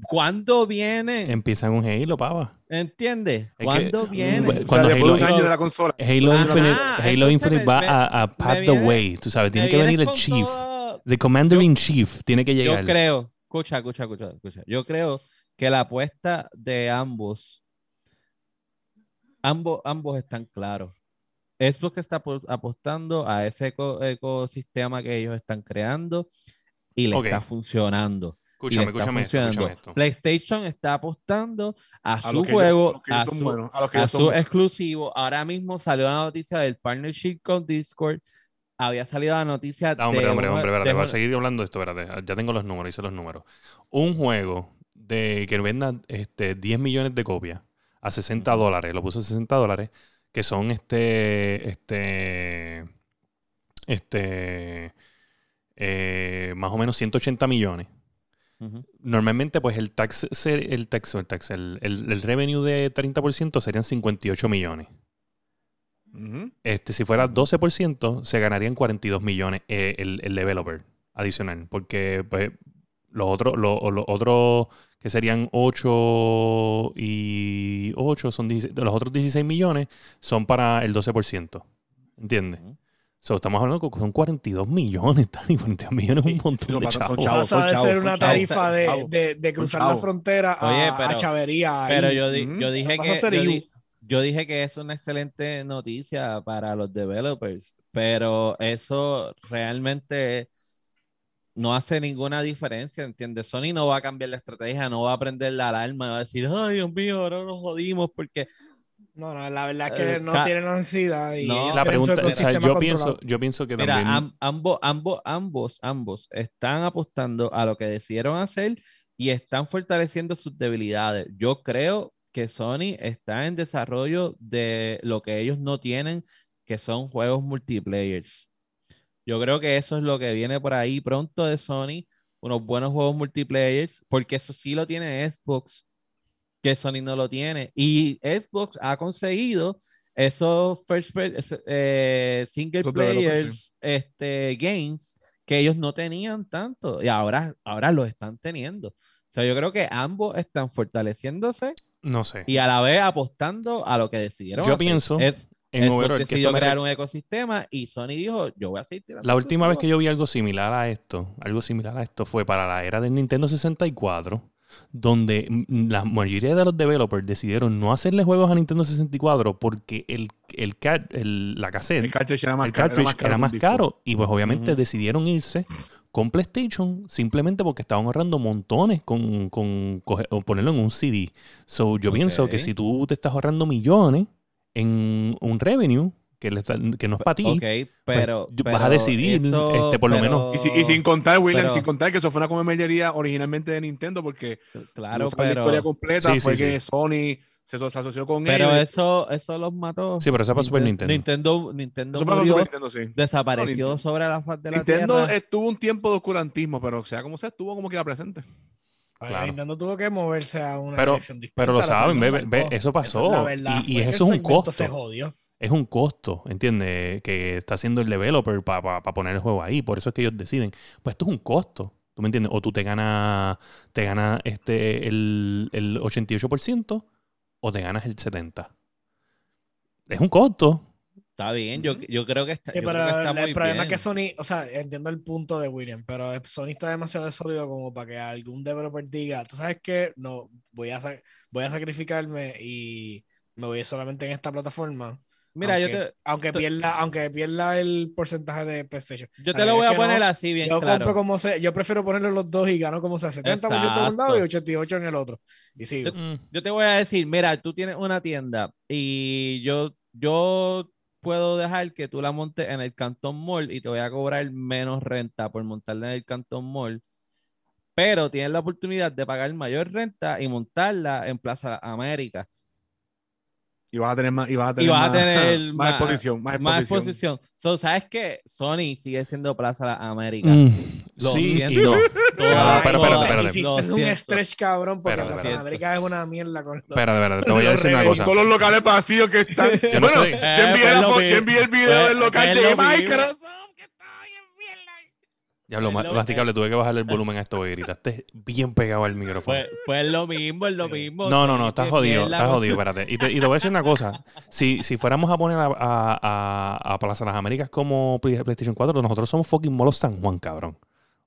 ¿Cuándo 0.07 0.67
vienen? 0.67 1.31
Empiezan 1.31 1.75
con 1.75 1.89
Halo, 1.89 2.17
pava. 2.17 2.61
¿Entiendes? 2.69 3.49
que- 3.59 3.65
¿Cuándo 3.65 4.07
vienen? 4.07 4.45
Bueno, 4.45 4.61
O 4.61 4.63
sea, 4.63 4.69
cuando 4.69 4.89
después 4.89 5.13
de 5.13 5.19
un 5.19 5.25
Halo- 5.25 5.35
año 5.37 5.43
de 5.45 5.49
la 5.51 5.57
consola. 5.57 5.95
Halo 5.99 6.33
Ajá, 6.33 6.43
Infinite, 6.43 6.81
Halo 7.09 7.31
Infinite 7.31 7.61
me- 7.61 7.65
va 7.65 7.81
me- 7.81 7.87
a, 7.89 8.23
a 8.23 8.37
pave 8.37 8.67
the 8.67 8.73
way, 8.73 9.17
tú 9.17 9.31
sabes, 9.31 9.51
tiene 9.51 9.69
que 9.69 9.77
venir 9.79 10.01
el 10.03 10.09
chief, 10.13 10.47
todo- 10.47 11.03
the 11.07 11.17
commander 11.19 11.59
Yo- 11.59 11.63
in 11.63 11.75
chief, 11.75 12.23
tiene 12.25 12.45
que 12.45 12.55
Yo 12.55 12.63
llegar. 12.63 12.85
creo, 12.85 13.31
escucha, 13.37 13.79
escucha, 13.79 14.03
escucha, 14.05 14.31
escucha. 14.31 14.63
Yo 14.67 14.85
creo 14.85 15.21
que 15.57 15.71
la 15.71 15.81
apuesta 15.81 16.49
de 16.53 16.91
ambos, 16.91 17.65
ambos, 19.43 19.81
ambos 19.85 20.19
están 20.19 20.45
claros. 20.45 20.93
Xbox 21.59 21.99
está 21.99 22.17
apo- 22.17 22.41
apostando 22.49 23.29
a 23.29 23.47
ese 23.47 23.69
eco- 23.69 24.03
ecosistema 24.03 25.03
que 25.03 25.17
ellos 25.19 25.35
están 25.35 25.63
creando 25.63 26.29
y 26.95 27.07
le 27.07 27.17
está 27.19 27.41
funcionando. 27.41 28.39
Escúchame, 28.55 28.87
escúchame 28.87 29.21
esto, 29.23 29.39
escúchame 29.41 29.73
esto. 29.73 29.95
PlayStation 29.95 30.65
está 30.65 30.95
apostando 30.95 31.77
a, 32.03 32.15
A 32.15 32.23
su 32.23 32.45
juego, 32.45 33.03
a 33.11 33.25
su, 33.25 33.31
buenos, 33.43 33.71
a 33.75 34.09
su 34.09 34.19
buenos. 34.19 34.41
exclusivo. 34.41 35.17
Ahora 35.17 35.45
mismo 35.45 35.79
salió 35.79 36.07
la 36.07 36.15
noticia 36.25 36.59
del 36.59 36.77
partnership 36.77 37.41
con 37.43 37.67
Discord. 37.67 38.21
Había 38.79 39.05
salido 39.07 39.35
la 39.35 39.45
noticia 39.45 39.95
Ah, 39.99 40.09
hombre, 40.09 40.25
de 40.25 40.31
hombre, 40.31 40.49
hombre, 40.49 40.63
de 40.63 40.69
espérate, 40.69 40.93
voy 40.95 41.03
a 41.05 41.07
seguir 41.07 41.35
hablando 41.35 41.61
de 41.63 41.65
esto, 41.67 41.81
espérate. 41.83 42.23
Ya 42.27 42.35
tengo 42.35 42.53
los 42.53 42.65
números, 42.65 42.89
hice 42.89 43.03
los 43.03 43.13
números. 43.13 43.45
Un 43.91 44.17
juego 44.17 44.75
de 44.95 45.47
que 45.49 45.61
venda 45.61 46.01
este, 46.09 46.55
10 46.55 46.79
millones 46.79 47.15
de 47.15 47.23
copias 47.23 47.61
a 48.01 48.11
60 48.11 48.53
dólares, 48.57 48.95
lo 48.95 49.03
puso 49.03 49.19
a 49.19 49.23
60 49.23 49.55
dólares, 49.57 49.91
que 50.35 50.45
son 50.45 50.73
este, 50.73 51.71
este, 51.71 52.85
este, 53.87 54.95
eh, 55.77 56.55
más 56.57 56.73
o 56.73 56.79
menos 56.79 56.97
180 56.97 57.47
millones. 57.49 57.89
Normalmente, 59.01 59.61
pues 59.61 59.77
el 59.77 59.91
tax, 59.93 60.27
el 60.47 60.89
tax, 60.89 61.15
el 61.15 61.27
tax, 61.27 61.51
el, 61.51 61.79
el- 61.83 62.11
el 62.11 62.23
revenue 62.23 62.63
de 62.65 62.91
30% 62.91 63.61
serían 63.61 63.85
58 63.85 64.49
millones. 64.49 64.89
Este, 66.63 66.93
si 66.93 67.05
fuera 67.05 67.29
12%, 67.29 68.25
se 68.25 68.41
ganarían 68.41 68.75
42 68.75 69.23
millones 69.23 69.63
eh, 69.69 69.95
el, 69.99 70.21
el 70.23 70.35
developer 70.35 70.85
adicional. 71.15 71.67
Porque 71.69 72.25
pues, 72.29 72.51
los 73.11 73.29
otros, 73.29 73.57
los, 73.57 73.81
los 73.93 74.05
otros 74.09 74.69
que 75.05 75.11
serían 75.11 75.51
8 75.53 76.93
y 76.97 77.93
8 77.95 78.33
son 78.33 78.49
16 78.49 78.75
los 78.83 78.95
otros 78.95 79.13
16 79.13 79.45
millones 79.45 79.89
son 80.19 80.47
para 80.47 80.83
el 80.83 80.95
12%. 80.95 81.63
¿Entiendes? 82.17 82.61
Ujú. 82.63 82.77
So, 83.21 83.35
estamos 83.37 83.61
hablando 83.63 83.91
que 83.91 83.99
son 83.99 84.13
42 84.13 84.67
millones, 84.67 85.29
Dani. 85.33 85.59
42 85.59 85.93
millones 85.93 86.25
es 86.27 86.33
un 86.33 86.39
Sí, 86.39 86.45
montón 86.45 86.69
son 86.69 86.81
de 86.81 86.85
bastante- 86.87 87.07
son 87.09 87.17
chavos. 87.19 87.49
chavos. 87.49 87.49
Pasa 87.51 87.67
de 87.67 87.73
chavos, 87.73 87.87
ser 87.89 87.97
son 87.97 88.03
una 88.07 88.17
chavos, 88.19 88.33
tarifa 88.33 88.73
de, 88.73 88.87
chavos. 88.87 89.11
de, 89.11 89.35
de 89.35 89.53
cruzar 89.53 89.81
la 89.83 89.87
chavos. 89.89 90.01
frontera 90.01 90.53
a, 90.55 90.69
Oye, 90.71 90.89
a 90.89 90.97
pero- 90.97 91.19
chavería. 91.19 91.85
Pero 91.89 92.11
yo, 92.13 92.31
di- 92.31 92.49
yo 92.59 92.71
dije 92.71 92.93
a 92.95 92.99
que 92.99 93.21
yo, 93.21 93.43
di- 93.43 93.71
yo 94.01 94.21
dije 94.23 94.47
que 94.47 94.63
es 94.63 94.77
una 94.79 94.95
excelente 94.95 95.65
noticia 95.65 96.41
para 96.43 96.75
los 96.77 96.93
developers, 96.95 97.75
pero 97.91 98.59
eso 98.59 99.35
realmente 99.51 100.49
no 101.55 101.75
hace 101.75 102.01
ninguna 102.01 102.43
diferencia, 102.43 103.05
¿entiendes? 103.05 103.47
Sony 103.49 103.73
no 103.73 103.87
va 103.87 103.97
a 103.99 104.03
cambiar 104.03 104.31
la 104.31 104.37
estrategia, 104.39 104.89
no 104.89 105.03
va 105.03 105.13
a 105.13 105.19
prender 105.19 105.53
la 105.53 105.69
alarma, 105.71 106.11
va 106.11 106.17
a 106.17 106.19
decir, 106.21 106.47
ay, 106.53 106.77
Dios 106.77 106.93
mío, 106.93 107.21
ahora 107.21 107.45
nos 107.45 107.61
jodimos 107.61 108.11
porque 108.15 108.49
No, 109.15 109.33
no, 109.33 109.49
la 109.49 109.67
verdad 109.67 109.89
es 109.89 109.93
que 109.95 110.15
Eh, 110.17 110.21
no 110.21 110.33
ca- 110.33 110.45
tienen 110.45 110.65
necesidad. 110.65 111.35
Y 111.37 111.47
No, 111.47 111.75
La 111.75 111.85
pregunta, 111.85 112.15
o 112.27 112.31
sea, 112.31 112.53
yo 112.59 112.79
pienso, 112.79 113.19
yo 113.21 113.39
pienso 113.39 113.67
que 113.67 113.77
Mira, 113.77 113.95
también. 113.95 114.09
am- 114.17 114.37
ambos, 114.41 114.79
ambos, 114.83 115.21
ambos, 115.25 115.79
ambos 115.83 116.29
están 116.33 116.83
apostando 116.83 117.53
a 117.55 117.65
lo 117.65 117.77
que 117.77 117.85
decidieron 117.87 118.37
hacer 118.37 118.77
y 119.17 119.31
están 119.31 119.69
fortaleciendo 119.69 120.35
sus 120.35 120.59
debilidades. 120.59 121.29
Yo 121.37 121.63
creo 121.63 122.13
que 122.33 122.49
Sony 122.49 122.97
está 122.99 123.47
en 123.47 123.55
desarrollo 123.55 124.35
de 124.41 124.99
lo 125.05 125.23
que 125.23 125.39
ellos 125.39 125.59
no 125.59 125.79
tienen, 125.79 126.25
que 126.67 126.79
son 126.79 127.09
juegos 127.09 127.41
multiplayers. 127.43 128.49
Yo 129.27 129.41
creo 129.41 129.61
que 129.61 129.77
eso 129.77 129.97
es 129.97 130.03
lo 130.03 130.19
que 130.19 130.33
viene 130.33 130.61
por 130.61 130.75
ahí 130.75 131.01
pronto 131.01 131.47
de 131.47 131.57
Sony, 131.59 132.07
unos 132.41 132.63
buenos 132.63 132.93
juegos 132.93 133.17
multiplayers, 133.17 134.05
porque 134.09 134.37
eso 134.37 134.53
sí 134.53 134.75
lo 134.75 134.87
tiene 134.87 135.31
Xbox, 135.31 135.87
que 136.63 136.75
Sony 136.75 137.03
no 137.03 137.17
lo 137.17 137.29
tiene. 137.29 137.73
Y 137.75 138.19
Xbox 138.23 138.79
ha 138.81 138.97
conseguido 138.97 139.79
esos 140.15 140.81
first 140.87 141.11
eh, 141.67 142.45
single 142.49 142.85
players 142.93 143.75
este, 143.81 144.57
games 144.61 145.19
que 145.45 145.59
ellos 145.59 145.77
no 145.77 145.93
tenían 145.93 146.49
tanto 146.49 147.03
y 147.03 147.09
ahora, 147.09 147.55
ahora 147.65 147.93
los 147.93 148.09
están 148.09 148.39
teniendo. 148.39 148.89
O 148.89 148.95
sea, 149.35 149.45
yo 149.45 149.55
creo 149.57 149.73
que 149.73 149.89
ambos 149.91 150.37
están 150.37 150.71
fortaleciéndose 150.71 151.75
No 152.03 152.25
sé. 152.25 152.45
y 152.47 152.59
a 152.59 152.67
la 152.67 152.81
vez 152.81 153.01
apostando 153.01 153.87
a 153.87 153.99
lo 153.99 154.09
que 154.11 154.19
decidieron. 154.19 154.65
Yo 154.65 154.75
hacer. 154.75 154.87
pienso 154.87 155.19
es, 155.19 155.49
En 155.79 155.85
que 155.91 156.19
decidió 156.19 156.53
me 156.53 156.59
crear 156.59 156.77
re- 156.77 156.81
un 156.83 156.89
ecosistema 156.89 157.67
y 157.71 157.87
Sony 157.87 158.09
dijo, 158.09 158.49
yo 158.57 158.71
voy 158.71 158.81
a 158.81 158.85
seguir 158.85 159.03
tirando 159.05 159.27
La 159.27 159.35
última 159.35 159.67
vez 159.69 159.79
que 159.79 159.87
exclusivos". 159.87 159.91
yo 159.91 159.99
vi 159.99 160.07
algo 160.09 160.27
similar 160.27 160.73
a 160.73 160.89
esto, 160.89 161.35
algo 161.41 161.63
similar 161.63 161.97
a 161.99 162.03
esto 162.03 162.25
fue 162.25 162.45
para 162.45 162.67
la 162.67 162.85
era 162.85 163.01
del 163.01 163.15
Nintendo 163.15 163.49
64, 163.49 164.43
donde 164.93 165.49
la 165.69 166.05
mayoría 166.05 166.55
de 166.55 166.65
los 166.65 166.77
developers 166.77 167.27
decidieron 167.27 167.79
no 167.79 167.93
hacerle 167.93 168.25
juegos 168.25 168.51
a 168.51 168.55
Nintendo 168.55 168.85
64 168.85 169.59
porque 169.59 170.05
el, 170.09 170.29
el, 170.55 171.55
la 171.61 171.71
cassette, 171.71 172.05
El 172.05 172.11
cartridge 172.11 172.45
era 172.45 172.57
más 172.57 172.67
el 172.67 172.73
caro. 172.73 172.89
cartridge 172.89 173.15
era 173.21 173.35
que 173.35 173.39
más 173.39 173.53
caro 173.55 174.01
y 174.05 174.17
pues 174.17 174.29
obviamente 174.29 174.75
decidieron 174.75 175.27
irse 175.27 175.67
con 176.11 176.31
PlayStation 176.31 177.05
simplemente 177.09 177.65
porque 177.65 177.83
estaban 177.83 178.05
ahorrando 178.07 178.39
montones 178.39 179.03
con, 179.05 179.49
con 179.51 180.03
o 180.05 180.41
ponerlo 180.43 180.71
en 180.71 180.79
un 180.81 180.91
CD. 180.91 181.31
So 181.67 181.99
yo 181.99 182.13
pienso 182.13 182.49
que 182.49 182.59
si 182.59 182.73
tú 182.75 183.05
te 183.07 183.15
estás 183.15 183.33
ahorrando 183.33 183.67
millones 183.67 184.27
en 184.75 185.37
un 185.41 185.61
revenue 185.61 186.13
que, 186.39 186.51
le 186.51 186.61
está- 186.61 186.77
que 186.99 187.09
no 187.09 187.17
es 187.17 187.23
para 187.23 187.35
ti, 187.37 187.45
Ok, 187.47 187.89
pero, 188.05 188.47
vas 188.65 188.75
a 188.75 188.79
pero 188.79 188.91
decidir, 188.91 189.47
eso- 189.47 189.75
este, 189.87 189.99
por 189.99 190.11
lo 190.11 190.19
menos- 190.19 190.55
Y, 190.55 190.59
si- 190.59 190.69
y 190.79 190.85
sin 190.85 191.03
contar, 191.03 191.39
William, 191.39 191.63
pero- 191.63 191.75
sin 191.75 191.83
contar 191.83 192.13
que 192.13 192.19
eso 192.19 192.31
fue 192.31 192.41
una 192.41 192.49
comedia 192.49 193.13
originalmente 193.13 193.71
de 193.73 193.81
Nintendo, 193.81 194.23
porque 194.23 194.59
Claro, 194.95 195.25
no 195.25 195.31
la 195.31 195.37
pero, 195.37 195.61
historia 195.63 195.83
completa 195.83 196.35
Sí, 196.35 196.41
fue 196.41 196.57
sí, 196.57 196.63
que 196.65 196.81
sí. 196.81 196.87
Sony 196.91 197.39
se, 197.65 197.79
se 197.79 197.99
asoció 197.99 198.27
con 198.27 198.45
pero 198.45 198.73
él. 198.73 198.79
eso, 198.83 199.31
eso 199.31 199.57
los 199.57 199.73
mató. 199.73 200.21
Sí, 200.21 200.31
pero 200.31 200.43
eso 200.43 200.53
es 200.53 200.57
para 200.57 200.65
Super 200.65 200.83
Nintendo. 200.83 201.13
Nintendo, 201.15 201.73
Nintendo 201.73 202.19
Eso 202.19 202.25
fue 202.27 202.33
para 202.33 202.41
murió, 202.43 202.53
Super 202.59 202.73
Nintendo, 202.81 202.91
sí. 202.91 203.13
desapareció 203.17 203.69
Nintendo. 203.87 203.99
sobre 203.99 204.29
la 204.29 204.43
faz 204.43 204.63
de 204.63 204.71
la 204.71 204.77
Nintendo 204.79 205.17
tierra. 205.17 205.35
estuvo 205.37 205.67
un 205.67 205.77
tiempo 205.79 206.11
de 206.11 206.17
oscurantismo, 206.17 206.79
pero 206.79 207.03
sea 207.05 207.23
como 207.23 207.39
sea, 207.39 207.49
estuvo 207.49 207.75
como 207.75 207.89
que 207.89 207.97
era 207.97 208.05
presente. 208.05 208.43
Claro. 209.29 209.47
Nintendo 209.47 209.77
tuvo 209.79 209.97
que 209.97 210.11
moverse 210.11 210.63
a 210.63 210.79
una 210.79 210.97
Pero- 210.97 211.13
dirección 211.13 211.41
distinta. 211.41 211.63
pero 211.63 211.73
lo 211.73 211.83
saben, 211.83 212.19
ve- 212.21 212.45
ve- 212.47 212.69
eso 212.71 212.93
pasó. 212.93 213.45
verdad, 213.45 213.83
Y- 213.87 213.99
eso 214.01 214.25
es 214.25 214.31
un 214.31 214.39
costo. 214.41 214.73
Se 214.73 214.89
jodió. 214.89 215.35
Es 215.59 215.71
un 215.71 215.85
costo, 215.87 216.43
¿entiendes? 216.47 217.23
Que 217.23 217.57
está 217.57 217.75
haciendo 217.75 218.01
el 218.01 218.09
developer 218.09 218.63
para 218.63 219.01
poner 219.03 219.35
el 219.37 219.41
juego 219.41 219.63
ahí. 219.63 219.83
Por 219.83 219.99
eso 219.99 220.11
es 220.11 220.15
que 220.15 220.23
ellos 220.23 220.37
deciden. 220.37 220.71
Pues 221.03 221.15
esto 221.15 221.25
es 221.27 221.31
un 221.31 221.39
costo. 221.39 221.95
¿Tú 222.15 222.23
me 222.23 222.29
entiendes? 222.29 222.51
O 222.55 222.61
tú 222.61 222.71
te 222.71 222.83
ganas 222.83 223.57
te 223.93 224.05
ganas 224.05 224.41
este, 224.45 225.09
el, 225.09 225.69
el 225.73 225.99
88% 226.01 227.05
o 227.61 227.73
te 227.73 227.81
ganas 227.81 228.05
el 228.07 228.15
70%. 228.17 228.69
Es 230.09 230.21
un 230.21 230.29
costo. 230.29 230.83
Está 231.37 231.51
bien, 231.53 231.83
yo, 231.83 231.95
yo 232.09 232.25
creo 232.25 232.47
que 232.47 232.53
está, 232.53 232.73
Sí, 232.73 232.81
yo 232.81 232.83
pero 232.83 232.91
creo 232.91 233.05
que 233.05 233.11
está 233.11 233.33
el, 233.35 233.53
muy 233.53 233.53
problema 233.53 233.83
bien. 233.83 233.85
es 233.85 233.89
que 233.89 233.99
Sony, 233.99 234.35
o 234.37 234.43
sea, 234.43 234.69
entiendo 234.69 235.09
el 235.09 235.23
punto 235.23 235.61
de 235.61 235.69
William, 235.69 236.03
pero 236.05 236.33
Sony 236.45 236.71
está 236.71 236.91
demasiado 236.91 237.31
sólido 237.31 237.69
como 237.69 237.95
para 237.95 238.07
que 238.09 238.19
algún 238.19 238.65
developer 238.65 239.09
diga, 239.09 239.45
tú 239.45 239.55
sabes 239.57 239.81
que 239.81 240.13
no, 240.17 240.51
voy 240.73 240.91
a, 240.91 241.01
voy 241.51 241.65
a 241.65 241.71
sacrificarme 241.71 242.57
y 242.61 243.25
me 243.55 243.69
voy 243.69 243.85
solamente 243.85 244.27
en 244.27 244.33
esta 244.33 244.51
plataforma. 244.51 245.21
Mira, 245.55 245.75
aunque, 245.75 245.89
yo 245.89 245.91
te, 245.91 246.15
aunque 246.25 246.53
te- 246.53 246.61
pierda, 246.61 246.99
aunque 246.99 247.31
pierda 247.31 247.79
el 247.79 248.13
porcentaje 248.17 248.65
de 248.65 248.85
PlayStation. 248.85 249.29
yo 249.37 249.55
te 249.55 249.65
lo 249.67 249.77
voy 249.77 249.87
a 249.87 249.95
poner 249.95 250.23
no, 250.23 250.25
así 250.25 250.53
bien 250.53 250.71
Yo 250.71 250.79
claro. 250.79 251.07
compro 251.07 251.15
como 251.15 251.39
sea, 251.39 251.59
yo 251.59 251.73
prefiero 251.73 252.05
ponerle 252.05 252.33
los 252.33 252.51
dos 252.51 252.69
y 252.69 252.79
gano 252.79 253.01
como 253.01 253.19
sea, 253.19 253.31
70% 253.31 254.01
de 254.01 254.07
un 254.09 254.17
lado 254.17 254.37
y 254.39 254.43
88 254.43 254.97
en 254.97 255.05
el 255.05 255.15
otro. 255.15 255.41
Y 255.77 255.87
sigo. 255.87 256.13
Mm, 256.13 256.35
Yo 256.51 256.63
te 256.63 256.71
voy 256.71 256.85
a 256.85 256.89
decir, 256.99 257.27
mira, 257.27 257.57
tú 257.61 257.73
tienes 257.73 257.97
una 257.97 258.21
tienda 258.21 258.71
y 258.89 259.63
yo, 259.63 259.95
yo 260.13 260.91
puedo 261.25 261.57
dejar 261.57 261.93
que 261.95 262.07
tú 262.07 262.23
la 262.23 262.31
montes 262.31 262.69
en 262.69 262.81
el 262.81 262.95
Canton 262.95 263.35
Mall 263.45 263.73
y 263.73 263.81
te 263.81 263.89
voy 263.89 263.99
a 263.99 264.11
cobrar 264.11 264.49
menos 264.53 265.03
renta 265.03 265.51
por 265.51 265.65
montarla 265.65 266.09
en 266.09 266.13
el 266.15 266.25
Canton 266.25 266.65
Mall, 266.65 267.03
pero 267.95 268.31
tienes 268.31 268.51
la 268.53 268.61
oportunidad 268.61 269.11
de 269.11 269.27
pagar 269.27 269.53
mayor 269.55 269.91
renta 269.93 270.41
y 270.41 270.49
montarla 270.49 271.29
en 271.29 271.39
Plaza 271.39 271.79
América. 271.83 272.49
Y 273.95 273.99
vas 273.99 274.13
a 274.13 274.17
tener 274.17 274.33
más, 274.33 274.51
y 274.51 274.57
vas 274.57 274.71
a 274.71 274.75
tener 274.75 274.89
Y 274.89 274.91
vas 274.91 274.99
a 274.99 275.03
más, 275.03 275.13
tener 275.13 275.61
más 275.73 275.75
más- 275.77 275.91
exposición. 275.91 276.43
Más 276.43 276.61
Más 276.61 276.81
exposición. 276.81 277.35
exposición. 277.35 277.41
So, 277.55 277.79
¿Sabes 277.79 278.05
qué? 278.11 278.41
Sony 278.45 278.97
sigue 278.99 279.25
siendo 279.25 279.57
Plaza 279.57 279.95
América. 279.95 280.49
mm, 280.49 280.71
Lo 281.23 281.31
sí 281.31 281.39
y 281.53 281.57
siento. 281.59 281.93
no. 281.95 281.97
Toda- 282.37 282.77
espérate, 282.79 283.05
espérate. 283.23 283.49
Hiciste 283.61 283.93
un 283.93 284.17
stretch 284.17 284.55
cabrón 284.57 285.01
porque 285.01 285.17
la 285.19 285.31
espérate. 285.31 285.55
América 285.61 285.95
es 285.95 286.01
una 286.01 286.27
mierda 286.27 286.65
con 286.65 286.79
los- 286.79 286.85
Espérate, 286.89 287.21
espérate, 287.23 287.47
te 287.47 287.53
voy 287.53 287.67
a 287.67 287.71
decir 287.71 287.91
una 287.91 287.99
Con 288.01 288.09
cosa. 288.09 288.25
Todos 288.25 288.37
los 288.39 288.47
locales 288.47 288.83
vacíos 288.83 289.31
que 289.31 289.41
están. 289.43 289.71
Yo 289.81 290.01
no 290.01 290.09
bueno, 290.09 290.23
sé. 290.25 290.31
yo 290.33 290.37
Eh, 290.39 290.57
envié, 290.69 290.83
pues 290.83 291.31
la 291.31 291.37
envié 291.39 291.59
el 291.61 291.69
video 291.69 291.87
Pues- 292.01 292.09
del 292.09 292.19
local 292.19 292.51
pues 292.53 292.69
de. 292.69 292.77
Microsoft. 292.77 293.39
que 293.77 293.83
está 293.85 294.05
bien 294.27 294.43
mierda. 294.59 294.93
Diablo, 295.67 295.91
Pues 295.93 296.05
ma- 296.05 296.11
lo- 296.11 296.15
masticable, 296.15 296.53
tuve 296.53 296.69
que 296.69 296.75
bajarle 296.75 297.01
el 297.01 297.07
volumen 297.11 297.37
a 297.39 297.41
esto 297.41 297.57
porque 297.57 297.71
gritaste 297.73 298.27
bien 298.33 298.75
pegado 298.75 299.05
al 299.05 299.15
micrófono. 299.15 299.57
Pues, 299.57 299.67
pues 299.87 300.13
lo 300.13 300.27
mismo, 300.27 300.67
es 300.67 300.75
lo 300.75 300.89
mismo. 300.89 301.31
No, 301.31 301.47
no, 301.47 301.57
no, 301.57 301.69
estás 301.69 301.89
jodido, 301.89 302.25
estás 302.25 302.49
jodido, 302.51 302.75
espérate. 302.75 303.07
Y 303.13 303.17
te, 303.19 303.33
y 303.33 303.41
te 303.41 303.47
voy 303.47 303.55
a 303.55 303.57
decir 303.57 303.71
una 303.71 303.83
cosa. 303.83 304.25
Si, 304.51 304.83
si 304.83 304.97
fuéramos 304.99 305.31
a 305.31 305.39
poner 305.39 305.57
a, 305.59 305.67
a, 305.67 306.19
a, 306.23 306.95
a 306.95 306.99
Plaza 306.99 307.25
Las 307.25 307.35
Américas 307.37 307.71
como 307.71 308.19
Play- 308.21 308.43
PlayStation 308.45 308.75
4, 308.75 309.01
nosotros 309.01 309.29
somos 309.31 309.47
fucking 309.47 309.73
molos 309.73 309.97
San 309.97 310.21
Juan, 310.21 310.39
cabrón. 310.39 310.77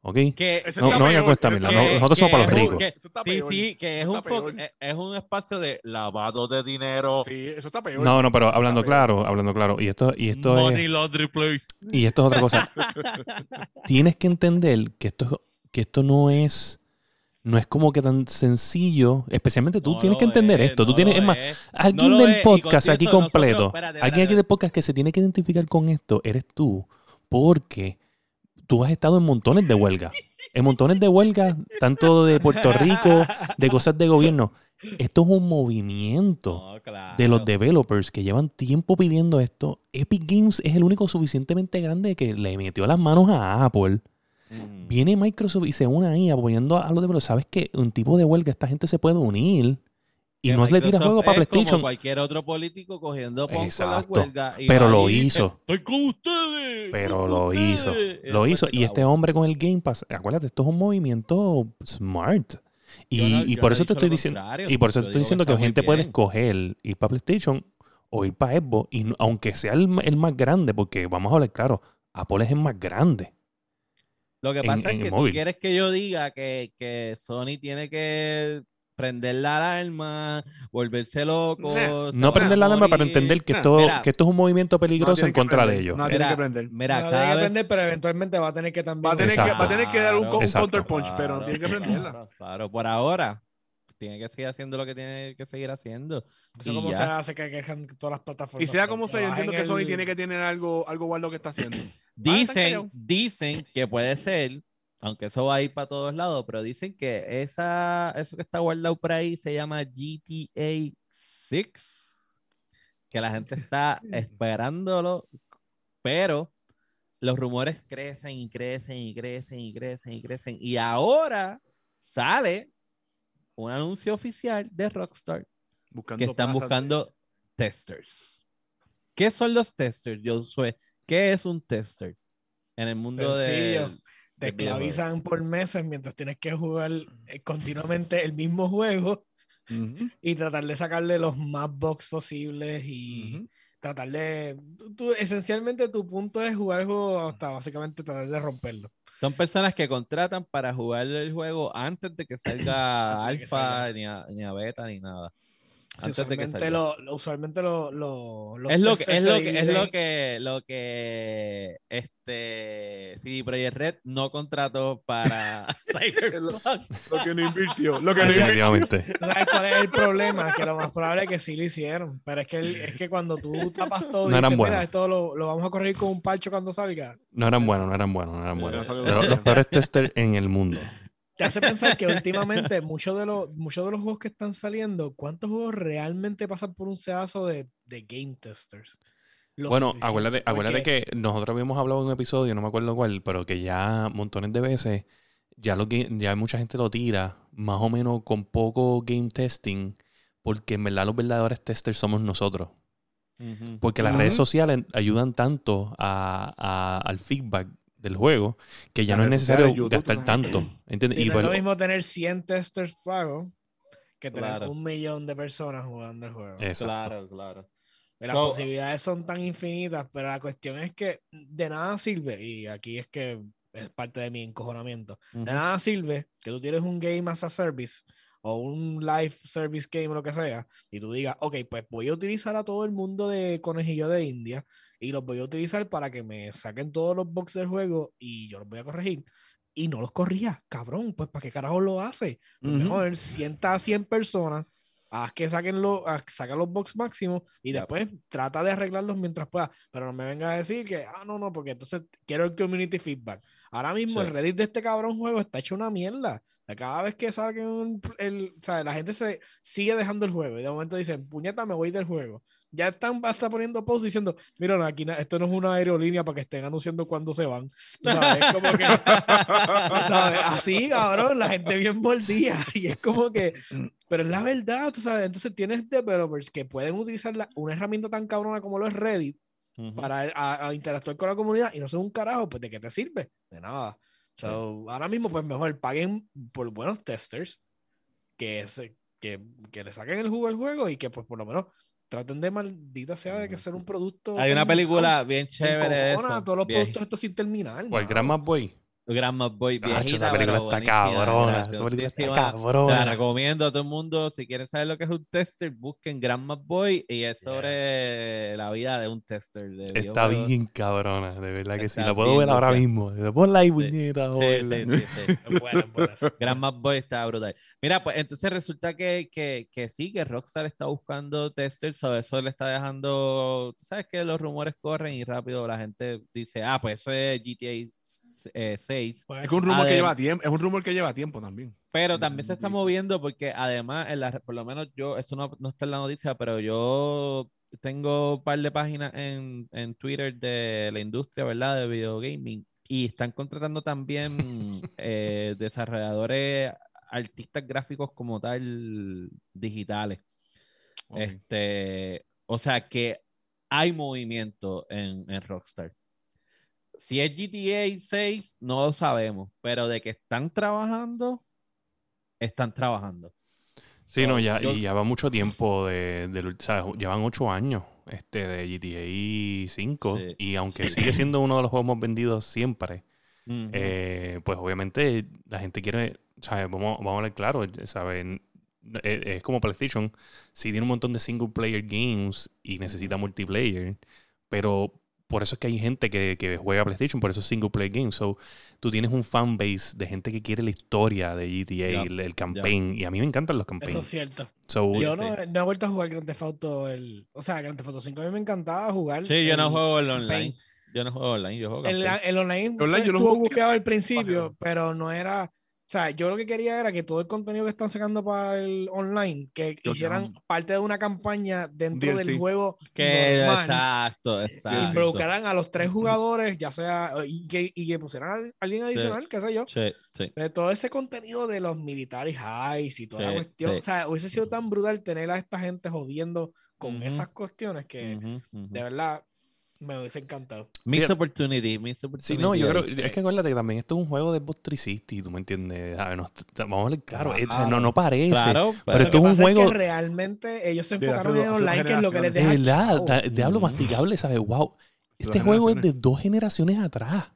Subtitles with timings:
[0.09, 0.15] ¿Ok?
[0.35, 1.67] Que, Eso No, no peor, con esta eso mierda.
[1.67, 1.93] está no- peor.
[2.01, 2.77] nosotros somos para los es un- ricos.
[2.79, 3.51] que- Eso está sí, peor.
[3.53, 4.55] sí, que es Eso un, peor.
[4.79, 7.23] es- un espacio de lavado de dinero.
[7.27, 8.03] Sí, eso está peor.
[8.03, 9.75] No, no, pero hablando claro, hablando claro.
[9.79, 11.65] Y esto, y esto Money es, laundry place.
[11.91, 12.71] y esto es otra cosa.
[13.85, 16.79] Tienes que entender que esto, es- que esto no es,
[17.43, 19.25] no es como que tan sencillo.
[19.29, 20.85] Especialmente tú No tienes que entender es, esto.
[20.85, 21.37] Tú tienes, es más.
[21.73, 24.93] Alguien No del es, podcast aquí completo, nosotros- espérate, alguien aquí del podcast que se
[24.93, 26.85] tiene que identificar con esto, eres tú,
[27.29, 27.97] porque
[28.67, 30.13] tú has estado en montones de huelgas,
[30.53, 33.23] en montones de huelgas, tanto de Puerto Rico,
[33.57, 34.51] de cosas de gobierno.
[34.99, 37.15] Esto es un movimiento No, claro.
[37.17, 39.79] de los developers que llevan tiempo pidiendo esto.
[39.91, 44.01] Epic Games es el único suficientemente grande que le metió las manos a Apple.
[44.51, 44.87] Mm.
[44.87, 47.25] Viene Microsoft y se une ahí apoyando a los developers.
[47.25, 49.79] Sabes que un tipo de huelga, esta gente se puede unir
[50.41, 51.81] y Que no le tira Microsoft juego para es como PlayStation.
[51.81, 54.13] cualquier otro político cogiendo pon con la Exacto.
[54.21, 54.55] huelga.
[54.59, 55.57] y Pero lo dice, hizo.
[55.59, 56.89] Estoy con ustedes.
[56.91, 57.89] Pero lo hizo.
[57.91, 58.19] ustedes".
[58.31, 58.67] Lo hizo.
[58.71, 62.55] Y este hombre con el Game Pass, acuérdate, esto es un movimiento smart.
[63.09, 65.53] Y, no- y por eso te estoy diciendo, y por eso te estoy diciendo que,
[65.53, 67.65] muy gente puede escoger ir para PlayStation
[68.09, 71.51] o ir para Xbox, y aunque sea el, el más grande, porque vamos a hablar
[71.51, 71.81] claro,
[72.13, 73.33] Apple es el más grande.
[74.41, 77.89] Lo que pasa en es que tú quieres que yo diga que, que Sony tiene
[77.89, 78.61] que
[78.97, 81.73] prender la alarma, volverse loco.
[82.11, 84.01] se No prender la alarma para entender que Nah, esto, mira.
[84.01, 85.97] que esto es un movimiento peligroso en contra de prender, ellos.
[85.97, 86.69] No, tienen Mira, que prender.
[86.71, 89.09] Mira, no tiene que vez- aprender, pero eventualmente va a tener que también.
[89.09, 90.63] Va a tener que, va a tener que dar un, co- un Exacto.
[90.69, 92.11] counterpunch, pero no tiene que prenderla.
[92.11, 93.43] Claro, claro, por ahora
[93.99, 96.23] tiene que seguir haciendo lo que tiene que seguir haciendo.
[96.59, 96.97] Eso y como ya.
[96.97, 98.63] se hace que quejan todas las plataformas.
[98.63, 101.29] Y sea como sea, yo entiendo que el- Sony tiene que tener algo, algo guardo
[101.29, 101.77] que está haciendo.
[102.15, 104.63] Dicen, dicen que puede ser,
[104.99, 108.59] aunque eso va a ir para todos lados, pero dicen que esa, eso que está
[108.59, 112.37] guardado por ahí se llama GTA 6,
[113.09, 115.27] que la gente está esperándolo,
[116.01, 116.51] pero
[117.19, 120.57] los rumores crecen y crecen y crecen y crecen y crecen.
[120.59, 121.61] Y ahora
[121.99, 122.71] sale
[123.55, 125.47] un anuncio oficial de Rockstar
[125.89, 127.15] Buscando que están de- buscando
[127.55, 128.43] testers.
[129.15, 130.77] ¿Qué son los testers, Josué?
[131.07, 132.15] ¿Qué es un tester
[132.75, 133.89] en el mundo Sencillo.
[133.89, 133.97] de
[134.39, 136.91] Te esclavizan por meses mientras tienes que jugar
[137.25, 139.25] eh, continuamente el mismo juego
[139.69, 144.59] Ujú, y tratar de sacarle los más bugs posibles y tratar de...
[144.95, 148.91] tú- esencialmente tu punto es jugar el juego hasta básicamente tratar de romperlo.
[149.19, 154.43] Son personas que contratan para jugar el juego antes de que salga alfa, ni, ni
[154.43, 155.33] a beta, ni nada.
[155.99, 159.25] Sí, Antes de que usualmente lo, lo- usualmente lo, lo- los es lo que es
[159.25, 166.61] lo que es lo que lo que este CD Projekt Red no contrató para Cyberpunk.
[167.11, 167.99] Lo que no invirtió.
[167.99, 168.71] Lo que no invirtió.
[168.71, 169.05] Definitivamente.
[169.19, 170.53] ¿Sabes cuál es el problema?
[170.53, 172.21] Que lo más probable es que sí lo hicieron.
[172.23, 174.69] Pero es que, el- es que cuando tú tapas todo y No eran dices, mira,
[174.69, 174.83] buenos.
[174.85, 177.95] esto lo, lo vamos a correr con un parcho cuando salga, No eran buenos, no
[177.95, 178.87] eran buenos, no eran buenos.
[179.29, 180.79] los peores testers en el mundo.
[181.37, 185.13] Te hace pensar que últimamente muchos de los, muchos de los juegos que están saliendo,
[185.15, 188.97] ¿cuántos juegos realmente pasan por un sedazo de, de game testers?
[189.55, 193.21] Bueno, acuérdate, acuérdate porque- que nosotros habíamos hablado en un episodio, no me acuerdo cuál,
[193.23, 195.05] pero que ya montones de veces
[195.55, 199.95] ya lo que ya mucha gente lo tira más o menos con poco game testing,
[200.43, 202.69] porque en verdad los verdaderos testers somos nosotros.
[203.79, 207.67] Porque las redes sociales ayudan tanto a- a- al feedback
[207.97, 208.57] del juego
[208.93, 210.63] que ya no es necesario YouTube, gastar tanto.
[210.85, 211.17] ¿Entiendes?
[211.17, 213.47] Sí, Y no pues- es lo mismo tener 100 testers pagos
[214.19, 214.71] que tener Claro.
[214.71, 216.57] un millón de personas jugando el juego.
[216.59, 216.85] Exacto.
[216.85, 217.69] Claro, claro.
[218.19, 222.65] Las So, posibilidades son tan infinitas, pero la cuestión es que de nada sirve, y
[222.65, 223.39] aquí es que
[223.73, 225.45] es parte de mi encojonamiento, ujú.
[225.45, 228.01] de nada sirve que tú tienes un game as a service
[228.41, 232.07] o un live service game o lo que sea, y tú digas, ok, pues voy
[232.09, 234.65] a utilizar a todo el mundo de conejillo de India
[234.99, 238.49] y los voy a utilizar para que me saquen todos los bugs del juego y
[238.49, 239.23] yo los voy a corregir.
[239.73, 242.39] Y no los corría, cabrón, pues ¿para qué carajo lo hace?
[242.59, 242.83] Pues Ujú.
[242.83, 244.65] Mejor sienta a 100 personas,
[245.11, 247.81] haz que saquen, los saquen los box máximos y Yep.
[247.81, 249.69] después trata de arreglarlos mientras pueda.
[249.91, 252.97] Pero no me venga a decir que, ah, no, no, porque entonces quiero el community
[252.97, 253.45] feedback.
[253.71, 254.27] Ahora mismo Sí.
[254.27, 256.41] el Reddit de este cabrón juego está hecho una mierda.
[256.75, 260.59] Cada vez que saquen un- el, o sea, la gente se sigue dejando el juego
[260.59, 262.43] y de momento dicen, puñeta, me voy del juego.
[262.77, 266.35] Ya están hasta poniendo posts diciendo, mira, no, aquí esto no es una aerolínea para
[266.35, 267.71] que estén anunciando cuándo se van.
[268.03, 270.39] Sabes, es como que, ¿sabes?
[270.43, 272.55] Así, cabrón, la gente bien mordida.
[272.75, 273.53] Y es como que,
[274.07, 275.25] pero es la verdad, tú sabes.
[275.25, 279.37] Entonces tienes developers que pueden utilizar la- una herramienta tan cabrona como lo es Reddit
[279.77, 279.95] Ujú.
[279.95, 282.79] para a- a interactuar con la comunidad y no son un carajo, pues ¿de qué
[282.79, 283.31] te sirve?
[283.49, 283.97] De nada.
[284.35, 287.59] So, Ahora mismo, pues mejor paguen por buenos testers
[288.37, 291.45] que, se- que, que le saquen el jugo al juego y que pues por lo
[291.47, 291.65] menos
[292.09, 294.37] traten de maldita sea de que hacer un producto.
[294.39, 296.43] Hay una película bien chévere de encojona eso.
[296.43, 297.85] todos los Viej- productos estos sin terminar.
[297.89, 298.07] ¿Cuál mano.
[298.09, 298.73] Grandma Boy?
[299.07, 301.61] Grandma Boy Acho, esa viejita, película está cabrona.
[301.71, 302.21] Esa película está.
[302.21, 303.05] Te la cabrona.
[303.05, 304.29] recomiendo a todo el mundo.
[304.29, 308.71] Si quieren saber lo que es un tester, busquen Grandma Boy y es sobre la
[308.71, 309.69] vida de un tester.
[309.69, 312.01] De Está bien cabrona, de verdad que sí.
[312.01, 313.13] La puedo ver ahora mismo.
[313.33, 314.31] Ponla ahí, puñeta.
[314.33, 314.39] Sí,
[314.69, 315.37] sí, sí, sí.
[316.39, 317.55] Grandma Boy está brutal.
[317.81, 322.41] Mira, pues entonces resulta que, que, que sí, que Rockstar está buscando testers, o eso
[322.41, 326.79] le está dejando, tú sabes que los rumores corren y rápido la gente dice, ah,
[326.81, 327.73] pues eso es GTA
[328.53, 330.43] eh, 6, Pues, Es un rumor que lleva tiempo.
[330.43, 331.75] Es un rumor que lleva tiempo también.
[331.91, 335.51] pero también se está moviendo porque además, en la, por lo menos yo, eso no,
[335.59, 337.49] no está en la noticia, pero yo
[337.81, 341.77] tengo un par de páginas en, en Twitter de la industria, ¿verdad?
[341.77, 344.37] De videogaming y están contratando también
[344.97, 346.73] eh, desarrolladores,
[347.09, 350.19] artistas gráficos como tal, digitales.
[351.15, 353.21] Este, o sea que
[353.69, 355.93] hay movimiento en, en Rockstar.
[356.97, 361.43] Si es GTA 6, no lo sabemos, pero de que están trabajando,
[362.39, 363.33] están trabajando.
[364.05, 367.51] Sí, no, ya, yo- y ya va mucho tiempo de, del- o sea, llevan ocho
[367.51, 370.37] años este, de GTA 5 Sí.
[370.37, 373.03] y aunque sigue siendo uno de los juegos más vendidos siempre,
[373.71, 376.65] eh, pues obviamente la gente quiere, ¿sabes?
[376.71, 378.41] Vamos, vamos a hablar claro, ¿saben?
[379.03, 380.11] Es, es como PlayStation,
[380.53, 383.97] sí tiene un montón de single player games y necesita multiplayer,
[384.49, 384.93] pero
[385.27, 387.91] por eso es que hay gente que, que juega PlayStation, por eso es single player
[387.91, 388.15] games.
[388.15, 388.37] So,
[388.79, 392.35] tú tienes un fan base de gente que quiere la historia de GTA, el, el
[392.35, 394.07] campaign, y a mí me encantan los Eso es campaigns.
[394.07, 394.49] cierto.
[394.67, 395.21] So, Yo sí.
[395.21, 398.01] no, no he vuelto a jugar Grand Theft Auto el, o sea, Grand Theft Auto
[398.01, 399.25] 5 a mí me encantaba jugar.
[399.25, 400.31] Sí, yo no juego el campaign.
[400.31, 400.55] online.
[400.93, 402.29] Yo no juego online, yo juego El, campaign.
[402.29, 405.51] el online, online yo lo jugué al principio, pero no era,
[405.87, 408.55] O sea, yo lo que quería era que todo el contenido que están sacando para
[408.61, 413.61] el online, que hicieran parte de una campaña dentro del juego Que normal.
[413.61, 414.89] exacto, y exacto.
[414.89, 419.29] involucraran a los tres jugadores, ya sea, y que, y que pusieran a alguien adicional,
[419.29, 419.63] qué sé yo.
[419.65, 420.33] Sí, sí.
[420.35, 423.71] De todo ese contenido de los military highs y toda la Sí, cuestión.
[423.71, 423.77] sí.
[423.77, 428.17] O sea, hubiese sido tan brutal tener a esta gente jodiendo con esas cuestiones que
[428.17, 428.67] Ujú, ujú.
[428.69, 429.23] de verdad
[429.79, 430.69] me hubiese encantado.
[430.85, 432.41] Miss Fíjate- opportunity, miss Sí, opportunity.
[432.41, 435.23] no, yo creo, es que acuérdate que también esto es un juego de Xbox 360,
[435.23, 435.99] ¿tú me entiendes?
[435.99, 437.69] A ver, no, vamos a hablar claro, es- Claro.
[437.69, 438.31] no, no parece.
[438.31, 441.83] Claro, pero esto es un juego- que realmente ellos se De hace enfocaron en online,
[441.85, 443.05] que es lo que les De deja verdad, chavo.
[443.05, 444.39] da- diablo masticable, ¿sabes?
[444.39, 444.75] Wow.
[445.19, 447.31] Este juego es de dos generaciones atrás,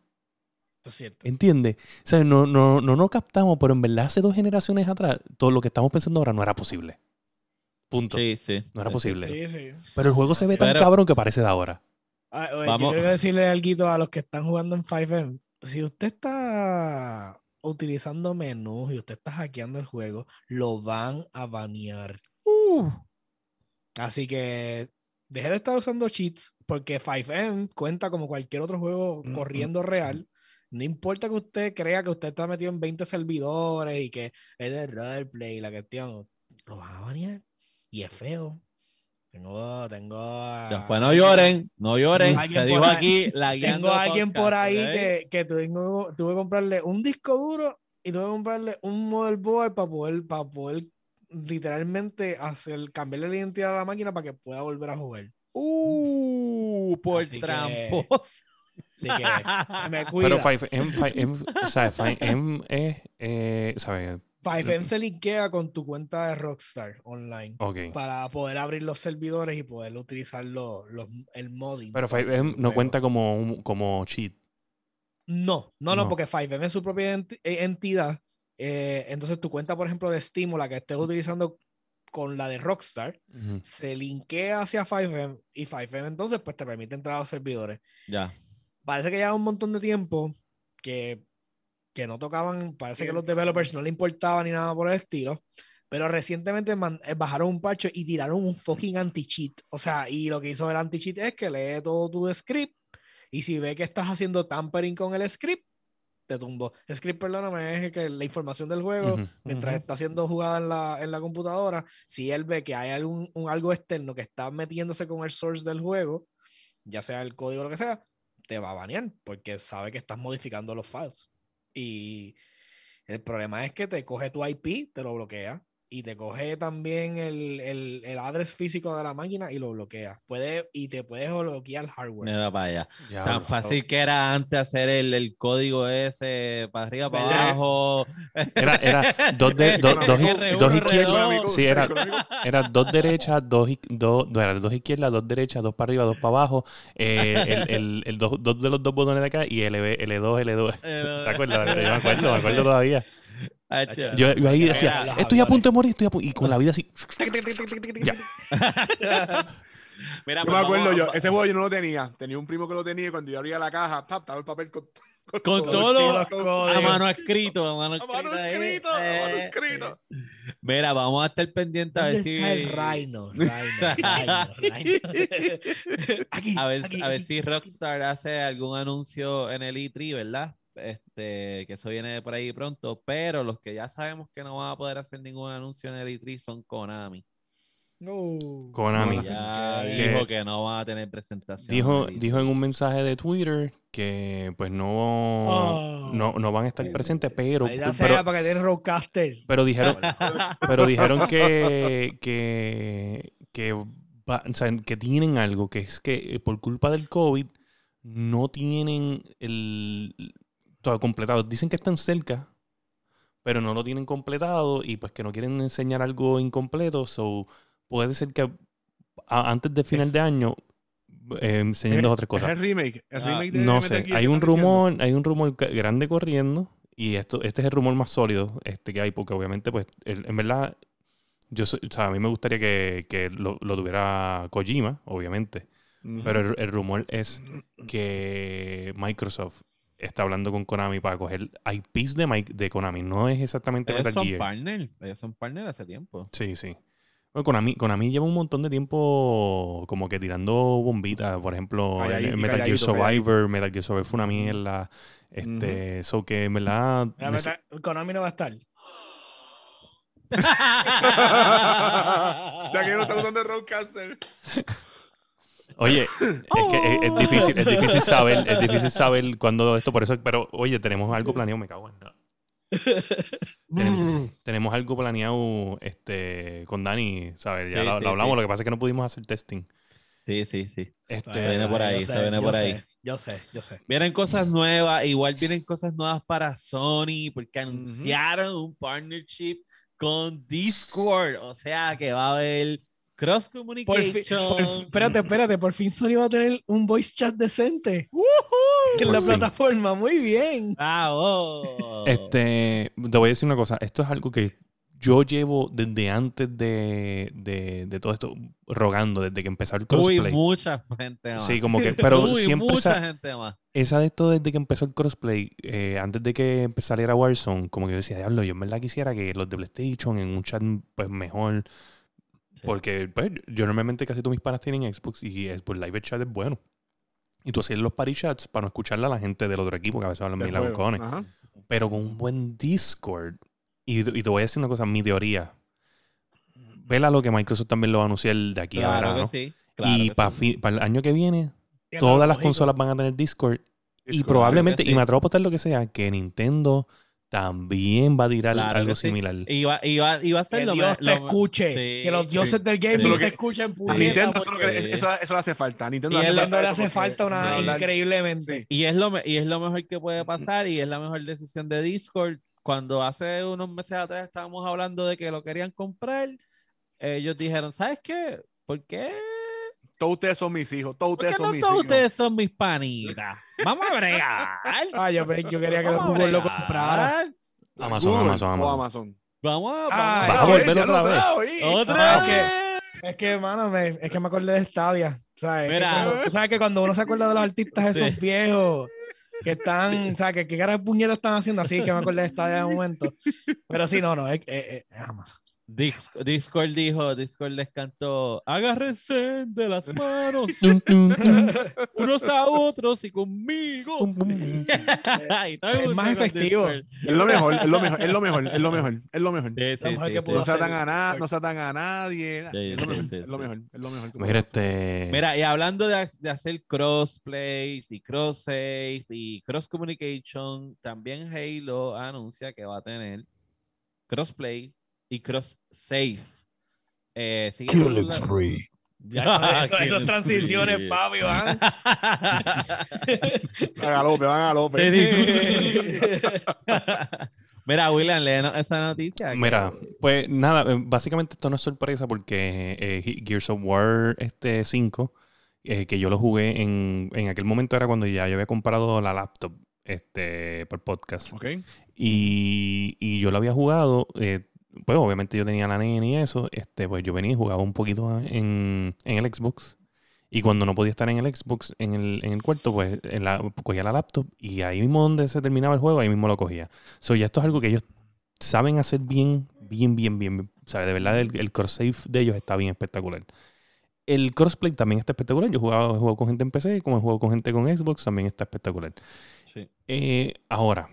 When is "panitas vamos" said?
372.49-373.85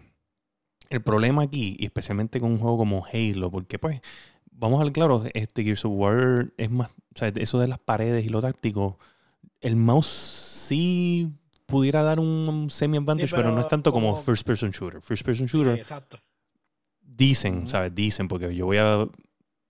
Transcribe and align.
el 0.91 1.03
problema 1.03 1.43
aquí, 1.43 1.76
y 1.78 1.84
especialmente 1.86 2.41
con 2.41 2.53
un 2.53 2.59
juego 2.59 2.78
como 2.78 3.05
Halo, 3.12 3.51
porque 3.51 3.78
pues, 3.78 4.01
vamos 4.51 4.80
a 4.80 4.84
ver 4.84 4.93
claro, 4.93 5.24
este 5.34 5.62
Gears 5.64 5.84
of 5.84 5.93
War 5.95 6.53
es 6.57 6.70
más, 6.70 6.91
o 6.91 7.18
sea, 7.18 7.28
eso 7.36 7.59
de 7.59 7.68
las 7.68 7.78
paredes 7.78 8.24
y 8.24 8.28
lo 8.28 8.41
táctico, 8.41 8.99
el 9.61 9.76
mouse 9.76 10.07
sí 10.07 11.32
pudiera 11.66 12.03
dar 12.03 12.18
un 12.20 12.68
semi-advantage, 12.70 13.28
Sí, 13.28 13.34
pero, 13.36 13.53
no 13.53 13.61
es 13.61 13.68
tanto 13.68 13.93
como 13.93 14.12
como- 14.12 14.22
first 14.22 14.47
person 14.47 14.70
shooter. 14.70 15.03
First 15.03 15.24
person 15.24 15.49
Sí, 15.49 15.57
shooter 15.59 15.78
exacto. 15.78 16.18
dicen. 17.03 17.68
¿sabes? 17.68 17.95
Dicen, 17.95 18.28
porque 18.28 18.55
yo 18.55 18.66
voy 18.66 18.78
a 18.78 19.07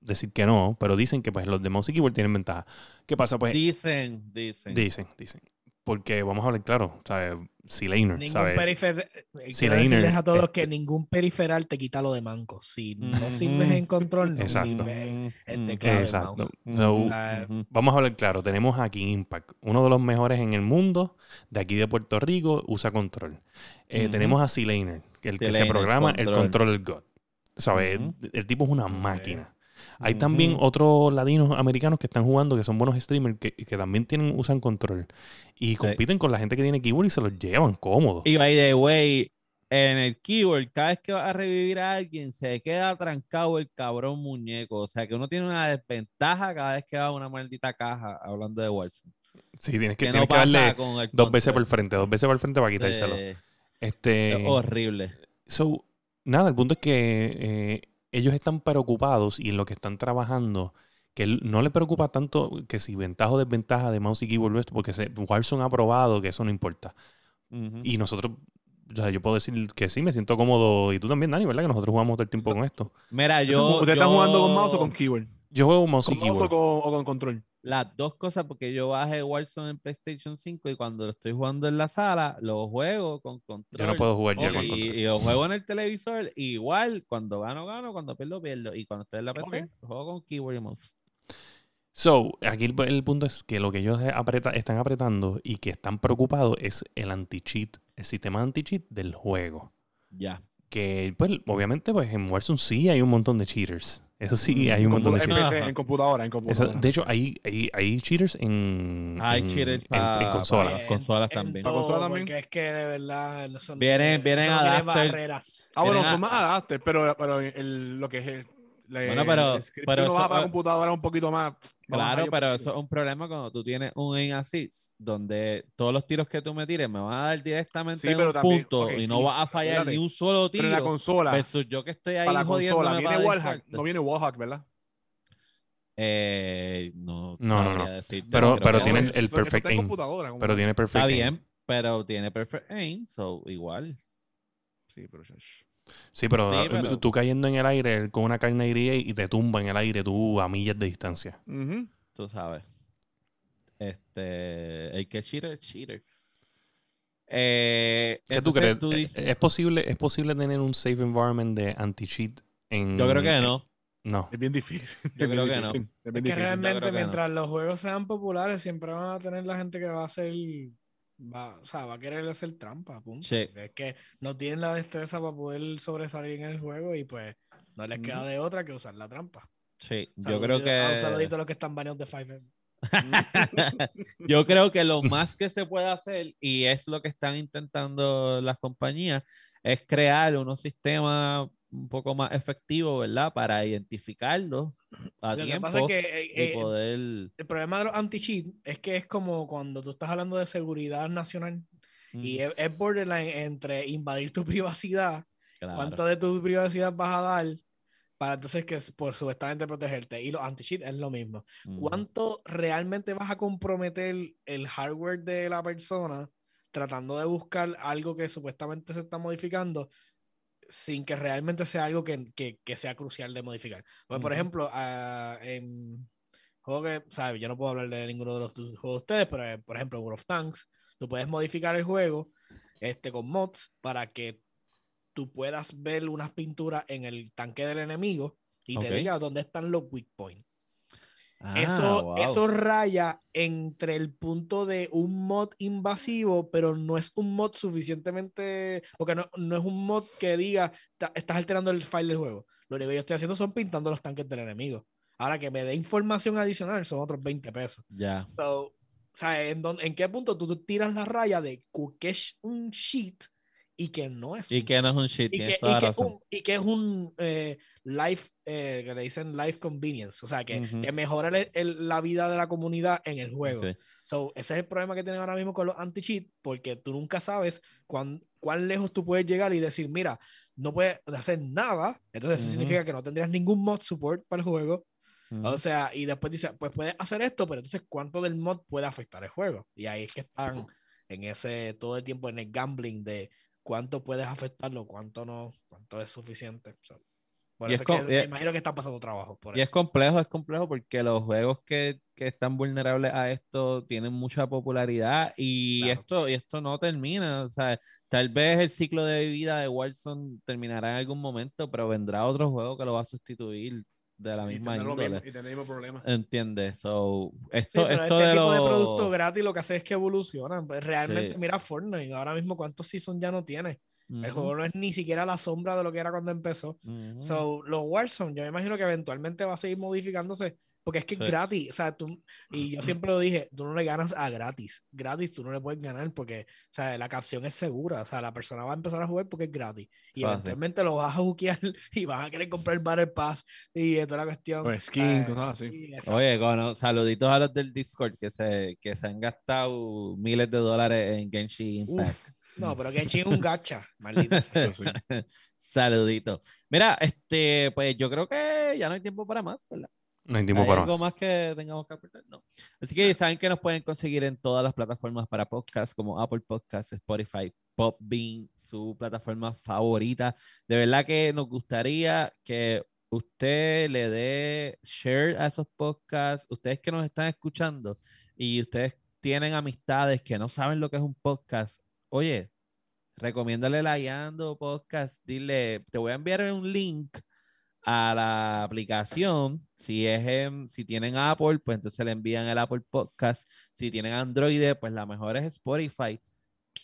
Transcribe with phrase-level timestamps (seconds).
[0.01, 2.65] decir que no, pero dicen que pues los de mouse y keyboard tienen ventaja.
[3.07, 3.39] ¿Qué pasa?
[3.39, 4.75] Pues Dicen, dicen.
[4.75, 5.41] dicen, dicen.
[5.89, 7.35] Porque vamos a hablar claro, ¿sabes?
[7.67, 12.61] C-Laner, decirles a todos este- que ningún periferal te quita lo de manco.
[12.61, 14.85] Si no sirves en control, no Exacto.
[14.85, 16.49] sirves en teclado Exacto.
[16.65, 16.77] mouse.
[16.77, 17.67] So, Ah, ujú.
[17.71, 21.17] Vamos a hablar claro, tenemos aquí Impact, uno de los mejores en el mundo,
[21.51, 23.41] de aquí de Puerto Rico, usa control.
[23.89, 24.09] Eh.
[24.09, 26.35] Tenemos a C-Laner, que el que se programa el control.
[26.45, 27.03] control del God.
[27.57, 28.01] ¿Sabes?
[28.33, 29.55] El tipo es una máquina.
[30.01, 34.07] Hay también otros ladinos americanos que están jugando, que son buenos streamers, que, que también
[34.07, 35.07] tienen, usan control.
[35.59, 38.23] Y compiten con la gente que tiene keyboard y se los llevan cómodos.
[38.25, 39.33] Y by the way,
[39.71, 43.69] en el keyboard, cada vez que vas a revivir a alguien, se queda trancado el
[43.75, 44.77] cabrón muñeco.
[44.77, 48.19] O sea que uno tiene una desventaja cada vez que va a una maldita caja
[48.23, 49.13] hablando de Warzone.
[49.59, 50.77] Sí, tienes que, Que tienes no que darle
[51.13, 53.17] dos veces por el frente, dos veces por el frente para quitárselo.
[53.17, 53.37] Eh,
[53.81, 55.13] Este, Es horrible.
[55.47, 55.85] So,
[56.25, 57.83] nada, el punto es que eh,
[58.13, 60.75] ellos están preocupados y en lo que están trabajando,
[61.15, 64.73] que no les preocupa tanto que si ventaja o desventaja de mouse y keyboard, esto,
[64.73, 66.95] porque se, Warzone ha probado que eso no importa.
[67.83, 68.33] Y nosotros,
[68.93, 70.93] o sea, yo puedo decir que sí, me siento cómodo.
[70.93, 71.63] Y tú también, Dani, ¿verdad?
[71.63, 72.93] Que nosotros jugamos todo el tiempo con esto.
[73.11, 73.81] Mira, yo.
[73.81, 75.27] ¿Ustedes yo- están jugando con mouse o con keyboard?
[75.51, 76.53] Yo juego mouse y ¿Con mouse keyboard.
[76.53, 77.43] o con, o con control?
[77.61, 81.67] Las dos cosas, porque yo bajé Warzone en PlayStation 5 y cuando lo estoy jugando
[81.67, 83.81] en la sala, lo juego con control.
[83.81, 84.95] Yo no puedo jugar ya con y, control.
[84.95, 88.75] y lo juego en el televisor, igual cuando gano, gano, cuando pierdo, pierdo.
[88.75, 90.95] Y cuando estoy en la PC, lo juego con keyboard y mouse.
[91.93, 95.71] So, aquí el, el punto es que lo que ellos apreta- están apretando y que
[95.71, 99.73] están preocupados es el anti-cheat, el sistema anti-cheat del juego.
[100.11, 100.43] Ya.
[100.69, 104.05] Que, pues, obviamente, pues en Warzone sí hay un montón de cheaters.
[104.19, 105.51] Eso sí, hay un En montón de compu- en, cheaters.
[105.51, 106.81] PC, en computadora, en Eso- computadora.
[106.81, 110.71] de hecho, hay, hay, hay cheaters en, Hay en, cheaters en- en pa- consola.
[110.73, 111.63] pa- consolas también.
[111.63, 112.27] ¿Para consola todo, también?
[112.27, 114.85] Porque es que de verdad eso no Vienen- vienen eso adapters.
[115.13, 115.69] barreras.
[115.77, 118.47] ah, bueno, son más adapters, pero, pero el- lo que es el,
[118.91, 121.53] Bueno, pero- el pero uno eso- baja para la computadora un poquito más.
[121.53, 125.67] va más Claro, pero eso es un problema cuando tú tienes un aim assist, donde
[125.77, 128.29] todos los tiros que tú me tires me van a dar directamente Sí, en pero
[128.29, 129.91] un también- punto y no vas a fallar espérate.
[129.91, 130.89] ni un solo Pero en la tiro.
[130.89, 134.37] consola, Versus yo que estoy ahí para la consola, viene para Wallhack, no viene Wallhack,
[134.37, 134.65] ¿verdad?
[135.97, 137.91] Eh, no, No, no, no.
[137.91, 138.79] decirte, Pero- pero.
[138.79, 139.77] Eso- el perfect aim.
[139.79, 140.99] computadora, Pero tiene perfecto.
[140.99, 141.35] Está aim.
[141.37, 143.99] bien, pero tiene perfect aim, so igual.
[144.87, 145.25] Sí, pero...
[146.13, 149.29] Sí, pero, Sí, uh, pero- tú cayendo en el aire con una carne y te
[149.29, 151.39] tumba en el aire tú a millas de distancia.
[151.47, 151.87] Ujú.
[152.15, 152.65] Tú sabes.
[153.79, 156.03] Este, el que cheater, es cheater.
[157.27, 158.79] Eh, ¿Qué tú crees?
[158.79, 162.99] tú ¿Es- dices- ¿Es posible, ¿Es posible tener un safe environment de anti-cheat en...
[162.99, 163.65] yo creo que no.
[164.05, 164.29] No.
[164.33, 164.89] Es bien difícil.
[165.17, 166.37] Yo Es creo que difícil, Es Es bien que difícil.
[166.43, 166.93] realmente no.
[166.93, 170.33] mientras los juegos sean populares siempre van a tener la gente que va a hacer
[171.19, 173.27] va, o sea, va a querer hacer trampa, punto.
[173.27, 173.49] Sí.
[173.55, 177.37] Es que no tienen la destreza para poder sobresalir en el juego y pues
[177.77, 179.49] no les queda de otra que usar la trampa.
[179.79, 182.41] Sí, yo Saludito- creo ah, Un que saludito a los que están baneados de
[184.21, 188.41] yo creo que lo más que se puede hacer y es lo que están intentando
[188.41, 189.25] las compañías
[189.63, 193.33] es crear unos sistemas un poco más efectivos, ¿verdad?
[193.35, 194.73] Para identificarlos
[195.21, 197.95] a Lo que tiempo pasa es que eh, y eh, poder el problema de los
[197.95, 201.65] anti-cheat es que es como cuando tú estás hablando de seguridad nacional
[202.21, 205.27] y es, es borderline entre invadir tu privacidad
[205.61, 205.99] Claro.
[205.99, 207.47] cuánto de tu privacidad vas a dar
[208.19, 210.23] para entonces que por supuestamente protegerte.
[210.23, 211.45] Y los anti-cheat es lo mismo.
[211.65, 212.09] Ujú.
[212.15, 214.17] ¿Cuánto realmente vas a comprometer
[214.47, 216.31] el hardware de la persona
[216.73, 219.91] tratando de buscar algo que supuestamente se está modificando
[220.69, 223.85] sin que realmente sea algo que, que- que sea crucial de modificar?
[224.07, 226.09] Pues, por ejemplo, ah, en
[226.61, 227.41] juego que, ¿sabes?
[227.41, 230.01] Yo no puedo hablar de ninguno de los juegos de ustedes, pero eh, por ejemplo,
[230.01, 232.31] World of Tanks, tú puedes modificar el juego
[232.81, 234.41] este, con mods para que
[235.15, 239.71] tú puedas ver unas pinturas en el tanque del enemigo y te diga dónde están
[239.71, 240.47] los weak points.
[241.41, 242.19] Ah, Eso, wow.
[242.19, 248.83] eso raya entre el punto de un mod invasivo, pero no es un mod suficientemente,
[248.97, 252.47] porque no, no es un mod que diga, "Ta- estás alterando el file del juego.
[252.69, 254.87] Lo único que yo estoy haciendo son pintando los tanques del enemigo.
[255.19, 257.85] Ahora que me dé información adicional son otros 20 pesos.
[257.89, 258.27] Ya.
[258.37, 258.75] So, o
[259.15, 261.63] sea, ¿en, dónde- ¿en qué punto tú, tiras la raya de
[261.99, 263.25] que es un sheet
[263.77, 266.21] y que no es Y que no es un shit, y que, y que un,
[266.31, 270.61] y que es un eh, life, eh, que le dicen life convenience, o sea, que,
[270.61, 270.81] Ujú.
[270.81, 273.61] que mejora el- el- la vida de la comunidad en el juego.
[273.69, 273.77] Ok.
[274.03, 277.21] So, ese es el problema que tienen ahora mismo con los anti-cheat, porque tú nunca
[277.21, 280.19] sabes cuán, cuán lejos tú puedes llegar y decir, mira,
[280.57, 282.53] no puedes hacer nada, entonces eso Ujú.
[282.55, 284.87] significa que no tendrías ningún mod support para el juego,
[285.31, 285.47] Ujú.
[285.47, 288.87] o sea, y después dice, pues puedes hacer esto, pero entonces cuánto del mod puede
[288.87, 289.67] afectar el juego.
[289.75, 290.67] Y ahí es que están
[291.11, 293.31] en ese, todo el tiempo en el gambling de
[293.63, 296.77] cuánto puedes afectarlo, cuánto no, cuánto es suficiente.
[296.81, 297.08] So, por
[297.67, 299.37] Y eso es que y- me imagino que están pasando trabajo.
[299.41, 303.85] Por Y es complejo, es complejo porque los juegos que, que están vulnerables a esto
[303.85, 306.01] tienen mucha popularidad y Claro.
[306.01, 310.39] esto y esto no termina, o sea, tal vez el ciclo de vida de Warzone
[310.45, 313.83] terminará en algún momento, pero vendrá otro juego que lo va a sustituir
[314.17, 315.09] de la Y misma lo índole.
[315.11, 316.03] mismo- y tener el mismo problema.
[316.05, 316.81] ¿Entiendes?
[316.81, 319.85] So, Sí, esto, pero esto este de tipo de producto gratis lo que hace es
[319.85, 320.67] que evolucionan.
[320.67, 321.39] Pues, realmente, Sí.
[321.39, 323.81] mira Fortnite, ahora mismo cuántos seasons ya no tiene.
[324.09, 326.79] El Ujú, juego no es ni siquiera la sombra de lo que era cuando empezó.
[326.85, 327.23] ujú.
[327.23, 331.17] So, los Warzone, yo me imagino que eventualmente va a seguir modificándose porque es que
[331.17, 331.23] Sí.
[331.25, 331.69] es gratis.
[331.69, 334.83] O sea, tú, y yo siempre lo dije, tú no le ganas a gratis.
[334.91, 338.01] Gratis tú no le puedes ganar porque, o sea, la capción es segura.
[338.01, 339.89] O sea, la persona va a empezar a jugar porque es gratis.
[340.15, 340.33] Y Fácil.
[340.33, 341.59] eventualmente lo vas a jukear
[341.93, 343.45] y vas a querer comprar el Battle Pass
[343.75, 344.67] y toda la cuestión.
[344.67, 345.91] O skin, Eh, cosas así.
[346.11, 350.57] Oye, cono, saluditos a los del Discord que se, que se han gastado miles de
[350.59, 352.09] dólares en Genshin Impact.
[352.09, 352.27] Uf,
[352.59, 354.71] No, pero que chingue un gacha, maldita sea.
[354.73, 354.85] Sí.
[355.57, 356.41] Saludito.
[356.71, 359.91] Mira, este, pues yo creo que ya no hay tiempo para más, ¿verdad?
[360.25, 361.01] No hay tiempo ¿Hay para algo más.
[361.01, 362.23] más que tengamos que aportar?
[362.29, 362.43] No.
[362.81, 366.41] Así que saben que nos pueden conseguir en todas las plataformas para podcast, como Apple
[366.41, 370.35] Podcasts, Spotify, Popbean, su plataforma favorita.
[370.67, 376.47] De verdad que nos gustaría que usted le dé share a esos podcasts.
[376.51, 377.99] Ustedes que nos están escuchando
[378.37, 382.51] y ustedes tienen amistades que no saben lo que es un podcast, oye,
[383.17, 385.23] recomiéndale la Guiando Podcast.
[385.25, 387.19] Dile, te voy a enviar un link
[387.83, 389.67] a la aplicación.
[389.75, 393.51] Si es en- si tienen Apple, pues entonces le envían el Apple Podcast.
[393.73, 396.21] Si tienen Android, pues la mejor es Spotify.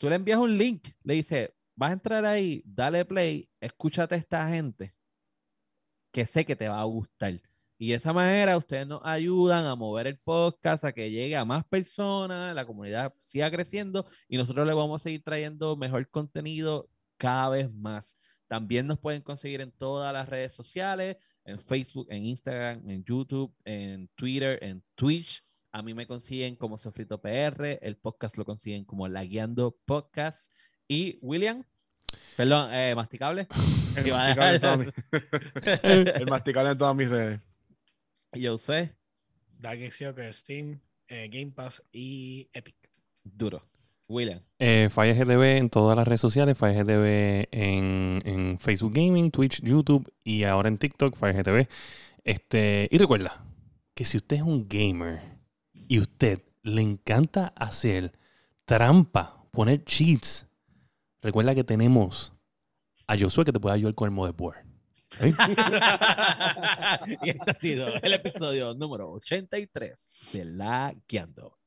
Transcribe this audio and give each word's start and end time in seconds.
Tú 0.01 0.09
le 0.09 0.17
envías 0.17 0.39
un 0.39 0.57
link, 0.57 0.89
le 1.03 1.15
dices, 1.15 1.51
vas 1.77 1.91
a 1.91 1.95
entrar 1.95 2.25
ahí, 2.25 2.63
dale 2.67 3.05
play, 3.05 3.49
escúchate 3.61 4.15
a 4.15 4.19
esta 4.19 4.49
gente 4.49 4.95
que 6.13 6.27
sé 6.27 6.45
que 6.45 6.57
te 6.57 6.69
va 6.69 6.81
a 6.81 6.85
gustar. 6.85 7.41
Y 7.79 7.89
de 7.91 7.95
esa 7.97 8.13
manera 8.13 8.57
ustedes 8.57 8.87
nos 8.87 9.01
ayudan 9.05 9.67
a 9.67 9.75
mover 9.75 10.07
el 10.07 10.17
podcast, 10.19 10.85
a 10.85 10.93
que 10.93 11.11
llegue 11.11 11.37
a 11.37 11.45
más 11.45 11.65
personas, 11.65 12.55
la 12.55 12.65
comunidad 12.65 13.13
siga 13.19 13.51
creciendo 13.51 14.07
y 14.29 14.37
nosotros 14.37 14.67
le 14.67 14.75
vamos 14.75 15.01
a 15.01 15.05
seguir 15.05 15.23
trayendo 15.23 15.77
mejor 15.77 16.09
contenido 16.09 16.89
cada 17.17 17.49
vez 17.49 17.73
más. 17.73 18.17
También 18.47 18.87
nos 18.87 18.99
pueden 19.01 19.23
conseguir 19.23 19.61
en 19.61 19.73
todas 19.73 20.13
las 20.13 20.29
redes 20.29 20.53
sociales, 20.53 21.17
en 21.45 21.59
Facebook, 21.59 22.07
en 22.11 22.25
Instagram, 22.25 22.89
en 22.89 23.03
YouTube, 23.05 23.53
en 23.65 24.09
Twitter, 24.15 24.59
en 24.63 24.83
Twitch. 24.95 25.43
A 25.73 25.83
mí 25.83 25.95
me 25.95 26.07
consiguen 26.07 26.55
como 26.55 26.77
Sofrito 26.77 27.21
PR, 27.21 27.79
el 27.83 27.97
podcast 27.97 28.37
lo 28.37 28.45
consiguen 28.45 28.85
como 28.85 29.09
La 29.09 29.25
Guiando 29.25 29.77
Podcast. 29.85 30.53
Y 30.87 31.19
William, 31.23 31.65
perdón, 32.37 32.69
eh, 32.73 32.95
Masticable. 32.95 33.49
El 33.97 34.07
Iba 34.07 34.25
a 34.33 34.35
masticable, 34.35 34.55
en 34.55 34.61
dejar- 34.61 34.61
todas 34.61 34.79
mis- 35.83 36.15
el 36.21 36.27
masticable 36.27 36.71
en 36.71 36.79
todas 36.79 36.95
mis 36.97 37.09
redes. 37.09 37.41
Yo 38.35 38.59
sé, 38.59 38.95
Dark 39.59 39.93
Soccer, 39.93 40.33
Steam, 40.35 40.81
eh, 41.09 41.29
Game 41.31 41.53
Pass 41.53 41.83
y 41.93 42.49
Epic. 42.53 42.77
duro. 43.23 43.63
William. 44.07 44.41
Eh, 44.59 44.89
Fire 44.91 45.17
GTV 45.17 45.57
en 45.57 45.71
todas 45.71 45.97
las 45.97 46.07
redes 46.07 46.21
sociales, 46.21 46.59
Fire 46.59 46.85
GTV 46.85 47.49
en, 47.51 48.23
en 48.27 48.59
Facebook 48.59 48.93
Gaming, 48.93 49.31
Twitch, 49.31 49.63
YouTube 49.63 50.13
y 50.23 50.45
ahora 50.45 50.69
en 50.69 50.77
TikTok, 50.77 51.17
Fire 51.17 51.35
GTV. 51.35 51.69
Este, 52.23 52.89
y 52.91 52.99
recuerda 52.99 53.45
que 53.95 54.05
si 54.05 54.19
usted 54.19 54.37
es 54.37 54.43
un 54.43 54.69
gamer 54.69 55.23
y 55.73 56.01
usted 56.01 56.43
le 56.63 56.83
encanta 56.83 57.53
hacer 57.57 58.13
trampa, 58.65 59.47
poner 59.51 59.85
cheats, 59.85 60.47
recuerda 61.23 61.55
que 61.55 61.65
tenemos 61.65 62.35
a 63.07 63.19
Josué 63.19 63.45
que 63.45 63.53
te 63.53 63.61
puede 63.61 63.75
ayudar 63.75 63.95
con 63.95 64.07
el 64.07 64.15
motherboard. 64.15 64.64
y 67.23 67.31
este 67.31 67.51
ha 67.51 67.55
sido 67.55 67.89
el 68.03 68.13
episodio 68.15 68.75
número 68.75 69.11
83 69.13 70.13
de 70.33 70.45
La 70.45 70.95
Guiando. 71.09 71.59